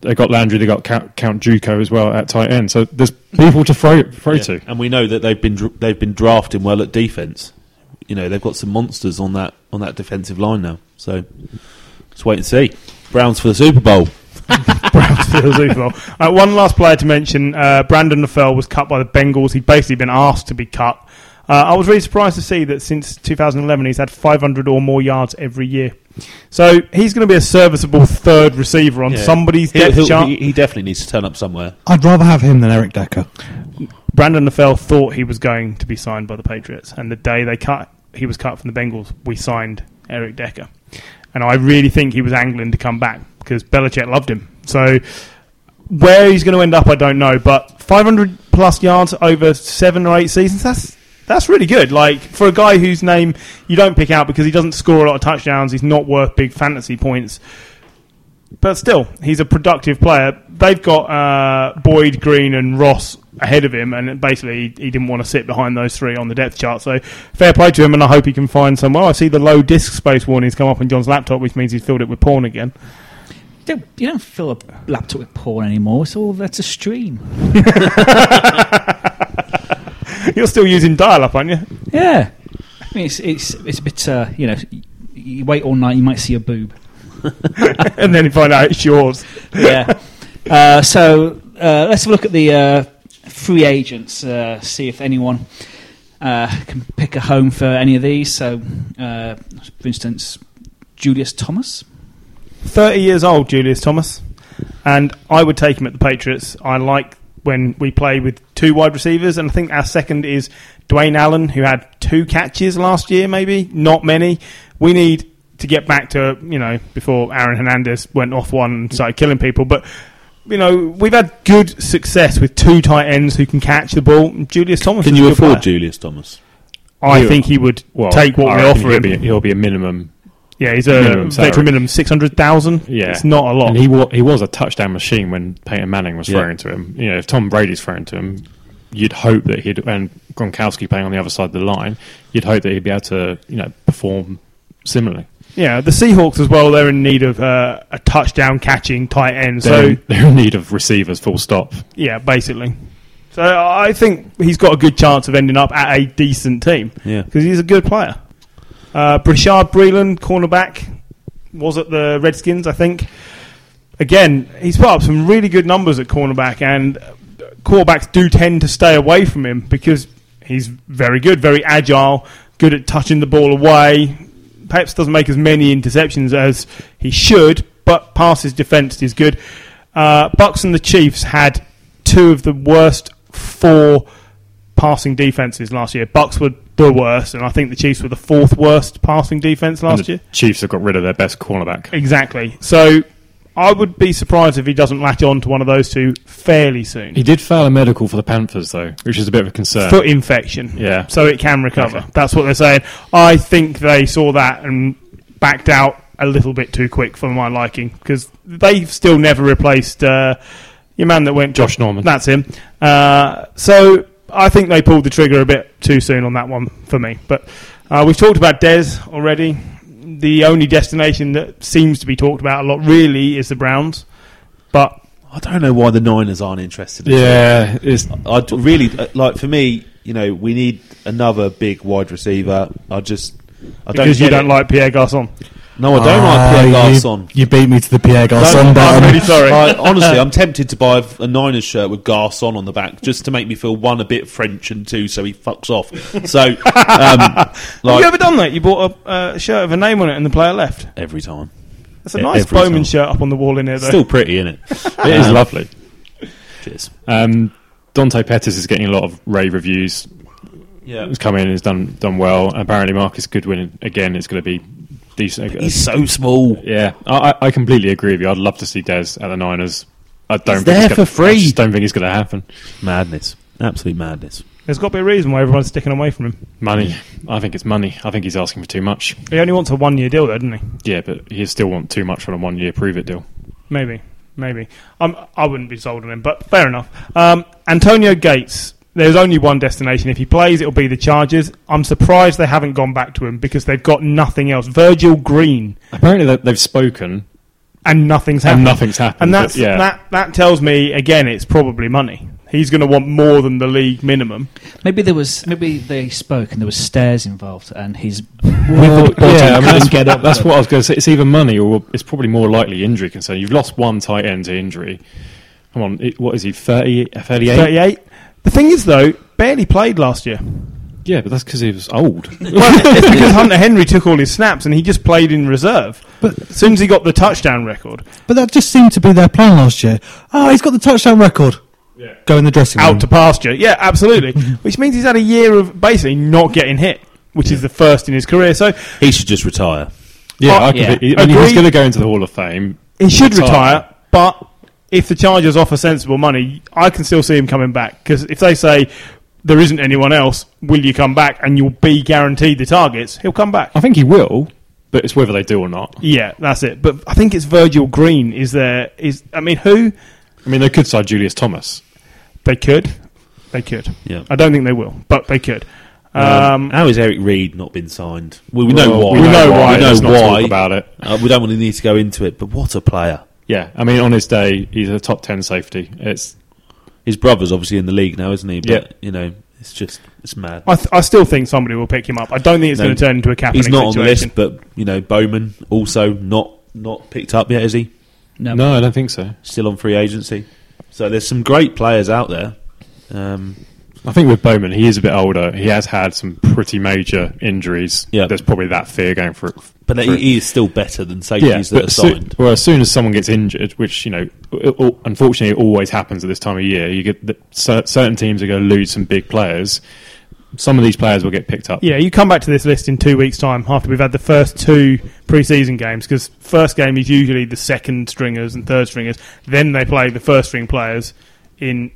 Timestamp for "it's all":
76.04-76.32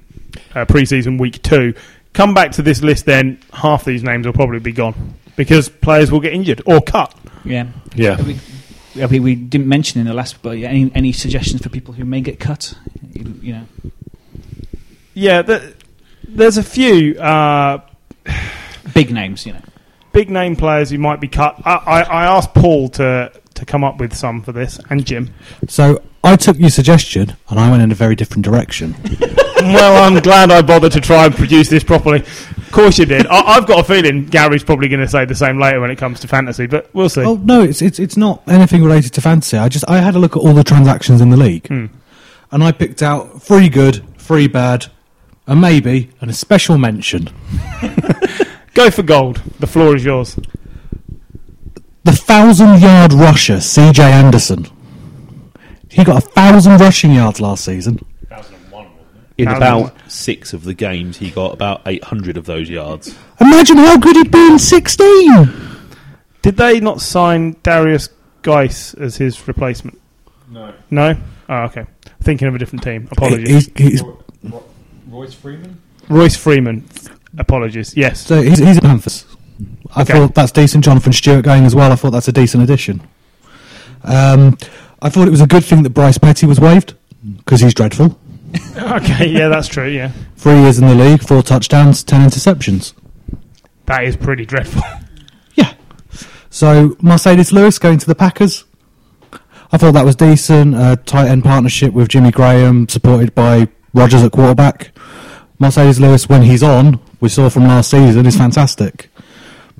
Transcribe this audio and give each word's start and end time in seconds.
uh, 0.54 0.64
pre-season 0.66 1.16
week 1.16 1.40
two. 1.42 1.72
Come 2.12 2.34
back 2.34 2.52
to 2.52 2.62
this 2.62 2.82
list, 2.82 3.06
then 3.06 3.40
half 3.52 3.84
these 3.84 4.02
names 4.02 4.26
will 4.26 4.32
probably 4.32 4.58
be 4.58 4.72
gone 4.72 5.14
because 5.36 5.68
players 5.68 6.10
will 6.10 6.20
get 6.20 6.32
injured 6.32 6.62
or 6.66 6.80
cut. 6.80 7.14
Yeah. 7.44 7.68
Yeah. 7.94 8.20
We, 8.22 8.38
I 9.02 9.06
mean, 9.06 9.22
we 9.22 9.34
didn't 9.36 9.68
mention 9.68 10.00
in 10.00 10.06
the 10.06 10.14
last, 10.14 10.42
but 10.42 10.58
yeah, 10.58 10.68
any 10.68 10.90
any 10.94 11.12
suggestions 11.12 11.62
for 11.62 11.68
people 11.68 11.94
who 11.94 12.04
may 12.04 12.20
get 12.20 12.40
cut? 12.40 12.74
You, 13.12 13.34
you 13.40 13.52
know, 13.52 13.66
Yeah, 15.14 15.42
the, 15.42 15.74
there's 16.26 16.58
a 16.58 16.62
few 16.62 17.18
uh, 17.20 17.80
big 18.92 19.12
names. 19.12 19.46
You 19.46 19.54
know, 19.54 19.62
big 20.12 20.30
name 20.30 20.56
players 20.56 20.90
who 20.90 20.98
might 20.98 21.20
be 21.20 21.28
cut. 21.28 21.60
I, 21.64 21.74
I, 21.74 22.00
I 22.02 22.24
asked 22.36 22.52
Paul 22.54 22.88
to 22.90 23.32
to 23.60 23.66
come 23.66 23.84
up 23.84 23.98
with 23.98 24.14
some 24.14 24.42
for 24.42 24.52
this 24.52 24.80
and 24.90 25.04
Jim. 25.06 25.30
So 25.68 26.02
I 26.24 26.36
took 26.36 26.58
your 26.58 26.70
suggestion 26.70 27.36
and 27.48 27.60
I 27.60 27.70
went 27.70 27.82
in 27.82 27.92
a 27.92 27.94
very 27.94 28.16
different 28.16 28.44
direction. 28.44 28.94
well, 29.56 30.02
I'm 30.02 30.20
glad 30.22 30.50
I 30.50 30.62
bothered 30.62 30.92
to 30.92 31.00
try 31.00 31.26
and 31.26 31.34
produce 31.34 31.68
this 31.68 31.84
properly. 31.84 32.20
Of 32.20 32.68
course 32.72 32.98
you 32.98 33.06
did. 33.06 33.26
I, 33.26 33.40
I've 33.56 33.66
got 33.66 33.80
a 33.80 33.84
feeling 33.84 34.26
Gary's 34.26 34.64
probably 34.64 34.88
going 34.88 35.00
to 35.00 35.08
say 35.08 35.24
the 35.24 35.34
same 35.34 35.58
later 35.60 35.80
when 35.80 35.90
it 35.90 35.96
comes 35.96 36.20
to 36.20 36.28
fantasy, 36.28 36.66
but 36.66 36.88
we'll 36.94 37.08
see. 37.08 37.22
oh 37.22 37.36
no, 37.36 37.62
it's, 37.62 37.82
it's 37.82 37.98
it's 37.98 38.16
not 38.16 38.42
anything 38.48 38.82
related 38.84 39.12
to 39.14 39.20
fantasy. 39.20 39.56
I 39.56 39.68
just 39.68 39.84
I 39.88 39.98
had 39.98 40.14
a 40.14 40.18
look 40.18 40.36
at 40.36 40.42
all 40.42 40.54
the 40.54 40.64
transactions 40.64 41.20
in 41.20 41.30
the 41.30 41.36
league, 41.36 41.66
Hmm. 41.68 41.86
and 42.52 42.62
I 42.64 42.72
picked 42.72 43.02
out 43.02 43.42
three 43.42 43.68
good, 43.68 44.02
three 44.18 44.46
bad, 44.46 44.86
and 45.46 45.60
maybe, 45.60 46.10
and 46.20 46.30
a 46.30 46.34
special 46.34 46.78
mention. 46.78 47.28
Go 48.74 48.90
for 48.90 49.02
gold. 49.02 49.42
The 49.58 49.66
floor 49.66 49.96
is 49.96 50.04
yours. 50.04 50.38
The 52.04 52.12
thousand 52.12 52.80
yard 52.80 53.12
rusher, 53.12 53.60
C.J. 53.60 54.02
Anderson. 54.02 54.66
He 55.90 56.04
got 56.04 56.24
a 56.24 56.26
thousand 56.26 56.78
rushing 56.78 57.12
yards 57.12 57.40
last 57.40 57.64
season. 57.64 58.04
In 59.36 59.48
about 59.48 59.94
six 60.10 60.52
of 60.52 60.64
the 60.64 60.74
games, 60.74 61.16
he 61.16 61.30
got 61.30 61.54
about 61.54 61.80
800 61.86 62.36
of 62.36 62.44
those 62.44 62.68
yards. 62.68 63.16
Imagine 63.40 63.78
how 63.78 63.96
good 63.96 64.16
he'd 64.16 64.30
be 64.30 64.46
in 64.46 64.58
sixteen. 64.58 65.50
Did 66.42 66.56
they 66.56 66.80
not 66.80 67.00
sign 67.00 67.56
Darius 67.62 68.08
Geis 68.42 68.94
as 68.94 69.16
his 69.16 69.46
replacement? 69.48 70.00
No. 70.48 70.74
No? 70.90 71.16
Oh, 71.48 71.62
okay. 71.64 71.86
Thinking 72.22 72.48
of 72.48 72.54
a 72.54 72.58
different 72.58 72.82
team. 72.82 73.08
Apologies. 73.10 73.70
He's, 73.76 74.00
he's, 74.02 74.02
Royce 75.06 75.34
Freeman. 75.34 75.80
Royce 76.08 76.36
Freeman. 76.36 76.84
Apologies. 77.38 77.96
Yes. 77.96 78.20
so 78.20 78.42
he's, 78.42 78.58
he's 78.58 78.78
a 78.78 78.80
Panthers. 78.80 79.24
I 79.96 80.02
Okay. 80.02 80.12
thought 80.12 80.34
that's 80.34 80.52
decent. 80.52 80.84
Jonathan 80.84 81.12
Stewart 81.12 81.44
going 81.44 81.64
as 81.64 81.74
well. 81.74 81.90
I 81.92 81.96
thought 81.96 82.10
that's 82.10 82.28
a 82.28 82.32
decent 82.32 82.62
addition. 82.62 83.00
Um, 84.04 84.56
I 85.02 85.08
thought 85.08 85.26
it 85.28 85.30
was 85.30 85.40
a 85.40 85.46
good 85.46 85.64
thing 85.64 85.82
that 85.82 85.90
Bryce 85.90 86.18
Petty 86.18 86.46
was 86.46 86.60
waived 86.60 86.94
because 87.38 87.60
he's 87.60 87.74
dreadful. 87.74 88.18
okay, 88.76 89.28
yeah, 89.28 89.48
that's 89.48 89.68
true, 89.68 89.88
yeah. 89.88 90.12
Three 90.36 90.60
years 90.60 90.78
in 90.78 90.86
the 90.86 90.94
league, 90.94 91.22
four 91.22 91.42
touchdowns, 91.42 92.02
ten 92.02 92.28
interceptions. 92.28 92.92
That 93.86 94.04
is 94.04 94.16
pretty 94.16 94.44
dreadful. 94.46 94.82
Yeah. 95.54 95.74
So 96.48 96.90
Marcedes 97.02 97.52
Lewis 97.52 97.78
going 97.78 97.98
to 97.98 98.06
the 98.06 98.14
Packers. 98.14 98.64
I 99.72 99.76
thought 99.76 99.92
that 99.92 100.04
was 100.04 100.16
decent. 100.16 100.74
Uh, 100.74 100.96
tight 101.04 101.28
end 101.28 101.44
partnership 101.44 101.92
with 101.92 102.08
Jimmy 102.08 102.30
Graham, 102.30 102.88
supported 102.88 103.34
by 103.34 103.68
Rodgers 103.92 104.22
at 104.22 104.32
quarterback. 104.32 104.92
Marcedes 105.60 106.00
Lewis, 106.00 106.28
when 106.28 106.42
he's 106.42 106.62
on, 106.62 106.98
we 107.20 107.28
saw 107.28 107.48
from 107.50 107.64
last 107.64 107.90
season, 107.90 108.26
is 108.26 108.36
fantastic. 108.36 109.10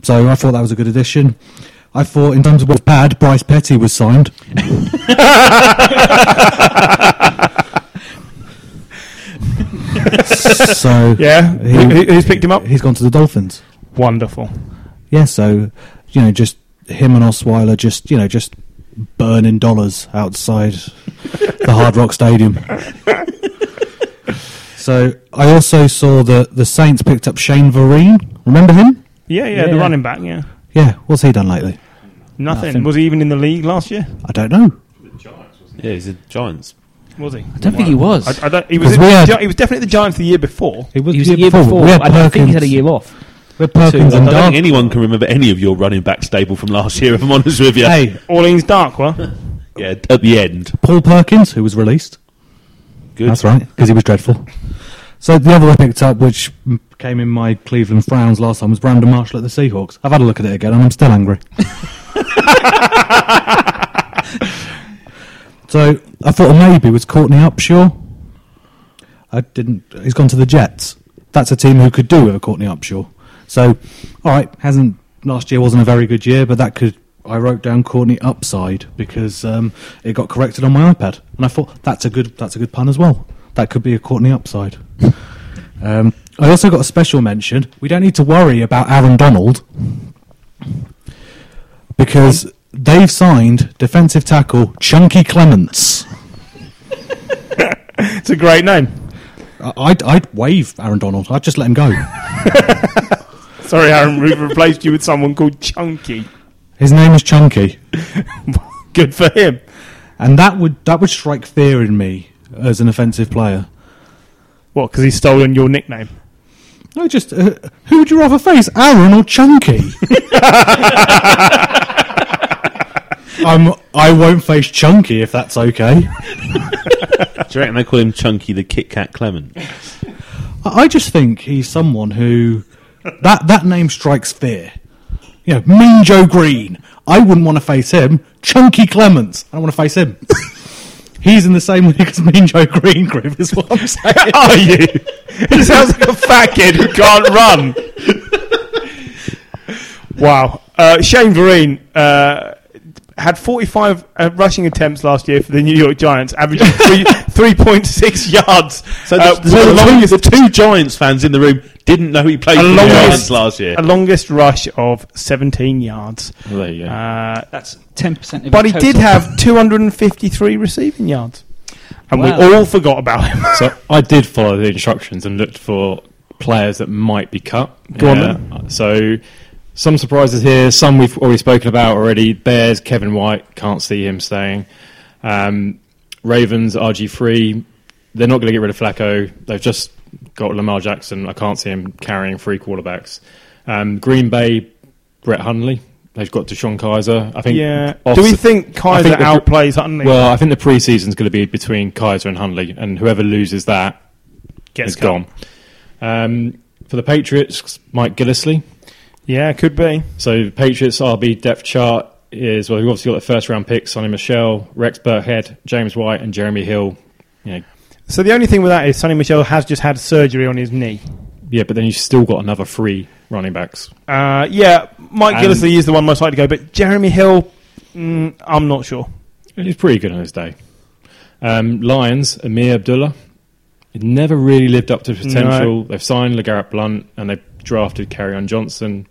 So 0.03 0.29
I 0.29 0.35
thought 0.35 0.53
that 0.53 0.61
was 0.61 0.73
a 0.73 0.77
good 0.77 0.87
addition. 0.89 1.37
I 1.95 2.05
thought, 2.05 2.33
in 2.33 2.43
terms 2.43 2.63
of 2.63 2.69
what's 2.69 2.81
bad, 2.83 3.19
Bryce 3.19 3.43
Petty 3.43 3.77
was 3.77 3.93
signed. 3.93 4.31
so 10.75 11.17
Yeah? 11.19 11.59
He- 11.59 11.71
Who, 11.73 11.81
who- 11.91 12.05
who's 12.13 12.25
picked 12.25 12.45
him 12.45 12.53
up? 12.53 12.65
he's 12.67 12.81
gone 12.83 12.95
to 12.95 13.03
the 13.05 13.11
Dolphins. 13.11 13.63
Wonderful. 13.97 14.51
Yeah, 15.11 15.25
so 15.25 15.71
you 16.11 16.23
know, 16.23 16.31
just 16.33 16.57
him 16.87 17.15
and 17.15 17.25
Osweiler, 17.25 17.77
just 17.77 18.11
you 18.11 18.17
know, 18.17 18.29
just 18.29 18.55
burning 19.19 19.59
dollars 19.59 20.09
outside 20.13 20.75
the 21.35 21.67
Hard 21.73 21.97
Rock 21.97 22.13
Stadium. 22.13 22.59
so 24.77 25.13
I 25.33 25.51
also 25.53 25.87
saw 25.87 26.23
that 26.23 26.55
the 26.57 26.65
Saints 26.65 27.03
picked 27.03 27.27
up 27.29 27.39
Shane 27.39 27.73
Vereen. 27.73 28.37
Remember 28.47 28.73
him? 28.73 29.00
Yeah, 29.31 29.47
yeah, 29.47 29.67
the 29.67 29.77
Yeah. 29.77 29.81
running 29.81 30.03
back, 30.03 30.19
yeah. 30.21 30.43
Yeah, 30.73 30.95
what's 31.07 31.23
he 31.23 31.31
done 31.31 31.49
lately? 31.49 31.79
Nothing. 32.37 32.69
Nothing. 32.69 32.85
Was 32.85 32.97
he 32.97 33.05
even 33.05 33.23
in 33.23 33.29
the 33.29 33.37
league 33.37 33.65
last 33.65 33.91
year? 33.91 34.07
I 34.25 34.33
don't 34.33 34.51
know. 34.51 34.73
Yeah, 35.83 35.93
he's 35.93 36.09
a 36.09 36.15
Giants. 36.29 36.75
Was 37.19 37.35
he? 37.35 37.41
I 37.41 37.59
don't 37.59 37.75
think 37.77 37.87
he 37.89 37.95
was. 37.95 38.27
I, 38.43 38.47
I 38.47 38.49
don't, 38.49 38.71
he, 38.71 38.79
was 38.79 38.89
'Cause 38.89 38.95
in 38.97 39.01
we 39.03 39.07
had- 39.11 39.41
he 39.41 39.47
was 39.47 39.57
definitely 39.57 39.87
the 39.87 39.91
Giants 39.91 40.19
the 40.19 40.25
year 40.25 40.39
before. 40.39 40.89
He 40.93 41.01
was, 41.01 41.15
he 41.15 41.21
was 41.21 41.29
the 41.29 41.39
year 41.39 41.51
before. 41.51 41.83
We 41.83 41.89
had 41.91 42.03
I, 42.03 42.25
I 42.27 42.29
think 42.29 42.47
he's 42.47 42.55
had 42.55 42.63
a 42.63 42.67
Perkins. 42.67 42.73
year 42.73 42.87
off. 42.87 43.15
We 43.59 43.65
had 43.65 43.75
Perkins 43.75 44.15
I 44.15 44.17
and 44.19 44.27
don't 44.27 44.35
Dark. 44.35 44.45
think 44.47 44.57
anyone 44.57 44.91
can 44.91 45.01
remember 45.01 45.27
any 45.27 45.51
of 45.51 45.61
your 45.61 45.77
running 45.77 46.01
back 46.03 46.23
stable 46.25 46.57
from 46.57 46.71
last 46.71 47.01
year, 47.01 47.15
if 47.15 47.23
I'm 47.23 47.31
honest 47.31 47.61
with 47.61 47.77
you. 47.77 47.87
Hey, 47.87 48.17
Orleans 48.29 48.65
Darkwa. 48.65 49.37
Yeah, 49.77 49.95
at 50.11 50.21
the 50.23 50.39
end. 50.41 50.73
Paul 50.83 51.01
Perkins, 51.03 51.53
who 51.53 51.63
was 51.63 51.77
released. 51.77 52.19
Good. 53.15 53.29
That's 53.31 53.45
right, 53.45 53.61
because 53.61 53.89
he 53.89 53.95
was 53.95 54.03
dreadful. 54.05 54.45
So 55.23 55.39
the 55.39 55.53
other 55.53 55.67
one 55.67 55.75
I 55.75 55.77
picked 55.77 56.03
up, 56.03 56.17
which 56.17 56.51
came 56.97 57.21
in 57.21 57.29
my 57.29 57.53
Cleveland 57.55 58.07
frowns 58.07 58.41
last 58.41 58.61
time, 58.61 58.71
was 58.71 58.81
Brandon 58.81 59.11
Marshall 59.11 59.37
at 59.37 59.43
the 59.43 59.49
Seahawks. 59.51 59.99
I've 60.03 60.13
had 60.13 60.23
a 60.23 60.25
look 60.25 60.41
at 60.41 60.47
it 60.47 60.55
again, 60.55 60.73
and 60.73 60.83
I'm 60.83 60.91
still 60.91 61.13
angry. 61.13 61.39
so 65.69 66.01
I 66.25 66.33
thought 66.33 66.55
maybe 66.55 66.89
was 66.89 67.05
Courtney 67.05 67.37
Upshaw. 67.37 67.95
I 69.31 69.43
didn't. 69.43 69.85
He's 70.03 70.15
gone 70.15 70.29
to 70.29 70.37
the 70.37 70.47
Jets. 70.47 70.97
That's 71.33 71.53
a 71.53 71.57
team 71.57 71.77
who 71.77 71.91
could 71.91 72.09
do 72.09 72.25
with 72.25 72.35
a 72.35 72.41
Courtney 72.41 72.65
Upshaw. 72.65 73.07
So, 73.47 73.77
all 74.25 74.33
right, 74.33 74.49
hasn't 74.61 74.97
last 75.25 75.51
year 75.51 75.61
wasn't 75.61 75.83
a 75.83 75.85
very 75.85 76.07
good 76.07 76.25
year, 76.25 76.47
but 76.47 76.57
that 76.57 76.75
could. 76.75 76.97
I 77.27 77.37
wrote 77.37 77.63
down 77.63 77.85
Courtney 77.85 78.19
upside 78.21 78.87
because 78.97 79.45
um, 79.45 79.73
it 80.03 80.15
got 80.15 80.31
corrected 80.31 80.65
on 80.65 80.73
my 80.73 80.95
iPad, 80.95 81.21
and 81.37 81.45
I 81.45 81.49
thought 81.49 81.83
that's 81.83 82.07
a 82.07 82.11
good 82.11 82.39
that's 82.39 82.57
a 82.57 82.59
good 82.59 82.73
pun 82.73 82.89
as 82.89 82.97
well. 82.97 83.27
That 83.57 83.69
could 83.69 83.83
be 83.83 83.93
a 83.95 83.99
Courtney 83.99 84.33
upside. 84.33 84.79
Um, 85.83 86.13
I 86.39 86.49
also 86.51 86.71
got 86.71 86.81
a 86.81 86.85
special 86.85 87.21
mention. 87.21 87.67
We 87.81 87.89
don't 87.89 88.03
need 88.03 88.15
to 88.17 88.23
worry 88.25 88.63
about 88.63 88.91
Aaron 88.91 89.17
Donald 89.17 89.63
because 91.97 92.51
they've 92.73 93.11
signed 93.11 93.75
defensive 93.79 94.25
tackle 94.25 94.75
Chunky 94.81 95.25
Clements. 95.25 96.05
It's 98.03 98.31
a 98.31 98.37
great 98.37 98.65
name. 98.65 98.89
I- 99.63 99.73
I'd, 99.77 100.03
I'd 100.03 100.33
waive 100.35 100.75
Aaron 100.81 100.99
Donald. 100.99 101.27
I'd 101.31 101.43
just 101.43 101.59
let 101.59 101.67
him 101.67 101.75
go. 101.75 101.91
Sorry, 103.61 103.93
Aaron, 103.93 104.23
we've 104.23 104.41
replaced 104.41 104.87
you 104.87 104.93
with 104.93 105.03
someone 105.05 105.35
called 105.35 105.61
Chunky. 105.61 106.25
His 106.79 106.93
name 106.93 107.13
is 107.13 107.23
Chunky, 107.23 107.79
Good 108.95 109.15
for 109.15 109.29
him. 109.33 109.61
and 110.19 110.39
that 110.39 110.57
would 110.57 110.83
that 110.87 110.99
would 111.03 111.11
strike 111.11 111.45
fear 111.45 111.83
in 111.85 111.99
me 111.99 112.31
as 112.57 112.81
an 112.81 112.89
offensive 112.89 113.31
player. 113.31 113.67
What, 114.73 114.91
because 114.91 115.05
he's 115.05 115.17
stolen 115.17 115.55
your 115.55 115.69
nickname? 115.69 116.09
No, 116.97 117.07
just 117.09 117.33
uh, 117.33 117.55
who 117.87 117.99
would 118.01 118.11
you 118.11 118.19
rather 118.19 118.39
face, 118.39 118.69
Aaron 118.77 119.15
or 119.15 119.25
Chunky? 119.25 119.79
I'm, 123.43 123.73
I 123.95 124.13
won't 124.13 124.45
face 124.45 124.69
Chunky 124.69 125.23
if 125.23 125.33
that's 125.33 125.57
okay. 125.57 126.01
Do 126.01 126.09
you 127.59 127.61
reckon 127.61 127.75
they 127.75 127.85
call 127.85 128.01
him 128.01 128.13
Chunky 128.13 128.53
the 128.53 128.65
Kit 128.65 128.91
Kat 128.91 129.13
Clement? 129.13 129.57
I 129.57 130.83
I 130.83 130.89
just 130.89 131.11
think 131.11 131.41
he's 131.41 131.69
someone 131.69 132.11
who 132.13 132.65
that 133.23 133.47
that 133.47 133.65
name 133.65 133.89
strikes 133.89 134.33
fear. 134.33 134.73
You 135.45 135.55
know, 135.55 135.63
Mean 135.67 136.05
Joe 136.05 136.27
Greene. 136.27 136.79
I 137.07 137.19
wouldn't 137.19 137.47
want 137.47 137.57
to 137.57 137.63
face 137.63 137.91
him. 137.91 138.25
Chunky 138.43 138.87
Clements. 138.87 139.47
I 139.53 139.57
don't 139.57 139.63
want 139.63 139.73
to 139.75 139.77
face 139.77 139.95
him. 139.95 140.17
He's 141.21 141.45
in 141.45 141.53
the 141.53 141.61
same 141.61 141.87
league 141.87 142.01
as 142.01 142.21
Mean 142.21 142.47
Joe 142.47 142.65
Greene, 142.67 143.07
Griff, 143.07 143.39
is 143.39 143.55
what 143.55 143.71
I'm 143.71 143.87
saying. 143.87 144.31
Are 144.35 144.57
you? 144.57 144.87
He 145.49 145.63
sounds 145.63 145.99
like 145.99 146.09
a 146.09 146.13
fat 146.13 146.55
kid 146.55 146.75
who 146.75 146.89
can't 146.89 147.27
run. 147.31 147.75
wow. 150.19 150.61
Uh, 150.77 151.01
Shane 151.01 151.33
Vereen 151.33 151.81
uh, 151.95 152.57
had 153.21 153.39
45 153.39 154.05
uh, 154.17 154.31
rushing 154.35 154.67
attempts 154.67 155.05
last 155.05 155.29
year 155.29 155.43
for 155.43 155.53
the 155.53 155.63
New 155.63 155.75
York 155.77 155.99
Giants, 155.99 156.33
averaging 156.35 156.67
three, 156.69 157.05
3.6 157.55 158.33
yards. 158.33 158.83
So 159.07 159.17
the, 159.17 159.23
Uh, 159.23 159.35
the, 159.35 159.41
the 159.41 159.57
the 159.57 159.75
longest- 159.75 160.11
the 160.13 160.19
two 160.31 160.49
Giants 160.49 160.97
fans 160.97 161.23
in 161.25 161.33
the 161.33 161.41
room 161.41 161.61
didn't 161.85 162.13
know 162.13 162.25
he 162.25 162.37
played 162.37 162.59
A 162.59 162.63
for 162.63 162.67
the 162.69 162.75
longest- 162.75 162.97
Giants 163.01 163.31
last 163.31 163.61
year. 163.61 163.75
a 163.79 163.83
longest 163.83 164.31
rush 164.31 164.69
of 164.77 165.07
17 165.15 165.81
yards. 165.81 166.33
Well, 166.51 166.59
there 166.61 166.73
you 166.73 166.85
go. 166.87 166.91
Uh, 166.91 167.45
That's 167.51 167.77
10% 167.97 168.47
of 168.47 168.53
but 168.53 168.65
your 168.65 168.75
he 168.75 168.81
did 168.81 168.97
have 168.97 169.37
253 169.37 170.57
receiving 170.57 171.09
yards. 171.09 171.45
And 172.11 172.21
Wow. 172.21 172.39
we 172.39 172.55
all 172.55 172.65
forgot 172.65 172.99
about 172.99 173.29
him. 173.29 173.45
so 173.57 173.73
I 173.89 174.01
did 174.01 174.27
follow 174.27 174.57
the 174.57 174.69
instructions 174.69 175.27
and 175.27 175.37
looked 175.39 175.59
for 175.59 176.03
players 176.39 176.79
that 176.79 176.89
might 176.89 177.31
be 177.31 177.39
cut. 177.39 177.71
Go 177.99 178.09
on 178.11 178.71
So 178.71 179.17
some 179.75 179.97
surprises 179.99 180.43
here. 180.43 180.71
Some 180.71 180.99
we've 180.99 181.17
already 181.19 181.39
spoken 181.39 181.69
about 181.69 181.97
already. 181.97 182.33
Bears, 182.33 182.81
Kevin 182.81 183.15
White, 183.15 183.55
can't 183.55 183.81
see 183.83 184.05
him 184.07 184.21
staying. 184.21 184.67
Um, 185.23 185.81
Ravens, 186.23 186.75
RG3, 186.77 187.65
they're 188.15 188.29
not 188.29 188.39
going 188.39 188.47
to 188.47 188.53
get 188.53 188.61
rid 188.61 188.71
of 188.71 188.79
Flacco. 188.79 189.33
They've 189.47 189.61
just 189.61 189.91
got 190.35 190.55
Lamar 190.55 190.81
Jackson. 190.81 191.29
I 191.29 191.33
can't 191.33 191.59
see 191.59 191.71
him 191.71 191.93
carrying 191.93 192.37
three 192.39 192.59
quarterbacks. 192.59 193.21
Um, 193.67 193.99
Green 193.99 194.29
Bay, 194.29 194.71
Brett 195.23 195.41
Hundley. 195.41 195.81
They've 196.15 196.31
got 196.31 196.49
DeShone 196.49 196.77
Kizer. 196.79 197.33
I 197.37 197.41
think. 197.41 197.57
yeah. 197.57 197.95
off- 198.05 198.17
Do 198.17 198.23
we 198.23 198.33
think 198.33 198.75
Kizer 198.75 199.03
think 199.05 199.17
outplays 199.19 199.77
Hundley? 199.77 200.05
Well, 200.07 200.33
I 200.33 200.37
think 200.37 200.51
the 200.51 200.57
preseason's 200.57 201.15
going 201.15 201.27
to 201.27 201.31
be 201.31 201.45
between 201.47 201.93
Kaiser 201.93 202.29
and 202.29 202.37
Hundley, 202.37 202.75
and 202.77 202.99
whoever 202.99 203.23
loses 203.23 203.67
that 203.67 204.03
Gets 204.75 204.91
is 204.91 204.97
gone. 204.97 205.27
Um, 206.01 206.61
for 206.89 206.97
the 206.97 207.03
Patriots, 207.05 207.79
Mike 207.93 208.17
Gillislee. 208.17 208.63
Yeah, 209.27 209.53
could 209.53 209.77
be. 209.77 210.03
So 210.19 210.51
Patriots 210.51 210.99
RB 211.01 211.41
depth 211.41 211.63
chart 211.63 212.07
is 212.33 212.69
well, 212.71 212.79
we've 212.81 212.89
obviously 212.89 213.13
got 213.13 213.17
the 213.21 213.27
first 213.27 213.49
round 213.49 213.67
picks: 213.67 213.95
Sony 213.95 214.11
Michel, 214.11 214.69
Rex 214.75 214.99
Burkhead, 214.99 215.57
James 215.67 215.95
White, 215.97 216.21
and 216.23 216.33
Jeremy 216.35 216.65
Hill. 216.65 216.97
You 217.45 217.53
know, 217.61 217.63
So 218.09 218.23
the 218.23 218.33
only 218.33 218.47
thing 218.47 218.63
with 218.63 218.71
that 218.71 218.89
is 218.89 218.97
Sony 219.01 219.17
Michel 219.17 219.43
has 219.45 219.65
just 219.65 219.83
had 219.83 219.99
surgery 219.99 220.47
on 220.47 220.57
his 220.57 220.73
knee. 220.73 221.01
yeah, 221.51 221.63
but 221.65 221.75
then 221.77 221.85
you've 221.85 221.97
still 221.97 222.25
got 222.25 222.41
another 222.41 222.65
three 222.65 223.09
running 223.31 223.53
backs. 223.53 223.91
Uh, 224.09 224.47
yeah, 224.51 224.87
Mike 225.11 225.37
And- 225.37 225.47
Gillislee 225.47 225.77
is 225.77 225.87
the 225.87 225.93
one 225.93 226.05
most 226.05 226.21
likely 226.21 226.37
to 226.37 226.43
go, 226.43 226.47
but 226.49 226.73
Jeremy 226.73 227.09
Hill, 227.11 227.51
mm, 227.95 228.35
I'm 228.47 228.69
not 228.69 228.85
sure. 228.85 229.09
He's 229.57 229.77
pretty 229.77 229.99
good 229.99 230.13
on 230.13 230.19
his 230.21 230.33
day. 230.33 230.55
Um, 231.43 231.81
Lions, 231.81 232.39
Ameer 232.45 232.75
Abdullah. 232.75 233.15
He 233.93 233.99
never 233.99 234.37
really 234.37 234.69
lived 234.69 234.91
up 234.93 235.03
to 235.05 235.15
potential. 235.15 235.85
They've 235.85 236.03
signed 236.03 236.35
LeGarrette 236.35 236.71
Blunt 236.71 237.07
and 237.17 237.31
they've 237.31 237.43
drafted 237.63 238.11
Kerryon 238.11 238.47
Johnson. 238.47 239.07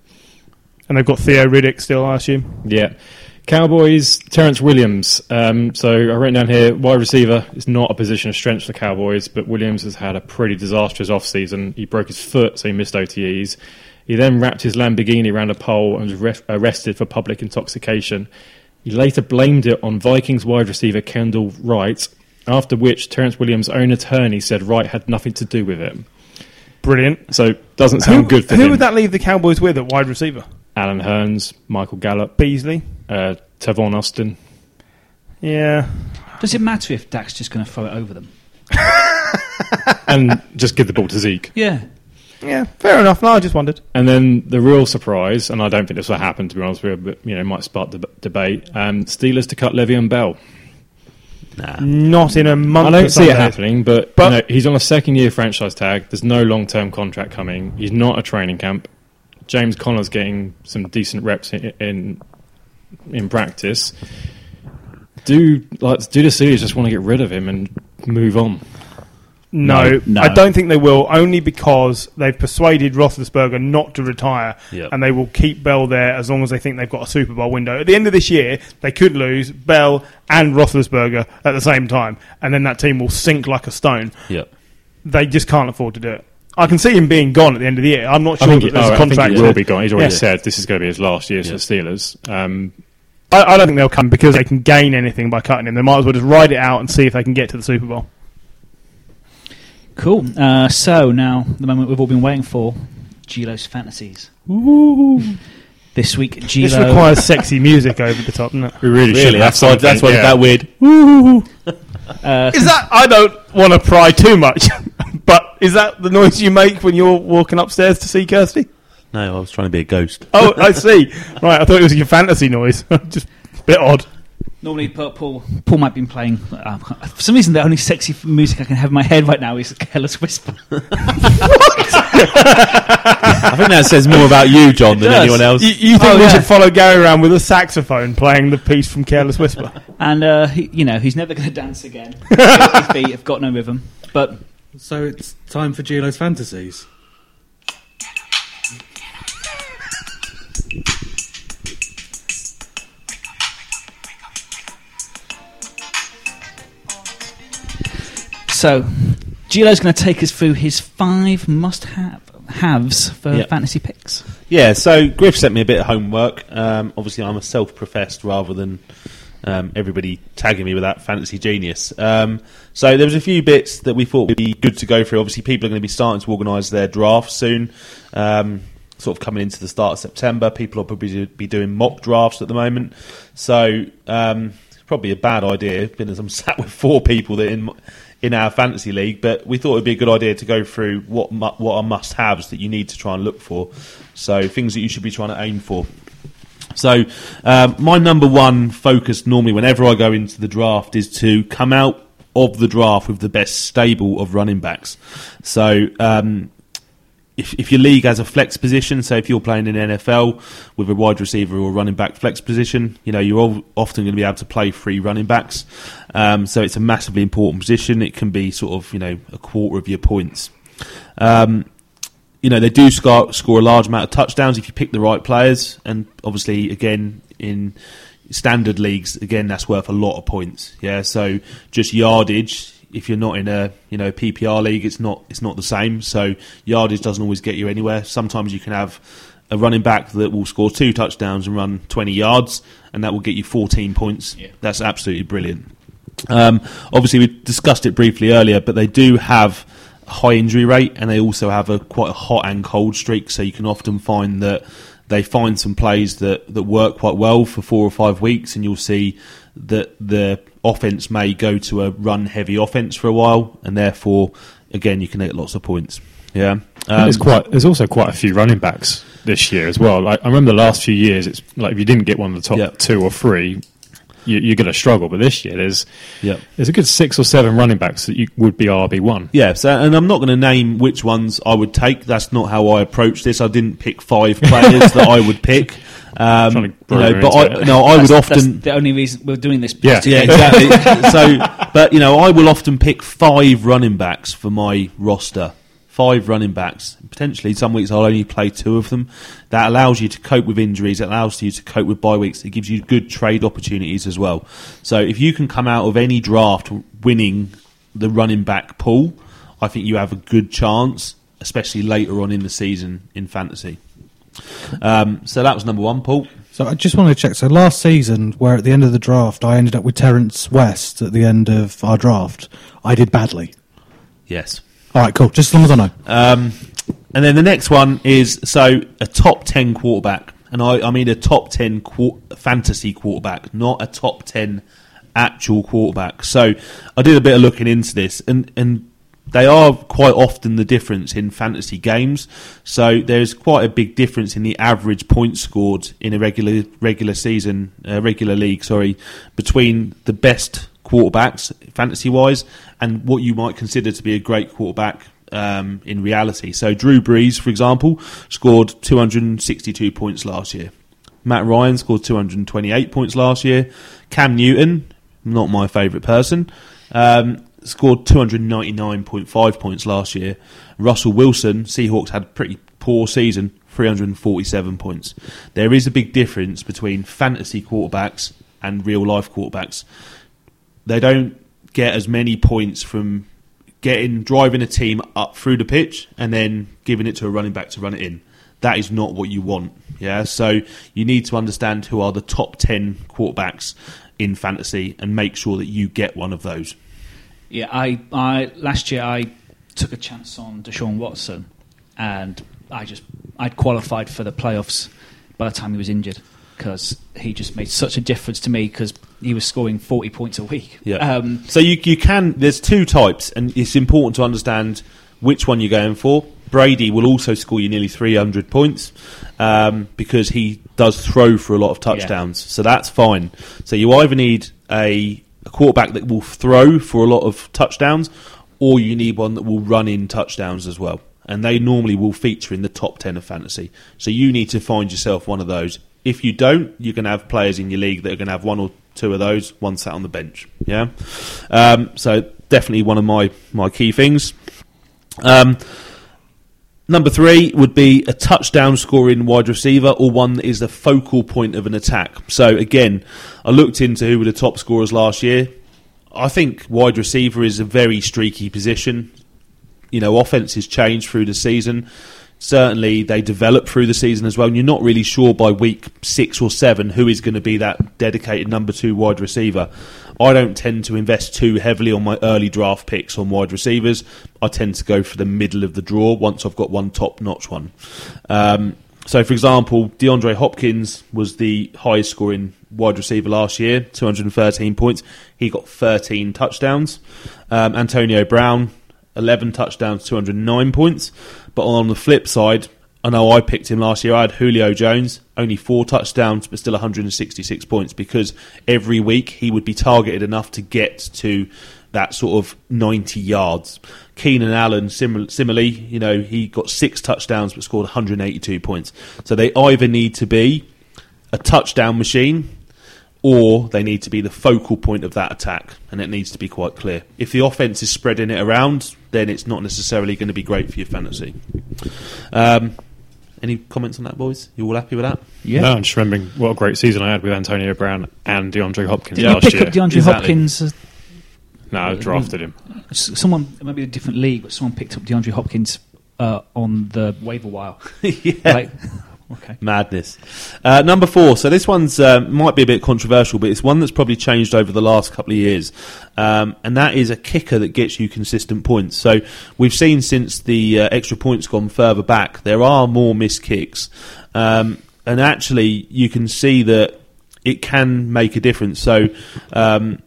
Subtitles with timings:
[0.88, 2.64] And they've got Theo Riddick still, I assume.
[2.66, 2.94] Yeah.
[3.46, 5.22] Cowboys, Terrance Williams.
[5.32, 8.74] Um, so I wrote down here, wide receiver is not a position of strength for
[8.74, 11.74] the Cowboys, but Williams has had a pretty disastrous off-season.
[11.76, 13.58] He broke his foot, so he missed OTAs.
[14.06, 18.28] He then wrapped his Lamborghini around a pole and was ref- arrested for public intoxication.
[18.84, 22.08] He later blamed it on Vikings wide receiver Kendall Wright,
[22.48, 25.98] after which Terrance Williams' own attorney said Wright had nothing to do with it.
[26.82, 27.34] Brilliant.
[27.36, 28.68] So doesn't sound who good for who him.
[28.68, 30.44] Who would that leave the Cowboys with at wide receiver?
[30.76, 32.82] Allen Hurns, Michael Gallup, Beasley?
[33.10, 34.38] uh, Tavon Austin.
[35.42, 35.90] Yeah.
[36.40, 38.30] Does it matter if Dak's just going to throw it over them?
[40.08, 41.52] and just give the ball to Zeke.
[41.56, 41.82] Yeah.
[42.42, 43.22] Yeah, fair enough.
[43.22, 43.82] No, I just wondered.
[43.94, 46.82] And then the real surprise, and I don't think this will happen to be honest
[46.84, 48.70] with you, but you know, it might spark deb- debate.
[48.74, 50.38] Um, Steelers to cut Le'Veon Bell.
[51.60, 51.76] Nah.
[51.80, 52.88] Not in a month.
[52.88, 55.76] I don't see it happening, but, But- you know, he's on a second year franchise
[55.76, 56.10] tag.
[56.10, 57.76] There's no long term contract coming.
[57.78, 58.88] He's not a training camp.
[59.48, 62.22] James Conner's getting some decent reps in in,
[63.12, 63.94] in practice.
[65.26, 67.70] Do like do the Steelers just want to get rid of him and
[68.08, 68.60] move on?
[69.52, 70.22] No, No, no.
[70.22, 71.08] I don't think they will.
[71.10, 74.90] Only because they've persuaded Roethlisberger not to retire, Yep.
[74.92, 77.34] and they will keep Bell there as long as they think they've got a Super
[77.34, 77.80] Bowl window.
[77.80, 81.88] At the end of this year, they could lose Bell and Roethlisberger at the same
[81.88, 84.12] time, and then that team will sink like a stone.
[84.30, 84.54] Yep.
[85.06, 86.26] They just can't afford to do it.
[86.58, 88.06] I can see him being gone at the end of the year.
[88.06, 89.34] I'm not sure think, that he, there's oh, a I think contract.
[89.36, 89.82] he will be gone.
[89.84, 90.20] He's already Yeah.
[90.20, 91.46] said this is going to be his last year Yeah.
[91.46, 92.30] for the Steelers.
[92.30, 92.74] Um,
[93.32, 95.76] I, I don't think they'll come because they can gain anything by cutting him.
[95.76, 97.58] They might as well just ride it out and see if they can get to
[97.58, 98.08] the Super Bowl.
[100.00, 100.26] Cool.
[100.38, 102.74] Uh, so now the moment we've all been waiting for:
[103.28, 104.30] Gilo's fantasies.
[105.96, 106.70] This week, Gilo.
[106.70, 108.82] This requires sexy music over the top, doesn't it?
[108.82, 112.24] we really, should Really, have that's why, that's why something, it's that weird.
[112.24, 112.88] uh, Is that?
[112.92, 114.68] I don't want to pry too much,
[115.26, 118.68] but is that the noise you make when you're walking upstairs to see Kirsty?
[119.14, 120.28] No, I was trying to be a ghost.
[120.34, 121.12] Oh, I see.
[121.42, 122.84] Right, I thought it was your fantasy noise.
[123.10, 123.28] Just
[123.60, 124.06] a bit odd.
[124.62, 126.38] Normally, Paul, Paul, Paul might be playing.
[126.52, 129.40] Uh, for some reason, the only sexy music I can have in my head right
[129.40, 130.54] now is Careless Whisper.
[132.22, 135.22] I think that says more about you, John, than does.
[135.22, 135.62] anyone else.
[135.62, 136.30] You, you think Oh, we yeah.
[136.30, 139.72] should follow Gary around with a saxophone playing the piece from Careless Whisper?
[140.00, 142.14] and, uh, he, you know, he's never going to dance again.
[142.30, 143.84] His feet have got no rhythm.
[144.12, 144.38] But
[144.78, 146.86] So it's time for Gilo's fantasies.
[158.60, 158.84] So,
[159.48, 163.46] Gilo's going to take us through his five must-have haves for Yeah.
[163.46, 164.22] fantasy picks.
[164.50, 166.44] Yeah, so Griff sent me a bit of homework.
[166.52, 168.80] Um, obviously, I'm a self-professed rather than
[169.46, 171.98] um, everybody tagging me with that fantasy genius.
[171.98, 172.42] Um,
[172.74, 175.22] so there was a few bits that we thought would be good to go through.
[175.22, 177.72] Obviously, people are going to be starting to organise their drafts soon.
[178.14, 178.62] Um,
[178.98, 182.42] sort of coming into the start of September, people will probably be doing mock drafts
[182.42, 182.92] at the moment.
[183.36, 187.48] So um, it's probably a bad idea, being as I'm sat with four people that
[187.50, 187.70] in
[188.22, 189.22] in our fantasy league.
[189.22, 191.84] But we thought it'd be a good idea to go through what mu- what are
[191.84, 193.70] must-haves that you need to try and look for.
[194.14, 195.86] So things that you should be trying to aim for.
[196.76, 197.04] So
[197.44, 201.74] um, my number one focus normally whenever I go into the draft is to come
[201.74, 202.06] out
[202.36, 204.98] of the draft with the best stable of running backs.
[205.42, 206.52] So um,
[207.40, 210.42] if, if your league has a flex position, so if you're playing in NFL
[210.76, 214.14] with a wide receiver or running back flex position, you know you're all, often going
[214.14, 215.66] to be able to play three running backs.
[216.14, 218.02] Um, so it's a massively important position.
[218.02, 220.50] It can be sort of you know a quarter of your points.
[221.18, 221.66] Um,
[222.42, 225.00] you know they do score, score a large amount of touchdowns if you pick the
[225.00, 227.74] right players, and obviously again in
[228.32, 230.76] standard leagues, again that's worth a lot of points.
[230.82, 231.40] Yeah, so
[231.72, 232.74] just yardage.
[232.92, 236.02] If you're not in a you know PPR league, it's not it's not the same.
[236.02, 236.36] So
[236.66, 238.04] yardage doesn't always get you anywhere.
[238.04, 239.00] Sometimes you can have
[239.52, 242.62] a running back that will score two touchdowns and run 20 yards,
[242.94, 244.36] and that will get you 14 points.
[244.36, 244.50] Yeah.
[244.62, 245.76] That's absolutely brilliant.
[246.28, 246.62] Um,
[246.94, 249.66] obviously, we discussed it briefly earlier, but they do have
[250.06, 253.30] a high injury rate, and they also have a quite a hot and cold streak.
[253.30, 254.64] So you can often find that
[255.08, 258.64] they find some plays that, that work quite well for four or five weeks, and
[258.64, 259.18] you'll see
[259.68, 264.32] that the offense may go to a run heavy offense for a while, and therefore,
[264.74, 266.00] again, you can get lots of points.
[266.34, 267.50] Yeah, um, there's quite.
[267.50, 270.02] There's also quite a few running backs this year as well.
[270.02, 272.42] Like I remember the last few years, it's like if you didn't get one of
[272.42, 272.68] the top Yeah.
[272.70, 273.62] two or three,
[274.26, 275.10] you, you're going to struggle.
[275.10, 275.86] But this year, there's
[276.22, 276.40] yeah.
[276.56, 279.30] there's a good six or seven running backs that you would be RB one.
[279.32, 282.06] Yeah, so, and I'm not going to name which ones I would take.
[282.06, 283.42] That's not how I approach this.
[283.42, 285.78] I didn't pick five players that I would pick.
[286.18, 287.68] Um, to you know, but I, it.
[287.68, 288.54] no, I would often.
[288.54, 289.76] That's the only reason we're doing this.
[289.82, 290.02] Yeah.
[290.04, 290.70] Yeah, exactly.
[291.12, 295.54] so, but you know, I will often pick five running backs for my roster.
[296.00, 296.96] Five running backs.
[297.10, 299.10] Potentially, some weeks I'll only play two of them.
[299.50, 301.02] That allows you to cope with injuries.
[301.02, 302.46] It allows you to cope with bye weeks.
[302.46, 304.46] It gives you good trade opportunities as well.
[304.82, 306.72] So, if you can come out of any draft
[307.04, 307.52] winning
[307.94, 309.14] the running back pool,
[309.62, 313.78] I think you have a good chance, especially later on in the season in fantasy.
[314.82, 316.28] Um, so that was number one, Paul.
[316.54, 317.36] So I just wanted to check.
[317.36, 320.50] So last season, where at the end of the draft, I ended up with Terrance
[320.50, 322.48] West at the end of our draft,
[322.86, 323.54] I did badly.
[324.28, 324.62] Yes.
[324.96, 325.30] All right, cool.
[325.30, 325.92] Just as long as I know.
[326.08, 326.52] Um,
[327.14, 330.34] and then the next one is so a top 10 quarterback.
[330.52, 334.64] And I, I mean a top 10 quar- fantasy quarterback, not a top 10
[335.16, 336.24] actual quarterback.
[336.24, 336.54] So
[336.98, 338.90] I did a bit of looking into this, and, and
[339.28, 342.28] they are quite often the difference in fantasy games.
[342.64, 347.14] So there's quite a big difference in the average points scored in a regular regular
[347.14, 348.98] season, uh, regular league, sorry,
[349.36, 352.46] between the best quarterbacks fantasy wise
[352.82, 356.52] and what you might consider to be a great quarterback um, in reality.
[356.52, 360.72] So Drew Brees, for example, scored 262 points last year.
[361.24, 363.70] Matt Ryan scored 228 points last year.
[364.10, 364.92] Cam Newton,
[365.24, 366.50] not my favourite person,
[366.92, 370.38] um, scored 299.5 points last year.
[370.78, 375.14] Russell Wilson, Seahawks had a pretty poor season, 347 points.
[375.54, 379.84] There is a big difference between fantasy quarterbacks and real life quarterbacks.
[380.90, 381.38] They don't
[381.74, 383.28] get as many points from
[383.82, 387.54] getting driving a team up through the pitch and then giving it to a running
[387.54, 388.22] back to run it in.
[388.62, 389.72] That is not what you want.
[390.00, 390.62] Yeah, so
[390.96, 393.76] you need to understand who are the top ten quarterbacks
[394.18, 396.76] in fantasy and make sure that you get one of those.
[397.50, 399.32] Yeah, I, I last year I
[399.76, 401.46] took a chance on Deshaun Watson,
[402.00, 403.04] and I just
[403.38, 404.90] I'd qualified for the playoffs
[405.38, 406.20] by the time he was injured
[406.58, 410.40] because he just made such a difference to me because he was scoring forty points
[410.40, 410.80] a week.
[410.84, 410.98] Yeah.
[410.98, 412.34] Um, so you you can.
[412.34, 414.82] There's two types, and it's important to understand
[415.20, 416.26] which one you're going for.
[416.50, 418.92] Brady will also score you nearly 300 points
[419.38, 422.40] um, because he does throw for a lot of touchdowns.
[422.40, 423.32] So that's fine.
[423.66, 428.10] So you either need a, a quarterback that will throw for a lot of touchdowns,
[428.60, 431.02] or you need one that will run in touchdowns as well.
[431.26, 433.72] And they normally will feature in the top 10 of fantasy.
[434.00, 435.78] So you need to find yourself one of those.
[436.06, 438.32] If you don't, you're going to have players in your league that are going to
[438.32, 440.48] have one or two of those, one sat on the bench.
[440.66, 440.90] Yeah.
[441.50, 444.34] Um, so definitely one of my, my key things.
[445.24, 445.58] Um,
[446.88, 451.24] number three would be a touchdown scoring wide receiver or one that is the focal
[451.24, 452.16] point of an attack.
[452.30, 453.04] So again,
[453.46, 455.50] I looked into who were the top scorers last year.
[456.12, 459.12] I think wide receiver is a very streaky position.
[459.92, 461.90] You know, offenses change through the season.
[462.40, 464.48] Certainly, they develop through the season as well.
[464.48, 467.58] And you're not really sure by week six or seven who is going to be
[467.58, 469.70] that dedicated number two wide receiver.
[470.22, 474.04] I don't tend to invest too heavily on my early draft picks on wide receivers.
[474.42, 477.22] I tend to go for the middle of the draw once I've got one top
[477.22, 477.72] notch one.
[478.30, 478.76] Um,
[479.06, 485.04] so, for example, DeAndre Hopkins was the highest scoring wide receiver last year, 213 points.
[485.36, 487.00] He got 13 touchdowns.
[487.50, 488.70] Um, Antonio Brown,
[489.16, 491.12] 11 touchdowns, 209 points.
[491.60, 492.70] But on the flip side,
[493.04, 494.14] I know I picked him last year.
[494.14, 498.32] I had Julio Jones, only four touchdowns, but still 166 points because
[498.66, 501.50] every week he would be targeted enough to get to
[501.92, 503.82] that sort of 90 yards.
[504.16, 508.94] Keenan Allen, sim- similarly, you know, he got six touchdowns but scored 182 points.
[509.26, 510.66] So they either need to be
[511.34, 512.58] a touchdown machine
[513.22, 516.38] or they need to be the focal point of that attack, and it needs to
[516.38, 517.04] be quite clear.
[517.18, 520.72] If the offense is spreading it around, then it's not necessarily going to be great
[520.72, 521.34] for your fantasy.
[522.32, 522.76] Um,
[523.42, 524.50] any comments on that, boys?
[524.56, 525.20] You all happy with that?
[525.44, 525.62] Yeah.
[525.62, 528.86] No, I'm just remembering what a great season I had with Antonio Brown and DeAndre
[528.88, 529.64] Hopkins Did you pick year.
[529.64, 530.14] up DeAndre Exactly.
[530.14, 530.62] Hopkins?
[530.62, 530.70] uh,
[531.72, 532.54] no, I drafted him.
[532.90, 535.80] s- someone, maybe a different league, but someone picked up DeAndre Hopkins
[536.20, 537.76] uh, on the waiver wire.
[538.02, 538.34] yeah.
[538.54, 538.72] Like,
[539.32, 539.58] okay.
[539.62, 540.18] Madness.
[540.64, 541.38] Uh, number four.
[541.38, 544.56] So this one's uh, might be a bit controversial, but it's one that's probably changed
[544.56, 545.72] over the last couple of years,
[546.18, 548.96] um, and that is a kicker that gets you consistent points.
[548.96, 549.22] So
[549.58, 553.90] we've seen since the uh, extra points gone further back, there are more missed kicks,
[554.34, 557.00] um, and actually you can see that
[557.46, 558.80] it can make a difference.
[558.80, 559.08] So.
[559.54, 560.02] Um,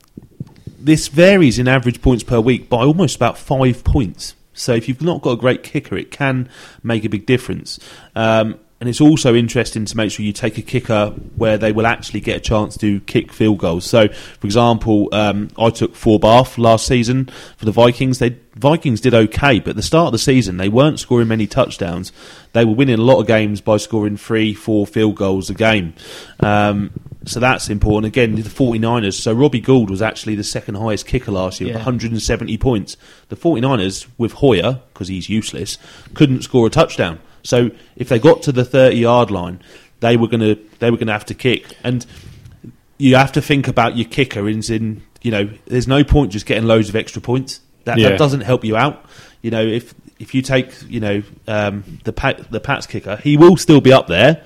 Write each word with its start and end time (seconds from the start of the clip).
this 0.85 1.07
varies 1.07 1.61
in 1.61 1.69
average 1.69 2.03
points 2.03 2.25
per 2.25 2.41
week 2.41 2.69
by 2.69 2.79
almost 2.79 3.15
about 3.15 3.39
five 3.39 3.85
points. 3.85 4.35
So 4.53 4.73
if 4.75 4.89
you've 4.89 5.03
not 5.03 5.23
got 5.23 5.33
a 5.33 5.37
great 5.37 5.63
kicker, 5.63 5.97
it 5.97 6.11
can 6.11 6.49
make 6.83 7.05
a 7.05 7.09
big 7.09 7.27
difference. 7.27 7.79
Um, 8.15 8.59
and 8.83 8.89
it's 8.89 9.01
also 9.01 9.33
interesting 9.33 9.85
to 9.85 9.97
make 9.97 10.11
sure 10.11 10.27
you 10.27 10.33
take 10.33 10.59
a 10.59 10.63
kicker 10.63 11.11
where 11.37 11.57
they 11.57 11.71
will 11.71 11.87
actually 11.87 12.19
get 12.19 12.39
a 12.39 12.41
chance 12.41 12.77
to 12.79 12.99
kick 13.03 13.33
field 13.33 13.59
goals. 13.59 13.85
So, 13.85 14.09
for 14.09 14.45
example, 14.45 15.09
um, 15.13 15.51
I 15.57 15.71
took 15.71 15.95
Forbath 15.95 16.59
last 16.59 16.85
season 16.89 17.27
for 17.57 17.65
the 17.65 17.71
Vikings. 17.71 18.19
They 18.19 18.31
Vikings 18.57 19.01
did 19.01 19.15
okay, 19.15 19.61
but 19.61 19.71
at 19.71 19.77
the 19.77 19.83
start 19.83 20.07
of 20.07 20.13
the 20.13 20.19
season 20.19 20.57
they 20.57 20.69
weren't 20.69 20.99
scoring 20.99 21.29
many 21.29 21.47
touchdowns. 21.47 22.11
They 22.55 22.65
were 22.65 22.75
winning 22.75 22.99
a 22.99 23.03
lot 23.03 23.21
of 23.21 23.29
games 23.29 23.61
by 23.61 23.77
scoring 23.77 24.17
three, 24.17 24.53
four 24.53 24.85
field 24.85 25.15
goals 25.15 25.49
a 25.49 25.55
game. 25.55 25.95
Um, 26.41 26.91
so 27.25 27.39
that's 27.39 27.71
important. 27.71 28.07
Again, 28.13 28.35
the 28.35 28.43
49ers. 28.43 29.15
So 29.15 29.33
Robbie 29.33 29.61
Gould 29.61 29.91
was 29.91 30.03
actually 30.03 30.35
the 30.35 30.43
second 30.43 30.75
highest 30.75 31.07
kicker 31.07 31.31
last 31.31 31.61
year 31.61 31.71
Yeah. 31.71 31.77
170 31.77 32.59
points. 32.59 32.97
The 33.29 33.37
49ers, 33.37 34.09
with 34.19 34.33
Hoyer, 34.33 34.81
because 34.93 35.07
he's 35.07 35.29
useless, 35.29 35.79
couldn't 36.15 36.43
score 36.43 36.67
a 36.67 36.71
touchdown. 36.71 37.21
So 37.43 37.71
if 37.97 38.09
they 38.09 38.19
got 38.19 38.43
to 38.45 38.53
the 38.53 38.65
30 38.65 38.97
yard 38.97 39.31
line, 39.31 39.61
they 40.01 40.17
were 40.17 40.29
going 40.29 40.41
to 40.41 40.57
they 40.79 40.91
were 40.91 40.97
going 40.97 41.07
to 41.09 41.13
have 41.13 41.27
to 41.27 41.35
kick. 41.35 41.77
And 41.85 42.05
you 42.99 43.17
have 43.17 43.33
to 43.33 43.43
think 43.43 43.69
about 43.69 43.97
your 43.97 44.09
kicker 44.09 44.49
in, 44.49 44.63
in 44.71 45.03
you 45.23 45.31
know, 45.31 45.51
there's 45.67 45.89
no 45.89 46.05
point 46.05 46.33
just 46.33 46.47
getting 46.47 46.65
loads 46.65 46.89
of 46.89 46.97
extra 46.97 47.23
points. 47.23 47.61
That, 47.85 47.99
Yeah. 47.99 48.11
that 48.11 48.19
doesn't 48.19 48.43
help 48.43 48.65
you 48.65 48.77
out. 48.77 49.05
You 49.43 49.51
know, 49.51 49.65
if 49.65 49.95
if 50.19 50.35
you 50.35 50.43
take 50.43 50.71
you 50.89 51.01
know 51.01 51.23
um, 51.49 51.99
the 52.05 52.13
Pat, 52.13 52.51
the 52.51 52.61
Pats 52.61 52.87
kicker, 52.87 53.17
he 53.17 53.37
will 53.37 53.57
still 53.57 53.81
be 53.81 53.93
up 53.93 54.07
there. 54.07 54.43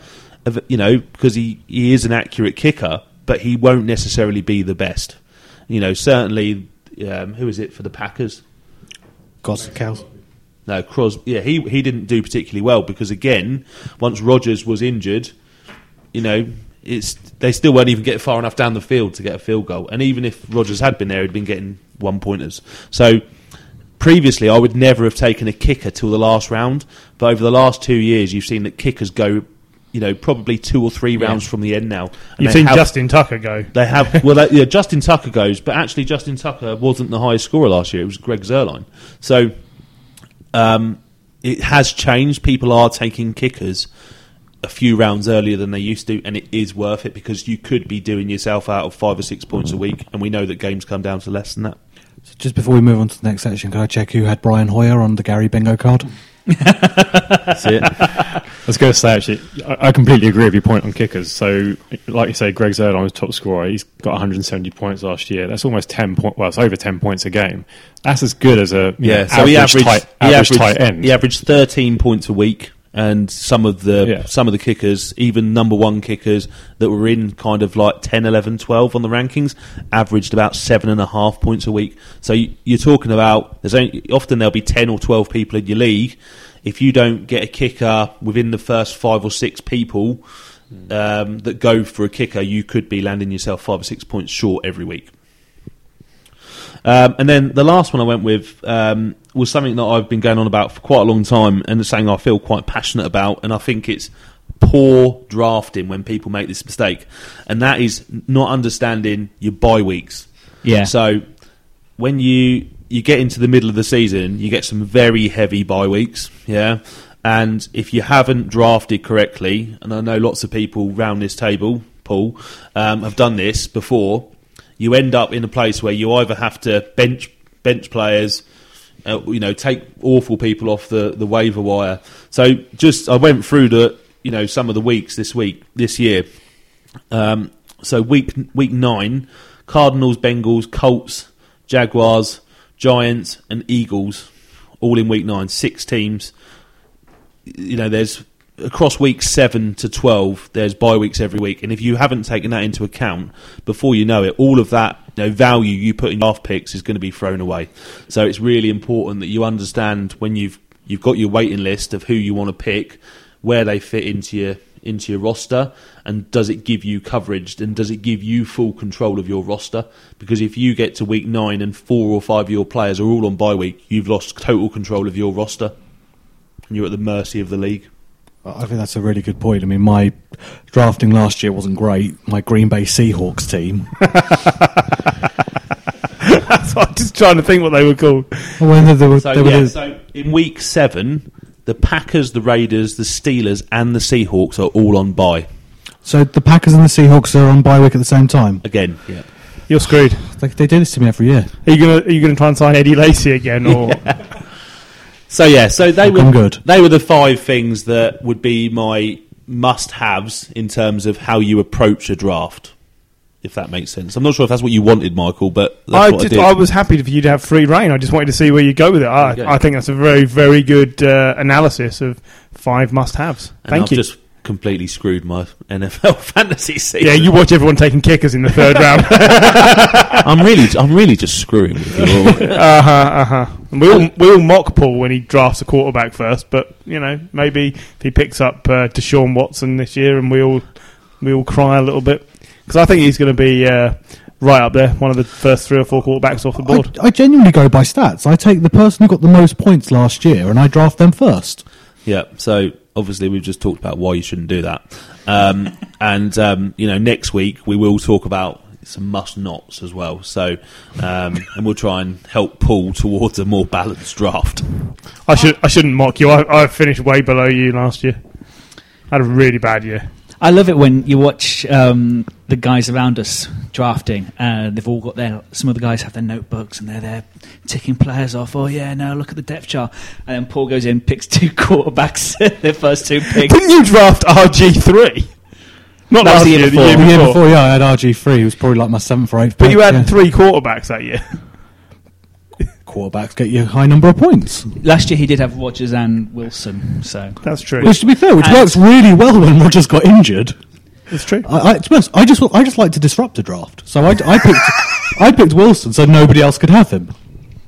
You 0.69 0.77
know, 0.77 0.99
because 0.99 1.35
he, 1.35 1.61
he 1.67 1.93
is 1.93 2.05
an 2.05 2.13
accurate 2.13 2.55
kicker, 2.55 3.03
but 3.27 3.41
he 3.41 3.57
won't 3.57 3.85
necessarily 3.85 4.43
be 4.43 4.63
the 4.63 4.77
best. 4.77 5.17
You 5.67 5.81
know, 5.81 5.93
certainly, 5.93 6.69
um, 7.07 7.35
who 7.35 7.49
is 7.49 7.59
it 7.59 7.73
for 7.73 7.83
the 7.83 7.91
Packers? 7.91 8.43
Cows. 9.75 10.05
No, 10.67 10.83
Cros. 10.83 11.19
Yeah, 11.25 11.41
he 11.41 11.61
he 11.63 11.83
didn't 11.83 12.07
do 12.07 12.23
particularly 12.23 12.63
well 12.63 12.83
because 12.83 13.11
again, 13.11 13.65
once 14.01 14.21
Rodgers 14.21 14.67
was 14.67 14.83
injured, 14.83 15.31
you 16.13 16.21
know, 16.21 16.47
it's 16.83 17.15
they 17.39 17.53
still 17.53 17.73
weren't 17.73 17.89
even 17.89 18.03
getting 18.05 18.19
far 18.19 18.39
enough 18.39 18.57
down 18.57 18.75
the 18.75 18.81
field 18.81 19.15
to 19.15 19.23
get 19.23 19.35
a 19.35 19.39
field 19.39 19.67
goal. 19.67 19.89
And 19.91 20.03
even 20.03 20.25
if 20.25 20.45
Rodgers 20.53 20.81
had 20.81 20.99
been 20.99 21.09
there, 21.09 21.23
he'd 21.23 21.33
been 21.33 21.45
getting 21.45 21.79
one 21.99 22.21
pointers. 22.21 22.63
So 22.91 23.21
previously, 23.99 24.49
I 24.49 24.59
would 24.59 24.77
never 24.77 25.05
have 25.05 25.15
taken 25.15 25.49
a 25.49 25.53
kicker 25.53 25.91
till 25.91 26.11
the 26.11 26.19
last 26.19 26.51
round. 26.51 26.85
But 27.19 27.33
over 27.33 27.43
the 27.43 27.51
last 27.53 27.83
two 27.83 27.95
years, 27.95 28.33
you've 28.35 28.45
seen 28.45 28.65
that 28.65 28.77
kickers 28.77 29.11
go, 29.11 29.43
you 29.93 30.01
know, 30.01 30.15
probably 30.15 30.59
two 30.59 30.83
or 30.83 30.91
three 30.91 31.17
rounds 31.17 31.47
from 31.47 31.61
the 31.61 31.75
end 31.75 31.89
now. 31.89 32.07
And 32.37 32.41
You've 32.41 32.53
seen 32.53 32.67
have- 32.67 32.77
Justin 32.77 33.09
Tucker 33.09 33.39
go. 33.39 33.63
They 33.63 33.87
have 33.87 34.23
well, 34.25 34.35
they, 34.35 34.51
yeah. 34.51 34.65
Justin 34.77 35.01
Tucker 35.01 35.31
goes, 35.31 35.61
but 35.61 35.77
actually, 35.77 36.05
Justin 36.05 36.37
Tucker 36.37 36.77
wasn't 36.77 37.11
the 37.11 37.21
highest 37.21 37.45
scorer 37.45 37.69
last 37.69 37.93
year. 37.93 38.03
It 38.03 38.07
was 38.07 38.17
Greg 38.17 38.41
Zuerlein. 38.41 38.85
So 39.21 39.53
um, 40.57 41.03
it 41.43 41.61
has 41.61 41.93
changed. 41.93 42.43
People 42.43 42.73
are 42.73 42.89
taking 42.89 43.35
kickers 43.35 43.87
a 44.65 44.69
few 44.69 44.97
rounds 44.97 45.29
earlier 45.29 45.57
than 45.57 45.71
they 45.71 45.79
used 45.79 46.07
to, 46.09 46.23
and 46.25 46.37
it 46.37 46.49
is 46.51 46.75
worth 46.75 47.05
it 47.07 47.15
because 47.15 47.47
you 47.47 47.59
could 47.59 47.87
be 47.87 48.01
doing 48.01 48.29
yourself 48.29 48.69
out 48.69 48.87
of 48.87 48.95
five 48.95 49.19
or 49.19 49.23
six 49.23 49.45
points 49.45 49.71
a 49.71 49.77
week, 49.77 50.07
and 50.13 50.23
we 50.23 50.31
know 50.31 50.47
that 50.47 50.57
games 50.57 50.85
come 50.85 51.03
down 51.03 51.21
to 51.21 51.31
less 51.31 51.55
than 51.55 51.65
that. 51.65 51.79
So 52.23 52.35
just 52.39 52.55
before 52.55 52.75
we 52.75 52.81
move 52.81 52.99
on 52.99 53.09
to 53.09 53.21
the 53.21 53.29
next 53.29 53.43
section, 53.43 53.71
can 53.71 53.81
I 53.81 53.87
check 53.87 54.11
who 54.11 54.25
had 54.25 54.43
Brian 54.43 54.69
Hoyer 54.69 55.01
on 55.01 55.15
the 55.15 55.23
Gary 55.23 55.49
Bingo 55.49 55.77
card? 55.77 56.05
That's 56.47 57.67
it. 57.67 57.83
I 58.67 58.71
was 58.71 58.79
going 58.79 58.93
to 58.93 58.99
say 58.99 59.15
actually, 59.15 59.41
I, 59.65 59.89
I 59.89 59.93
completely 59.93 60.27
agree 60.27 60.45
with 60.45 60.55
your 60.55 60.63
point 60.63 60.85
on 60.85 60.93
kickers. 60.93 61.31
So, 61.31 61.77
like 62.09 62.27
you 62.29 62.35
say, 62.35 62.51
Greg 62.51 62.73
Zuerlein 62.73 63.01
was 63.01 63.13
top 63.13 63.33
scorer. 63.33 63.69
He's 63.69 63.85
got 63.85 64.13
170 64.13 64.71
points 64.73 65.05
last 65.05 65.31
year. 65.31 65.47
That's 65.47 65.65
almost 65.65 65.89
10 65.89 66.17
point. 66.17 66.37
Well, 66.37 66.49
it's 66.49 66.59
over 66.59 66.75
10 66.75 66.99
points 66.99 67.25
a 67.25 67.31
game. 67.31 67.65
That's 68.03 68.25
as 68.25 68.35
good 68.35 68.59
as 68.59 68.73
a 68.73 68.95
yeah, 68.99 69.23
know, 69.23 69.27
so 69.29 69.47
he 69.47 69.57
average, 69.57 69.83
averaged, 69.83 69.87
tight, 69.87 70.03
he 70.03 70.35
average 70.35 70.53
averaged, 70.53 70.55
tight 70.59 70.81
end. 70.81 71.05
He 71.05 71.13
averaged 71.13 71.47
thirteen 71.47 71.99
points 71.99 72.29
a 72.29 72.33
week, 72.33 72.71
and 72.93 73.31
some 73.31 73.67
of 73.67 73.83
the 73.83 74.07
Yeah. 74.07 74.25
some 74.25 74.49
of 74.49 74.53
the 74.53 74.59
kickers, 74.59 75.13
even 75.17 75.53
number 75.53 75.77
one 75.77 76.01
kickers 76.01 76.49
that 76.79 76.89
were 76.91 77.07
in 77.07 77.33
kind 77.33 77.63
of 77.63 77.77
like 77.77 78.03
10, 78.03 78.25
11, 78.27 78.59
12 78.59 78.97
on 78.97 79.03
the 79.03 79.09
rankings, 79.09 79.55
averaged 79.93 80.33
about 80.33 80.57
seven 80.57 80.89
and 80.91 81.01
a 81.01 81.07
half 81.07 81.41
points 81.41 81.67
a 81.67 81.73
week. 81.73 81.97
So 82.21 82.33
you, 82.33 82.55
you're 82.65 82.79
talking 82.79 83.13
about 83.13 83.61
there's 83.63 83.75
only, 83.75 84.09
often 84.11 84.39
there'll 84.39 84.51
be 84.51 84.61
ten 84.61 84.89
or 84.89 84.99
twelve 84.99 85.29
people 85.31 85.59
in 85.59 85.67
your 85.67 85.79
league. 85.79 86.19
If 86.67 86.83
you 86.83 86.91
don't 86.91 87.27
get 87.27 87.45
a 87.45 87.47
kicker 87.47 88.11
within 88.21 88.51
the 88.51 88.59
first 88.59 88.97
five 88.97 89.25
or 89.25 89.31
six 89.31 89.61
people 89.61 90.23
um, 90.91 91.39
that 91.39 91.61
go 91.61 91.85
for 91.85 92.05
a 92.05 92.09
kicker, 92.09 92.41
you 92.41 92.65
could 92.65 92.89
be 92.89 93.01
landing 93.01 93.31
yourself 93.31 93.63
five 93.63 93.81
or 93.81 93.85
six 93.85 94.03
points 94.03 94.33
short 94.33 94.67
every 94.67 94.85
week. 94.85 95.09
Um, 96.85 97.15
and 97.21 97.29
then 97.29 97.53
the 97.53 97.63
last 97.63 97.93
one 97.93 98.01
I 98.01 98.05
went 98.05 98.25
with 98.25 98.63
um, 98.65 99.15
was 99.33 99.49
something 99.49 99.77
that 99.77 99.83
I've 99.85 100.09
been 100.09 100.19
going 100.19 100.39
on 100.39 100.49
about 100.49 100.73
for 100.73 100.81
quite 100.81 101.03
a 101.03 101.05
long 101.05 101.23
time, 101.23 101.63
and 101.69 101.87
something 101.87 102.09
I 102.09 102.17
feel 102.17 102.41
quite 102.41 102.67
passionate 102.67 103.07
about. 103.07 103.41
And 103.45 103.53
I 103.53 103.59
think 103.59 103.89
it's 103.89 104.11
poor 104.59 105.25
drafting 105.29 105.87
when 105.87 106.03
people 106.03 106.33
make 106.33 106.49
this 106.49 106.65
mistake, 106.65 107.07
and 107.47 107.63
that 107.63 107.81
is 107.81 108.05
not 108.27 108.51
understanding 108.51 109.31
your 109.39 109.53
bye 109.53 109.83
weeks. 109.83 110.27
Yeah. 110.65 110.83
So 110.85 111.23
when 111.97 112.19
you 112.19 112.69
you 112.89 113.03
get 113.03 113.21
into 113.21 113.41
the 113.41 113.49
middle 113.49 113.69
of 113.69 113.75
the 113.75 113.85
season, 113.85 114.39
you 114.39 114.51
get 114.51 114.65
some 114.65 114.85
very 114.85 115.29
heavy 115.29 115.63
bye 115.63 115.87
weeks. 115.87 116.31
Yeah. 116.47 116.81
And 117.25 117.67
if 117.73 117.93
you 117.93 118.03
haven't 118.03 118.49
drafted 118.49 119.03
correctly, 119.03 119.77
and 119.83 119.93
I 119.93 120.01
know 120.01 120.17
lots 120.17 120.45
of 120.45 120.51
people 120.51 120.91
round 120.91 121.21
this 121.21 121.35
table, 121.35 121.83
Paul, 122.05 122.39
um, 122.77 123.03
have 123.03 123.17
done 123.17 123.35
this 123.35 123.67
before, 123.67 124.31
you 124.79 124.95
end 124.95 125.15
up 125.15 125.33
in 125.33 125.43
a 125.43 125.49
place 125.49 125.83
where 125.83 125.93
you 125.93 126.13
either 126.15 126.35
have 126.35 126.61
to 126.61 126.89
bench 126.97 127.31
bench 127.65 127.91
players, 127.91 128.45
uh, 129.05 129.21
you 129.27 129.41
know, 129.41 129.53
take 129.53 129.83
awful 130.03 130.37
people 130.37 130.71
off 130.71 130.89
the, 130.89 131.15
the 131.17 131.27
waiver 131.27 131.61
wire. 131.61 132.01
So 132.31 132.55
just 132.77 133.09
I 133.09 133.17
went 133.17 133.45
through 133.45 133.71
the 133.71 133.99
you 134.23 134.31
know 134.31 134.47
some 134.47 134.69
of 134.69 134.77
the 134.77 134.81
weeks 134.81 135.17
this 135.17 135.35
week 135.35 135.65
this 135.75 135.99
year. 135.99 136.25
Um, 137.11 137.51
so 137.83 138.03
week 138.03 138.35
week 138.55 138.71
nine, 138.71 139.29
Cardinals, 139.67 140.17
Bengals, 140.17 140.71
Colts, 140.71 141.29
Jaguars, 141.67 142.41
Giants, 142.77 143.41
and 143.49 143.65
Eagles, 143.69 144.31
all 144.81 144.99
in 144.99 145.09
week 145.09 145.25
nine. 145.25 145.49
Six 145.49 145.85
teams. 145.85 146.33
You 147.45 147.77
know, 147.77 147.89
there's 147.89 148.25
across 148.59 148.99
week 148.99 149.23
seven 149.23 149.75
to 149.77 149.89
twelve. 149.89 150.51
There's 150.53 150.75
bye 150.75 150.97
weeks 150.97 151.21
every 151.21 151.41
week, 151.41 151.63
and 151.63 151.73
if 151.73 151.81
you 151.81 151.97
haven't 151.97 152.25
taken 152.25 152.51
that 152.51 152.63
into 152.63 152.85
account, 152.85 153.33
before 153.65 153.95
you 153.95 154.05
know 154.05 154.25
it, 154.25 154.35
all 154.39 154.61
of 154.61 154.71
that 154.71 154.99
you 155.17 155.25
know, 155.25 155.31
value 155.31 155.75
you 155.75 155.95
put 155.95 156.13
in 156.13 156.19
draft 156.21 156.45
picks 156.45 156.75
is 156.75 156.83
going 156.83 156.97
to 156.97 157.01
be 157.01 157.11
thrown 157.11 157.41
away. 157.41 157.69
So 158.09 158.27
it's 158.27 158.41
really 158.41 158.69
important 158.69 159.21
that 159.21 159.27
you 159.27 159.45
understand 159.45 160.13
when 160.13 160.37
you've 160.37 160.59
you've 160.87 161.01
got 161.01 161.19
your 161.19 161.31
waiting 161.31 161.63
list 161.63 161.95
of 161.95 162.05
who 162.05 162.15
you 162.15 162.35
want 162.35 162.49
to 162.49 162.53
pick, 162.53 163.01
where 163.43 163.65
they 163.65 163.79
fit 163.79 164.05
into 164.05 164.37
your 164.37 164.57
into 164.87 165.13
your 165.13 165.21
roster, 165.21 165.73
and 166.05 166.31
does 166.31 166.49
it 166.49 166.65
give 166.65 166.85
you 166.85 167.01
coverage 167.01 167.61
and 167.61 167.75
does 167.77 167.91
it 167.91 167.99
give 167.99 168.23
you 168.23 168.45
full 168.45 168.73
control 168.73 169.19
of 169.19 169.29
your 169.29 169.43
roster? 169.43 169.85
Because 170.19 170.41
if 170.41 170.57
you 170.57 170.75
get 170.75 170.95
to 170.97 171.05
week 171.05 171.27
nine 171.27 171.61
and 171.61 171.77
four 171.77 172.11
or 172.11 172.23
five 172.23 172.47
of 172.47 172.51
your 172.51 172.65
players 172.65 172.99
are 173.01 173.05
all 173.05 173.27
on 173.27 173.37
bye 173.37 173.55
week, 173.55 173.85
you've 173.89 174.09
lost 174.09 174.37
total 174.39 174.69
control 174.71 175.07
of 175.07 175.17
your 175.17 175.33
roster, 175.33 175.73
and 176.69 176.77
you're 176.77 176.87
at 176.87 176.93
the 176.93 176.97
mercy 176.99 177.41
of 177.41 177.49
the 177.51 177.57
league. 177.57 177.89
I 178.45 178.61
think 178.67 178.79
that's 178.79 178.95
a 178.95 179.01
really 179.01 179.23
good 179.23 179.41
point. 179.41 179.65
I 179.65 179.67
mean, 179.67 179.81
my 179.81 180.13
drafting 180.67 181.11
last 181.11 181.43
year 181.43 181.51
wasn't 181.51 181.77
great. 181.77 182.15
My 182.29 182.41
Green 182.41 182.69
Bay 182.69 182.83
Seahawks 182.83 183.51
team. 183.51 183.89
So 186.67 186.81
I'm 186.81 186.95
just 186.95 187.17
trying 187.17 187.37
to 187.37 187.43
think 187.43 187.63
what 187.63 187.71
they 187.71 187.85
were 187.85 187.95
called. 187.95 188.25
When 188.59 188.85
they 188.99 189.07
were, 189.07 189.21
So, 189.21 189.35
they 189.35 189.41
were 189.43 189.51
yeah, 189.51 189.61
the- 189.61 189.69
so 189.69 190.01
in 190.15 190.33
week 190.33 190.61
seven, 190.61 191.31
the 191.67 191.75
Packers, 191.75 192.33
the 192.33 192.41
Raiders, 192.41 192.97
the 192.97 193.03
Steelers, 193.05 193.67
and 193.71 193.95
the 193.95 194.01
Seahawks 194.01 194.59
are 194.59 194.69
all 194.69 194.97
on 194.97 195.13
bye 195.13 195.47
so 196.07 196.23
the 196.23 196.41
Packers 196.41 196.73
and 196.73 196.85
the 196.85 196.89
Seahawks 196.89 197.35
are 197.35 197.49
on 197.49 197.63
bye 197.63 197.81
week 197.81 197.97
at 197.97 197.99
the 197.99 198.05
same 198.05 198.29
time. 198.29 198.61
again. 198.65 198.97
Yeah. 199.09 199.23
You're 199.69 199.81
screwed. 199.81 200.13
They, 200.39 200.47
they 200.47 200.69
do 200.69 200.79
this 200.79 200.93
to 200.93 201.01
me 201.01 201.09
every 201.09 201.27
year. 201.27 201.45
Are 201.67 201.73
you 201.73 201.81
gonna 201.81 202.07
Are 202.07 202.11
you 202.11 202.21
gonna 202.21 202.37
try 202.37 202.47
and 202.47 202.57
sign 202.57 202.77
Eddie 202.77 202.95
Lacy 202.95 203.33
again, 203.33 203.67
or 203.67 203.91
So 205.29 205.45
yeah, 205.45 205.67
so 205.67 205.91
they 205.91 206.09
Looking 206.09 206.27
were 206.27 206.33
good. 206.33 206.59
They 206.65 206.81
were 206.81 206.89
the 206.89 207.01
five 207.01 207.41
things 207.41 207.85
that 207.85 208.23
would 208.23 208.41
be 208.41 208.69
my 208.69 209.21
must-haves 209.49 210.53
in 210.53 210.69
terms 210.69 211.07
of 211.07 211.17
how 211.19 211.41
you 211.41 211.59
approach 211.59 212.09
a 212.09 212.15
draft. 212.15 212.75
If 213.47 213.55
that 213.55 213.71
makes 213.71 213.91
sense, 213.93 214.17
I'm 214.17 214.23
not 214.23 214.35
sure 214.35 214.45
if 214.45 214.51
that's 214.51 214.63
what 214.63 214.73
you 214.73 214.83
wanted, 214.83 215.17
Michael, 215.17 215.51
but 215.51 215.83
I 215.93 216.11
just 216.11 216.27
I 216.27 216.29
did. 216.29 216.39
I 216.39 216.53
was 216.53 216.69
happy 216.71 217.01
for 217.03 217.09
you 217.09 217.23
to 217.23 217.29
have 217.31 217.43
free 217.43 217.65
reign. 217.65 217.91
I 217.93 217.97
just 217.99 218.13
wanted 218.13 218.27
to 218.27 218.33
see 218.33 218.51
where 218.51 218.63
you 218.63 218.75
go 218.75 218.91
with 218.93 219.03
it. 219.03 219.07
I, 219.07 219.55
I 219.55 219.59
think 219.59 219.75
that's 219.75 219.89
a 219.89 219.95
very 219.95 220.25
very 220.25 220.63
good 220.63 221.03
uh, 221.03 221.35
analysis 221.39 222.01
of 222.01 222.19
five 222.53 222.93
must-haves. 222.93 223.53
and 223.65 223.71
Thank 223.71 223.83
I've 223.85 223.91
you. 223.93 223.97
just 223.97 224.19
completely 224.43 224.87
screwed 224.87 225.25
my 225.25 225.45
NFL 225.69 226.17
fantasy 226.35 226.79
season. 226.79 227.07
yeah, 227.09 227.15
you 227.15 227.33
watch 227.33 227.51
everyone 227.51 227.75
taking 227.77 228.01
kickers 228.01 228.35
in 228.35 228.43
the 228.43 228.51
third 228.51 228.77
round. 228.81 229.05
I'm 229.11 230.41
really, 230.41 230.67
I'm 230.79 230.93
really 230.95 231.17
just 231.17 231.41
screwing 231.41 231.75
with 231.75 231.99
you 231.99 232.05
all. 232.05 232.53
Uh 232.53 232.83
huh. 232.83 232.91
Uh 232.91 233.25
huh. 233.25 233.47
We 233.73 233.93
all 233.93 234.09
we 234.17 234.31
all 234.33 234.41
mock 234.43 234.75
Paul 234.75 234.99
when 234.99 235.11
he 235.11 235.21
drafts 235.21 235.63
a 235.63 235.65
quarterback 235.65 236.13
first, 236.15 236.51
but 236.51 236.75
you 236.85 236.99
know 237.01 237.21
maybe 237.33 237.69
if 237.69 238.03
he 238.03 238.11
picks 238.11 238.41
up 238.41 238.69
uh, 238.69 238.89
Deshaun 238.89 239.35
Watson 239.35 239.77
this 239.77 239.97
year, 239.97 240.19
and 240.19 240.31
we 240.31 240.43
all 240.43 240.63
we 241.21 241.33
all 241.33 241.45
cry 241.45 241.79
a 241.79 241.83
little 241.83 242.01
bit 242.01 242.29
because 242.67 242.77
I 242.77 242.85
think 242.85 243.03
he's 243.03 243.17
going 243.17 243.35
to 243.35 243.43
be 243.43 243.65
uh, 243.65 243.95
right 244.41 244.61
up 244.61 244.73
there, 244.73 244.91
one 244.95 245.11
of 245.13 245.17
the 245.17 245.25
first 245.25 245.69
three 245.69 245.79
or 245.79 245.85
four 245.85 246.03
quarterbacks 246.03 246.45
off 246.45 246.57
the 246.57 246.65
board. 246.65 246.99
I, 246.99 247.07
I 247.07 247.11
genuinely 247.11 247.53
go 247.53 247.69
by 247.69 247.83
stats. 247.83 248.27
I 248.27 248.35
take 248.35 248.63
the 248.63 248.71
person 248.71 249.05
who 249.05 249.09
got 249.09 249.21
the 249.21 249.29
most 249.29 249.57
points 249.57 249.91
last 249.91 250.25
year 250.25 250.51
and 250.51 250.59
I 250.59 250.67
draft 250.67 250.99
them 250.99 251.13
first. 251.13 251.65
Yeah. 252.05 252.25
So 252.37 252.73
obviously 252.97 253.29
we've 253.29 253.43
just 253.43 253.61
talked 253.61 253.79
about 253.79 253.99
why 253.99 254.15
you 254.15 254.23
shouldn't 254.23 254.49
do 254.49 254.63
that, 254.63 254.99
um, 255.27 255.77
and 256.01 256.37
um, 256.39 256.75
you 256.77 256.87
know 256.87 256.99
next 256.99 257.33
week 257.33 257.67
we 257.67 257.77
will 257.77 257.99
talk 257.99 258.25
about 258.25 258.63
some 258.83 259.09
must 259.09 259.37
nots 259.37 259.83
as 259.83 259.93
well. 259.93 260.23
So 260.23 260.57
um, 261.03 261.37
and 261.55 261.65
we'll 261.65 261.75
try 261.75 262.01
and 262.01 262.25
help 262.27 262.61
pull 262.61 262.93
towards 262.93 263.39
a 263.39 263.45
more 263.45 263.67
balanced 263.67 264.17
draft. 264.17 264.63
I 265.29 265.35
should 265.35 265.59
I 265.63 265.69
shouldn't 265.69 265.95
mock 265.95 266.21
you. 266.21 266.31
I, 266.31 266.65
I 266.65 266.67
finished 266.67 267.01
way 267.01 267.21
below 267.21 267.47
you 267.47 267.73
last 267.73 268.03
year. 268.03 268.21
I 269.11 269.17
had 269.17 269.21
a 269.21 269.25
really 269.25 269.59
bad 269.59 269.85
year. 269.85 270.11
I 270.41 270.51
love 270.51 270.69
it 270.69 270.77
when 270.77 271.07
you 271.07 271.19
watch 271.19 271.65
um, 271.67 272.27
the 272.49 272.57
guys 272.57 272.91
around 272.91 273.19
us 273.19 273.49
drafting. 273.73 274.31
Uh, 274.39 274.71
they've 274.71 274.87
all 274.87 275.01
got 275.01 275.17
their. 275.17 275.43
Some 275.53 275.69
of 275.69 275.75
the 275.75 275.81
guys 275.81 276.03
have 276.03 276.13
their 276.13 276.23
notebooks 276.23 276.79
and 276.81 276.89
they're 276.89 277.01
there 277.01 277.25
ticking 277.67 277.97
players 277.97 278.35
off. 278.35 278.55
Oh 278.55 278.67
yeah, 278.67 278.93
now 278.95 279.15
look 279.15 279.31
at 279.31 279.37
the 279.37 279.43
depth 279.43 279.67
chart. 279.67 279.93
And 280.27 280.45
then 280.45 280.47
Paul 280.47 280.69
goes 280.69 280.85
in, 280.85 281.01
picks 281.01 281.27
two 281.27 281.49
quarterbacks, 281.51 282.37
their 282.61 282.75
first 282.75 283.07
two 283.07 283.21
picks. 283.21 283.53
Didn't 283.53 283.71
you 283.71 283.85
draft 283.85 284.25
RG 284.25 284.83
three? 284.83 285.29
Not 286.09 286.25
That 286.25 286.35
was 286.35 286.35
last 286.35 286.45
the 286.45 286.51
year 286.51 286.61
year, 286.61 286.71
before. 286.71 286.85
The 286.85 287.07
year 287.07 287.27
before, 287.27 287.49
yeah, 287.49 287.63
I 287.63 287.69
had 287.69 287.81
RG3. 287.81 288.39
It 288.39 288.45
was 288.45 288.55
probably 288.55 288.79
like 288.79 288.91
my 288.91 288.99
seventh 288.99 289.35
or 289.35 289.41
eighth. 289.41 289.59
But 289.59 289.65
pick, 289.67 289.73
you 289.73 289.81
had 289.81 289.95
yeah. 289.95 290.03
three 290.05 290.31
quarterbacks 290.31 290.87
that 290.87 291.03
year. 291.03 291.21
Quarterbacks 292.97 293.37
get 293.37 293.51
you 293.51 293.63
a 293.63 293.67
high 293.67 293.85
number 293.87 294.09
of 294.09 294.17
points. 294.17 294.65
Last 294.83 295.11
year 295.11 295.19
he 295.19 295.27
did 295.27 295.39
have 295.39 295.59
Rodgers 295.59 295.93
and 295.93 296.33
Wilson. 296.33 297.03
So 297.03 297.31
That's 297.43 297.61
true. 297.61 297.85
Which, 297.85 298.01
to 298.01 298.07
be 298.07 298.15
fair, 298.15 298.35
which 298.35 298.47
And- 298.47 298.55
works 298.55 298.75
really 298.75 299.13
well 299.13 299.39
when 299.39 299.61
Rodgers 299.61 299.87
got 299.87 300.07
injured. 300.07 300.55
It's 301.11 301.23
true. 301.25 301.43
I, 301.47 301.73
I, 301.73 301.79
to 301.79 301.91
be 301.91 301.97
honest, 301.97 302.11
I 302.15 302.25
just 302.25 302.43
I 302.55 302.65
just 302.65 302.79
like 302.79 302.93
to 302.93 303.01
disrupt 303.01 303.39
a 303.39 303.43
draft, 303.43 303.87
so 303.87 304.01
I, 304.03 304.11
I 304.25 304.39
picked 304.39 304.59
I 305.21 305.31
picked 305.31 305.53
Wilson 305.53 305.93
so 305.93 306.07
nobody 306.07 306.41
else 306.41 306.57
could 306.59 306.71
have 306.71 306.91
him. 306.91 307.11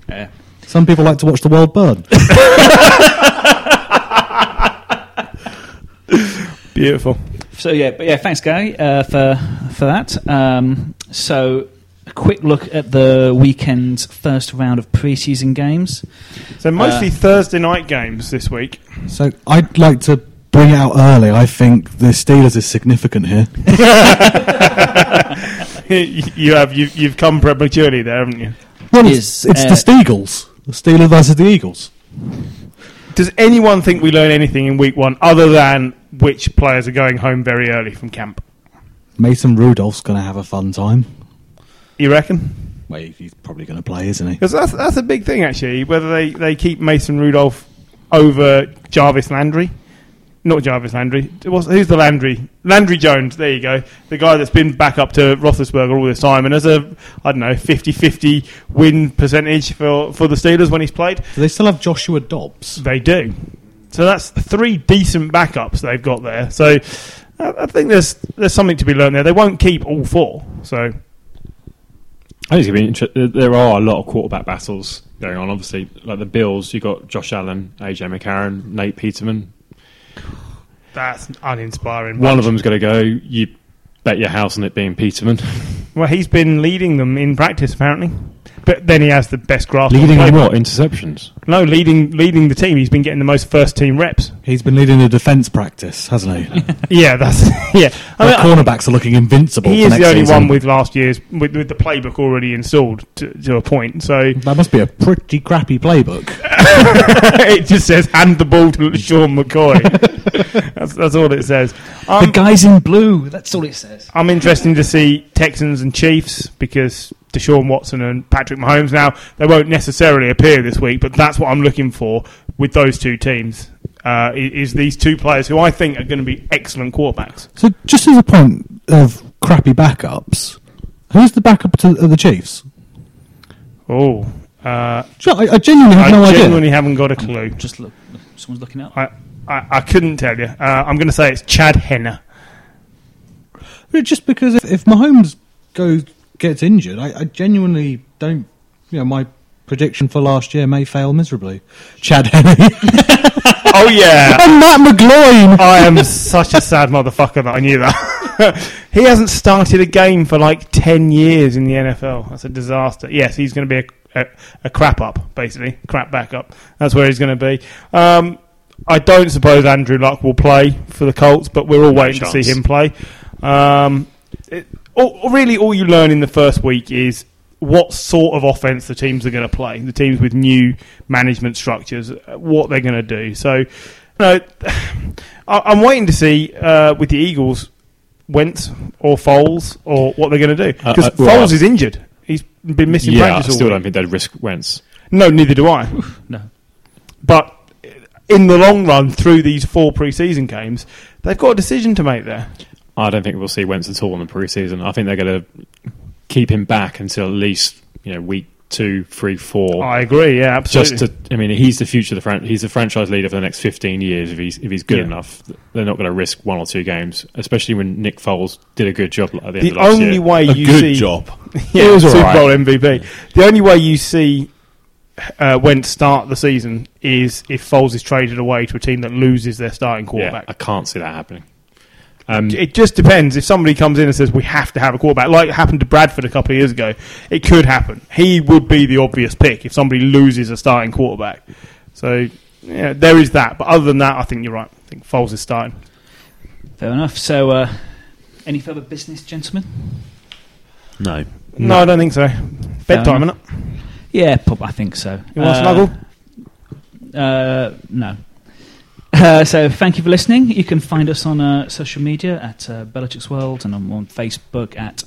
yeah. 0.09 0.29
Some 0.67 0.87
people 0.87 1.05
like 1.05 1.19
to 1.19 1.27
watch 1.27 1.43
the 1.43 1.49
world 1.49 1.73
burn. 1.75 2.05
Beautiful. 6.75 7.19
So 7.53 7.71
yeah, 7.71 7.91
but 7.91 8.07
yeah, 8.07 8.17
thanks, 8.17 8.41
Gary, 8.41 8.79
uh, 8.79 9.03
for 9.03 9.39
for 9.75 9.85
that. 9.85 10.27
Um, 10.29 10.95
so 11.11 11.61
a 11.61 11.67
quick 12.19 12.43
look 12.43 12.75
at 12.75 12.91
the 12.91 13.33
weekend's 13.35 14.07
first 14.07 14.53
round 14.53 14.79
of 14.79 14.91
preseason 14.93 15.55
games. 15.55 16.05
So 16.59 16.71
mostly 16.71 17.09
Uh, 17.09 17.13
Thursday 17.13 17.59
night 17.59 17.87
games 17.87 18.31
this 18.31 18.51
week. 18.51 18.81
So 19.07 19.31
I'd 19.47 19.79
like 19.79 20.01
to 20.01 20.17
bring 20.51 20.71
it 20.71 20.75
out 20.75 20.93
early. 20.97 21.31
I 21.31 21.47
think 21.47 21.99
the 21.99 22.09
Steelers 22.13 22.57
is 22.57 22.67
significant 22.67 23.27
here. 23.27 23.47
you 26.37 26.55
have 26.55 26.73
you, 26.75 26.89
you've 26.95 27.17
come 27.17 27.41
prematurely 27.41 28.03
there, 28.03 28.19
haven't 28.19 28.41
you? 28.41 28.53
Well, 28.93 29.07
Is, 29.07 29.45
it's, 29.45 29.47
it's 29.47 29.65
uh, 29.65 29.69
the 29.69 29.75
Steagles. 29.75 30.49
The 30.65 30.73
Steelers 30.73 31.09
versus 31.09 31.37
the 31.37 31.47
Eagles. 31.47 31.91
Does 33.15 33.31
anyone 33.39 33.83
think 33.83 34.03
we 34.03 34.11
learn 34.11 34.31
anything 34.31 34.67
in 34.67 34.77
week 34.77 34.97
one 34.97 35.17
other 35.21 35.51
than 35.51 35.95
which 36.19 36.55
players 36.57 36.89
are 36.89 36.93
going 36.93 37.19
home 37.19 37.45
very 37.45 37.71
early 37.71 37.95
from 37.95 38.11
camp? 38.11 38.43
Mason 39.19 39.57
Rudolph's 39.57 40.01
going 40.01 40.19
to 40.19 40.23
have 40.23 40.37
a 40.37 40.45
fun 40.45 40.73
time. 40.73 41.05
You 41.99 42.11
reckon? 42.11 42.85
Well, 42.89 43.01
he's 43.01 43.35
probably 43.35 43.67
going 43.67 43.77
to 43.77 43.83
play, 43.83 44.09
isn't 44.09 44.27
he? 44.27 44.35
Because 44.35 44.53
that's 44.53 44.73
that's 44.73 44.97
a 44.97 45.03
big 45.03 45.25
thing 45.25 45.45
actually. 45.45 45.85
Whether 45.85 46.11
they, 46.11 46.31
they 46.31 46.57
keep 46.57 46.81
Mason 46.81 47.21
Rudolph 47.21 47.69
over 48.11 48.67
Jarvis 48.91 49.31
Landry, 49.31 49.71
not 50.45 50.63
Jarvis 50.63 50.95
Landry. 50.95 51.25
What's, 51.45 51.67
who's 51.67 51.89
the 51.89 51.97
Landry? 51.97 52.49
Landry 52.65 52.97
Jones. 52.97 53.37
There 53.37 53.53
you 53.53 53.61
go. 53.61 53.83
The 54.09 54.17
guy 54.17 54.37
that's 54.37 54.51
been 54.51 54.73
back 54.73 54.97
up 54.97 55.13
to 55.13 55.37
Roethlisberger 55.37 55.99
all 55.99 56.07
this 56.07 56.21
time 56.21 56.47
and 56.47 56.55
has 56.55 56.65
a 56.65 56.97
I 57.25 57.33
don't 57.33 57.41
know 57.41 57.53
50-50 57.53 58.49
win 58.71 59.11
percentage 59.11 59.73
for 59.73 60.13
for 60.13 60.27
the 60.27 60.37
Steelers 60.37 60.71
when 60.71 60.81
he's 60.81 60.91
played. 60.91 61.23
Do 61.35 61.41
they 61.41 61.49
still 61.49 61.67
have 61.67 61.81
Joshua 61.81 62.21
Dobbs? 62.21 62.77
They 62.77 63.01
do. 63.01 63.35
So 63.91 64.05
that's 64.05 64.31
three 64.31 64.79
decent 64.79 65.33
backups 65.33 65.81
they've 65.81 66.01
got 66.01 66.23
there. 66.23 66.51
So 66.51 66.79
I 67.39 67.53
I 67.59 67.67
think 67.67 67.89
there's 67.89 68.15
there's 68.37 68.55
something 68.55 68.77
to 68.79 68.85
be 68.85 68.95
learned 68.95 69.17
there. 69.17 69.23
They 69.25 69.33
won't 69.33 69.61
keep 69.61 69.85
all 69.85 70.05
four. 70.05 70.45
So 70.63 70.93
I 72.51 72.57
think 72.57 72.61
it's 72.61 72.67
gonna 72.69 72.81
be 72.81 72.87
inter- 72.89 73.29
There 73.29 73.55
are 73.55 73.79
a 73.79 73.81
lot 73.81 73.99
of 74.01 74.07
quarterback 74.07 74.47
battles 74.47 75.03
going 75.21 75.37
on. 75.37 75.51
Obviously, 75.51 75.89
like 76.05 76.19
the 76.19 76.27
Bills, 76.27 76.73
you 76.73 76.81
have 76.81 76.83
got 77.01 77.09
Josh 77.09 77.33
Allen, 77.33 77.73
AJ 77.81 78.09
McCarron, 78.19 78.65
Nate 78.67 78.97
Peterman. 78.97 79.53
that's 80.95 81.29
uninspiring. 81.43 82.19
One 82.19 82.39
of 82.39 82.45
them's 82.45 82.63
going 82.63 82.79
to 82.81 82.85
go. 82.85 82.99
You 83.01 83.49
bet 84.05 84.19
your 84.19 84.31
house 84.31 84.57
on 84.57 84.65
it 84.65 84.75
being 84.75 84.95
Peterman. 84.95 85.39
Well, 85.95 86.09
he's 86.09 86.29
been 86.29 86.63
leading 86.63 86.97
them 86.97 87.19
in 87.19 87.37
practice 87.37 87.75
apparently, 87.75 88.11
but 88.65 88.87
then 88.87 89.03
he 89.03 89.09
has 89.09 89.29
the 89.29 89.39
best 89.39 89.69
grasp. 89.69 89.95
Leading 89.95 90.19
in 90.21 90.35
what 90.35 90.53
interceptions? 90.53 91.31
No, 91.49 91.63
leading 91.65 92.11
leading 92.11 92.49
the 92.49 92.55
team. 92.55 92.77
He's 92.77 92.91
been 92.91 93.01
getting 93.01 93.19
the 93.19 93.25
most 93.25 93.51
first 93.51 93.75
team 93.75 93.97
reps. 93.99 94.33
He's 94.45 94.61
been 94.61 94.75
leading 94.75 94.99
the 94.99 95.09
defence 95.09 95.49
practice, 95.49 96.07
hasn't 96.09 96.37
he? 96.37 96.65
Yeah, 97.01 97.17
that's 97.17 97.43
yeah. 97.75 97.89
I 98.19 98.27
mean, 98.27 98.35
cornerbacks 98.57 98.87
are 98.87 98.91
looking 98.91 99.15
invincible. 99.15 99.71
he 99.71 99.83
is 99.83 99.97
the 99.97 100.07
only 100.07 100.21
season. 100.21 100.35
one 100.35 100.49
with 100.49 100.65
last 100.65 100.95
year's 100.95 101.21
with, 101.31 101.57
with 101.57 101.69
the 101.69 101.75
playbook 101.75 102.19
already 102.19 102.53
installed 102.55 103.05
to, 103.17 103.33
to 103.43 103.57
a 103.57 103.63
point. 103.63 104.03
So 104.03 104.33
That 104.35 104.57
must 104.59 104.71
be 104.71 104.81
a 104.81 104.87
pretty 104.87 105.41
crappy 105.41 105.79
playbook. 105.79 106.29
it 107.49 107.67
just 107.67 107.87
says 107.87 108.07
hand 108.07 108.39
the 108.39 108.45
ball 108.45 108.71
to 108.73 108.97
Sean 108.99 109.35
McCoy. 109.37 109.81
that's, 110.75 110.95
that's 110.95 111.15
all 111.15 111.33
it 111.33 111.45
says. 111.45 111.73
the 111.73 112.13
Um, 112.13 112.31
guys 112.33 112.65
in 112.65 112.81
blue. 112.81 113.29
That's 113.31 113.55
all 113.55 113.65
it 113.65 113.75
says. 113.75 114.11
I'm 114.15 114.29
interested 114.31 114.75
to 114.75 114.85
see 114.85 115.27
Texans 115.35 115.81
and 115.81 115.95
Chiefs 115.95 116.47
because 116.47 117.13
Deshaun 117.39 117.69
Watson 117.69 118.03
and 118.03 118.29
Patrick 118.31 118.59
Mahomes. 118.59 118.93
Now 118.93 119.17
they 119.37 119.47
won't 119.47 119.69
necessarily 119.69 120.31
appear 120.31 120.63
this 120.63 120.79
week, 120.79 121.01
but 121.01 121.13
that's 121.13 121.39
what 121.39 121.49
I'm 121.49 121.63
looking 121.63 121.91
for 121.91 122.25
with 122.57 122.73
those 122.73 122.99
two 122.99 123.17
teams. 123.17 123.71
Uh, 124.05 124.33
is 124.35 124.73
these 124.73 124.97
two 124.97 125.17
players 125.17 125.49
who 125.49 125.59
I 125.59 125.71
think 125.71 125.99
are 125.99 126.05
going 126.05 126.19
to 126.19 126.25
be 126.25 126.47
excellent 126.51 126.95
quarterbacks. 126.95 127.49
So, 127.59 127.69
just 127.85 128.07
as 128.07 128.17
a 128.17 128.23
point 128.23 128.81
of 128.89 129.23
crappy 129.41 129.73
backups, 129.73 130.59
who's 131.13 131.33
the 131.33 131.41
backup 131.41 131.77
to 131.79 131.95
the 131.95 132.17
Chiefs? 132.17 132.63
Oh, 133.89 134.23
uh, 134.65 135.03
I, 135.27 135.49
I 135.53 135.59
genuinely 135.59 135.97
have 135.97 136.07
I 136.07 136.11
no 136.11 136.25
idea. 136.25 136.39
I 136.39 136.43
genuinely 136.43 136.71
haven't 136.71 136.95
got 136.95 137.13
a 137.13 137.17
clue. 137.17 137.51
Just 137.51 137.81
look. 137.81 137.93
Someone's 138.37 138.61
looking 138.61 138.81
up. 138.81 138.97
I, 138.97 139.11
I, 139.47 139.67
I 139.71 139.81
couldn't 139.81 140.17
tell 140.19 140.39
you. 140.39 140.47
Uh, 140.47 140.85
I'm 140.87 140.97
going 140.97 141.09
to 141.09 141.13
say 141.13 141.33
it's 141.33 141.43
Chad 141.43 141.77
Henne. 141.77 142.19
But 143.91 144.05
Just 144.05 144.27
because 144.27 144.55
if, 144.55 144.65
if 144.65 144.85
Mahomes 144.85 145.37
goes 145.75 146.05
gets 146.39 146.63
injured, 146.63 146.99
I, 146.99 147.21
I 147.21 147.25
genuinely 147.25 148.05
don't. 148.19 148.47
You 148.91 149.01
know, 149.01 149.05
my 149.05 149.27
prediction 149.67 150.09
for 150.09 150.21
last 150.21 150.55
year 150.55 150.67
may 150.67 150.85
fail 150.85 151.13
miserably. 151.13 151.61
Chad 152.01 152.27
Henne 152.29 152.57
Oh 153.75 153.89
yeah, 153.89 154.37
and 154.41 154.59
Matt 154.59 154.81
McGloin. 154.81 155.61
I 155.61 155.79
am 155.79 156.03
such 156.03 156.55
a 156.55 156.61
sad 156.61 156.89
motherfucker 156.89 157.45
that 157.45 157.55
I 157.55 157.61
knew 157.61 157.79
that. 157.79 158.73
he 158.93 159.05
hasn't 159.05 159.31
started 159.31 159.81
a 159.81 159.87
game 159.87 160.25
for 160.25 160.39
like 160.39 160.71
ten 160.73 161.13
years 161.13 161.57
in 161.57 161.65
the 161.65 161.73
NFL. 161.73 162.31
That's 162.31 162.45
a 162.45 162.49
disaster. 162.49 163.09
Yes, 163.11 163.37
he's 163.37 163.53
going 163.53 163.69
to 163.69 163.83
be 163.83 163.89
a, 164.15 164.21
a, 164.23 164.27
a 164.65 164.71
crap 164.71 165.01
up, 165.01 165.35
basically 165.35 165.79
crap 165.87 166.11
backup. 166.11 166.55
That's 166.79 166.95
where 166.95 167.07
he's 167.07 167.19
going 167.19 167.39
to 167.39 167.59
be. 167.59 167.65
Um, 167.93 168.39
I 168.87 168.99
don't 168.99 169.31
suppose 169.31 169.65
Andrew 169.65 169.99
Luck 169.99 170.23
will 170.23 170.35
play 170.35 170.71
for 170.89 171.05
the 171.05 171.13
Colts, 171.13 171.49
but 171.49 171.69
we're 171.69 171.85
all 171.85 171.93
No 171.93 172.03
waiting 172.03 172.21
to 172.21 172.43
see 172.43 172.51
him 172.51 172.63
play. 172.63 172.93
Um, 173.43 174.07
it, 174.49 174.67
all, 175.05 175.31
really, 175.31 175.57
all 175.57 175.73
you 175.75 175.85
learn 175.85 176.11
in 176.11 176.21
the 176.21 176.27
first 176.27 176.63
week 176.63 176.91
is 176.91 177.25
what 177.61 177.93
sort 177.93 178.35
of 178.35 178.45
offense 178.45 178.87
the 178.87 178.95
teams 178.95 179.27
are 179.27 179.31
going 179.31 179.49
to 179.49 179.55
play. 179.57 179.79
The 179.81 179.93
teams 179.93 180.21
with 180.21 180.35
new 180.35 180.75
management 181.09 181.57
structures, 181.57 182.11
uh, 182.11 182.39
what 182.39 182.71
they're 182.71 182.81
going 182.81 182.95
to 182.95 183.03
do. 183.03 183.35
So, 183.35 183.57
you 183.57 183.67
know, 184.21 184.41
I- 185.49 185.63
I'm 185.65 185.81
waiting 185.81 186.07
to 186.07 186.13
see 186.13 186.53
uh, 186.55 186.95
with 186.95 187.09
the 187.11 187.19
Eagles, 187.19 187.71
Wentz 188.29 188.71
or 189.01 189.17
Foles 189.17 189.77
or 189.85 190.13
what 190.15 190.29
they're 190.31 190.39
going 190.39 190.57
to 190.57 190.73
do 190.73 190.79
Uh, 190.85 190.93
because 190.95 191.07
uh, 191.09 191.15
well, 191.19 191.47
Foles 191.47 191.53
is 191.53 191.63
injured. 191.63 192.05
He's 192.23 192.43
been 192.65 192.91
missing 192.91 193.15
yeah, 193.15 193.25
I 193.25 193.29
practice. 193.31 193.49
all 193.49 193.55
still 193.55 193.67
week. 193.69 193.73
don't 193.75 193.83
think 193.85 193.95
they'd 193.95 194.13
risk 194.13 194.33
Wentz. 194.41 194.83
No, 195.11 195.29
neither 195.31 195.55
do 195.55 195.67
I. 195.69 195.89
No. 196.29 196.43
But 197.25 197.55
in 198.29 198.47
the 198.47 198.59
long 198.59 198.87
run, 198.87 199.11
through 199.11 199.43
these 199.43 199.65
four 199.65 199.91
preseason 199.93 200.47
games, 200.47 200.87
they've 201.23 201.37
got 201.39 201.53
a 201.53 201.55
decision 201.55 201.95
to 201.97 202.05
make 202.05 202.25
there. 202.25 202.51
I 202.99 203.11
don't 203.11 203.23
think 203.23 203.37
we'll 203.37 203.49
see 203.49 203.65
Wentz 203.65 203.89
at 203.89 204.03
all 204.03 204.13
in 204.21 204.27
the 204.27 204.33
preseason. 204.33 204.85
I 204.85 204.93
think 204.93 205.07
they're 205.07 205.17
going 205.17 205.41
to 205.45 205.93
keep 206.29 206.51
him 206.51 206.65
back 206.65 207.01
until 207.01 207.27
at 207.27 207.33
least 207.33 207.77
you 208.03 208.13
know 208.13 208.21
week 208.21 208.47
two, 208.71 209.05
three, 209.05 209.37
four. 209.37 209.83
I 209.83 210.01
agree. 210.01 210.41
Yeah, 210.41 210.57
absolutely. 210.57 210.97
just 210.99 211.25
to, 211.27 211.35
I 211.35 211.37
mean, 211.39 211.49
he's 211.51 211.79
the 211.79 211.87
future 211.87 212.15
of 212.15 212.17
the 212.17 212.21
fran- 212.23 212.45
he's 212.45 212.61
the 212.63 212.69
franchise 212.69 213.09
leader 213.11 213.29
for 213.29 213.37
the 213.37 213.41
next 213.41 213.61
fifteen 213.61 214.01
years. 214.01 214.33
If 214.33 214.39
he's 214.39 214.59
if 214.59 214.71
he's 214.71 214.83
good 214.83 214.99
Yeah. 214.99 215.05
enough, 215.05 215.43
they're 215.73 215.85
not 215.85 215.97
going 215.97 216.05
to 216.07 216.13
risk 216.13 216.45
one 216.45 216.59
or 216.59 216.67
two 216.67 216.83
games, 216.83 217.25
especially 217.35 217.75
when 217.77 218.03
Nick 218.03 218.19
Foles 218.21 218.59
did 218.75 218.87
a 218.89 218.93
good 218.93 219.13
job 219.13 219.31
at 219.43 219.53
the 219.55 219.61
end 219.61 219.69
of 219.71 219.77
last 219.77 219.95
only 219.95 220.13
year. 220.13 220.21
way 220.23 220.49
A 220.49 220.53
you 220.53 220.67
good 220.67 220.81
see 220.81 220.95
job. 220.97 221.31
yeah, 221.73 221.91
was 221.93 222.03
Super 222.03 222.19
alright. 222.19 222.35
Bowl 222.35 222.49
MVP. 222.49 223.33
The 223.35 223.45
only 223.47 223.61
way 223.63 223.77
you 223.77 223.97
see 223.97 224.51
uh, 225.39 225.59
Wentz 225.63 225.89
start 225.89 226.29
the 226.29 226.37
season 226.37 226.87
is 227.01 227.43
if 227.49 227.69
Foles 227.69 227.95
is 227.95 228.03
traded 228.03 228.39
away 228.39 228.67
to 228.67 228.77
a 228.77 228.81
team 228.81 229.01
that 229.01 229.13
loses 229.13 229.57
their 229.59 229.73
starting 229.73 230.05
yeah, 230.07 230.11
quarterback. 230.11 230.45
I 230.49 230.53
can't 230.53 230.87
see 230.87 230.99
that 230.99 231.15
happening. 231.15 231.45
Um, 232.31 232.51
It 232.51 232.75
just 232.75 232.95
depends. 232.95 233.37
If 233.37 233.45
somebody 233.45 233.75
comes 233.75 233.99
in 233.99 234.05
and 234.05 234.15
says 234.15 234.31
we 234.31 234.43
have 234.43 234.71
to 234.75 234.81
have 234.81 234.95
a 234.95 234.99
quarterback, 234.99 235.29
like 235.29 235.49
it 235.49 235.55
happened 235.55 235.81
to 235.81 235.87
Bradford 235.87 236.27
a 236.27 236.29
couple 236.29 236.53
of 236.53 236.59
years 236.59 236.71
ago, 236.73 236.93
it 237.31 237.43
could 237.43 237.65
happen. 237.65 238.03
He 238.13 238.41
would 238.43 238.69
be 238.69 238.85
the 238.85 238.99
obvious 238.99 239.35
pick 239.35 239.65
if 239.65 239.73
somebody 239.73 240.01
loses 240.03 240.51
a 240.51 240.57
starting 240.57 240.93
quarterback. 240.93 241.43
So 241.95 242.29
yeah, 242.63 242.93
there 242.93 243.17
is 243.19 243.31
that. 243.31 243.57
But 243.57 243.69
other 243.69 243.85
than 243.87 243.99
that, 243.99 244.17
I 244.17 244.23
think 244.25 244.45
you're 244.45 244.53
right. 244.53 244.69
I 244.71 244.89
think 244.91 245.07
Foles 245.09 245.33
is 245.33 245.41
starting. 245.41 245.75
Fair 246.77 246.93
enough. 246.93 247.17
So, 247.17 247.51
uh, 247.51 247.73
any 248.47 248.61
further 248.61 248.81
business, 248.83 249.23
gentlemen? 249.23 249.65
No. 251.01 251.25
No, 251.57 251.79
I 251.79 251.85
don't 251.87 251.99
think 251.99 252.13
so. 252.13 252.29
Bedtime, 252.87 253.23
enough. 253.25 253.39
innit? 253.47 253.65
Yeah, 254.13 254.37
prob- 254.37 254.63
I 254.63 254.71
think 254.71 254.97
so. 254.97 255.21
You 255.35 255.43
want 255.43 255.57
to 255.57 255.61
Uh, 255.61 255.63
snuggle? 255.63 255.91
Uh, 257.15 257.71
no. 257.91 258.17
Uh, 259.13 259.45
so 259.45 259.69
thank 259.69 259.97
you 259.97 260.03
for 260.05 260.11
listening. 260.11 260.51
You 260.51 260.65
can 260.65 260.81
find 260.81 261.09
us 261.11 261.25
on 261.27 261.41
uh, 261.41 261.69
social 261.69 262.03
media 262.03 262.41
at 262.41 262.69
uh, 262.71 262.85
Belichick's 262.85 263.29
World 263.31 263.65
and 263.65 263.75
I'm 263.75 263.91
on 263.93 264.07
Facebook 264.07 264.79
at 264.79 265.03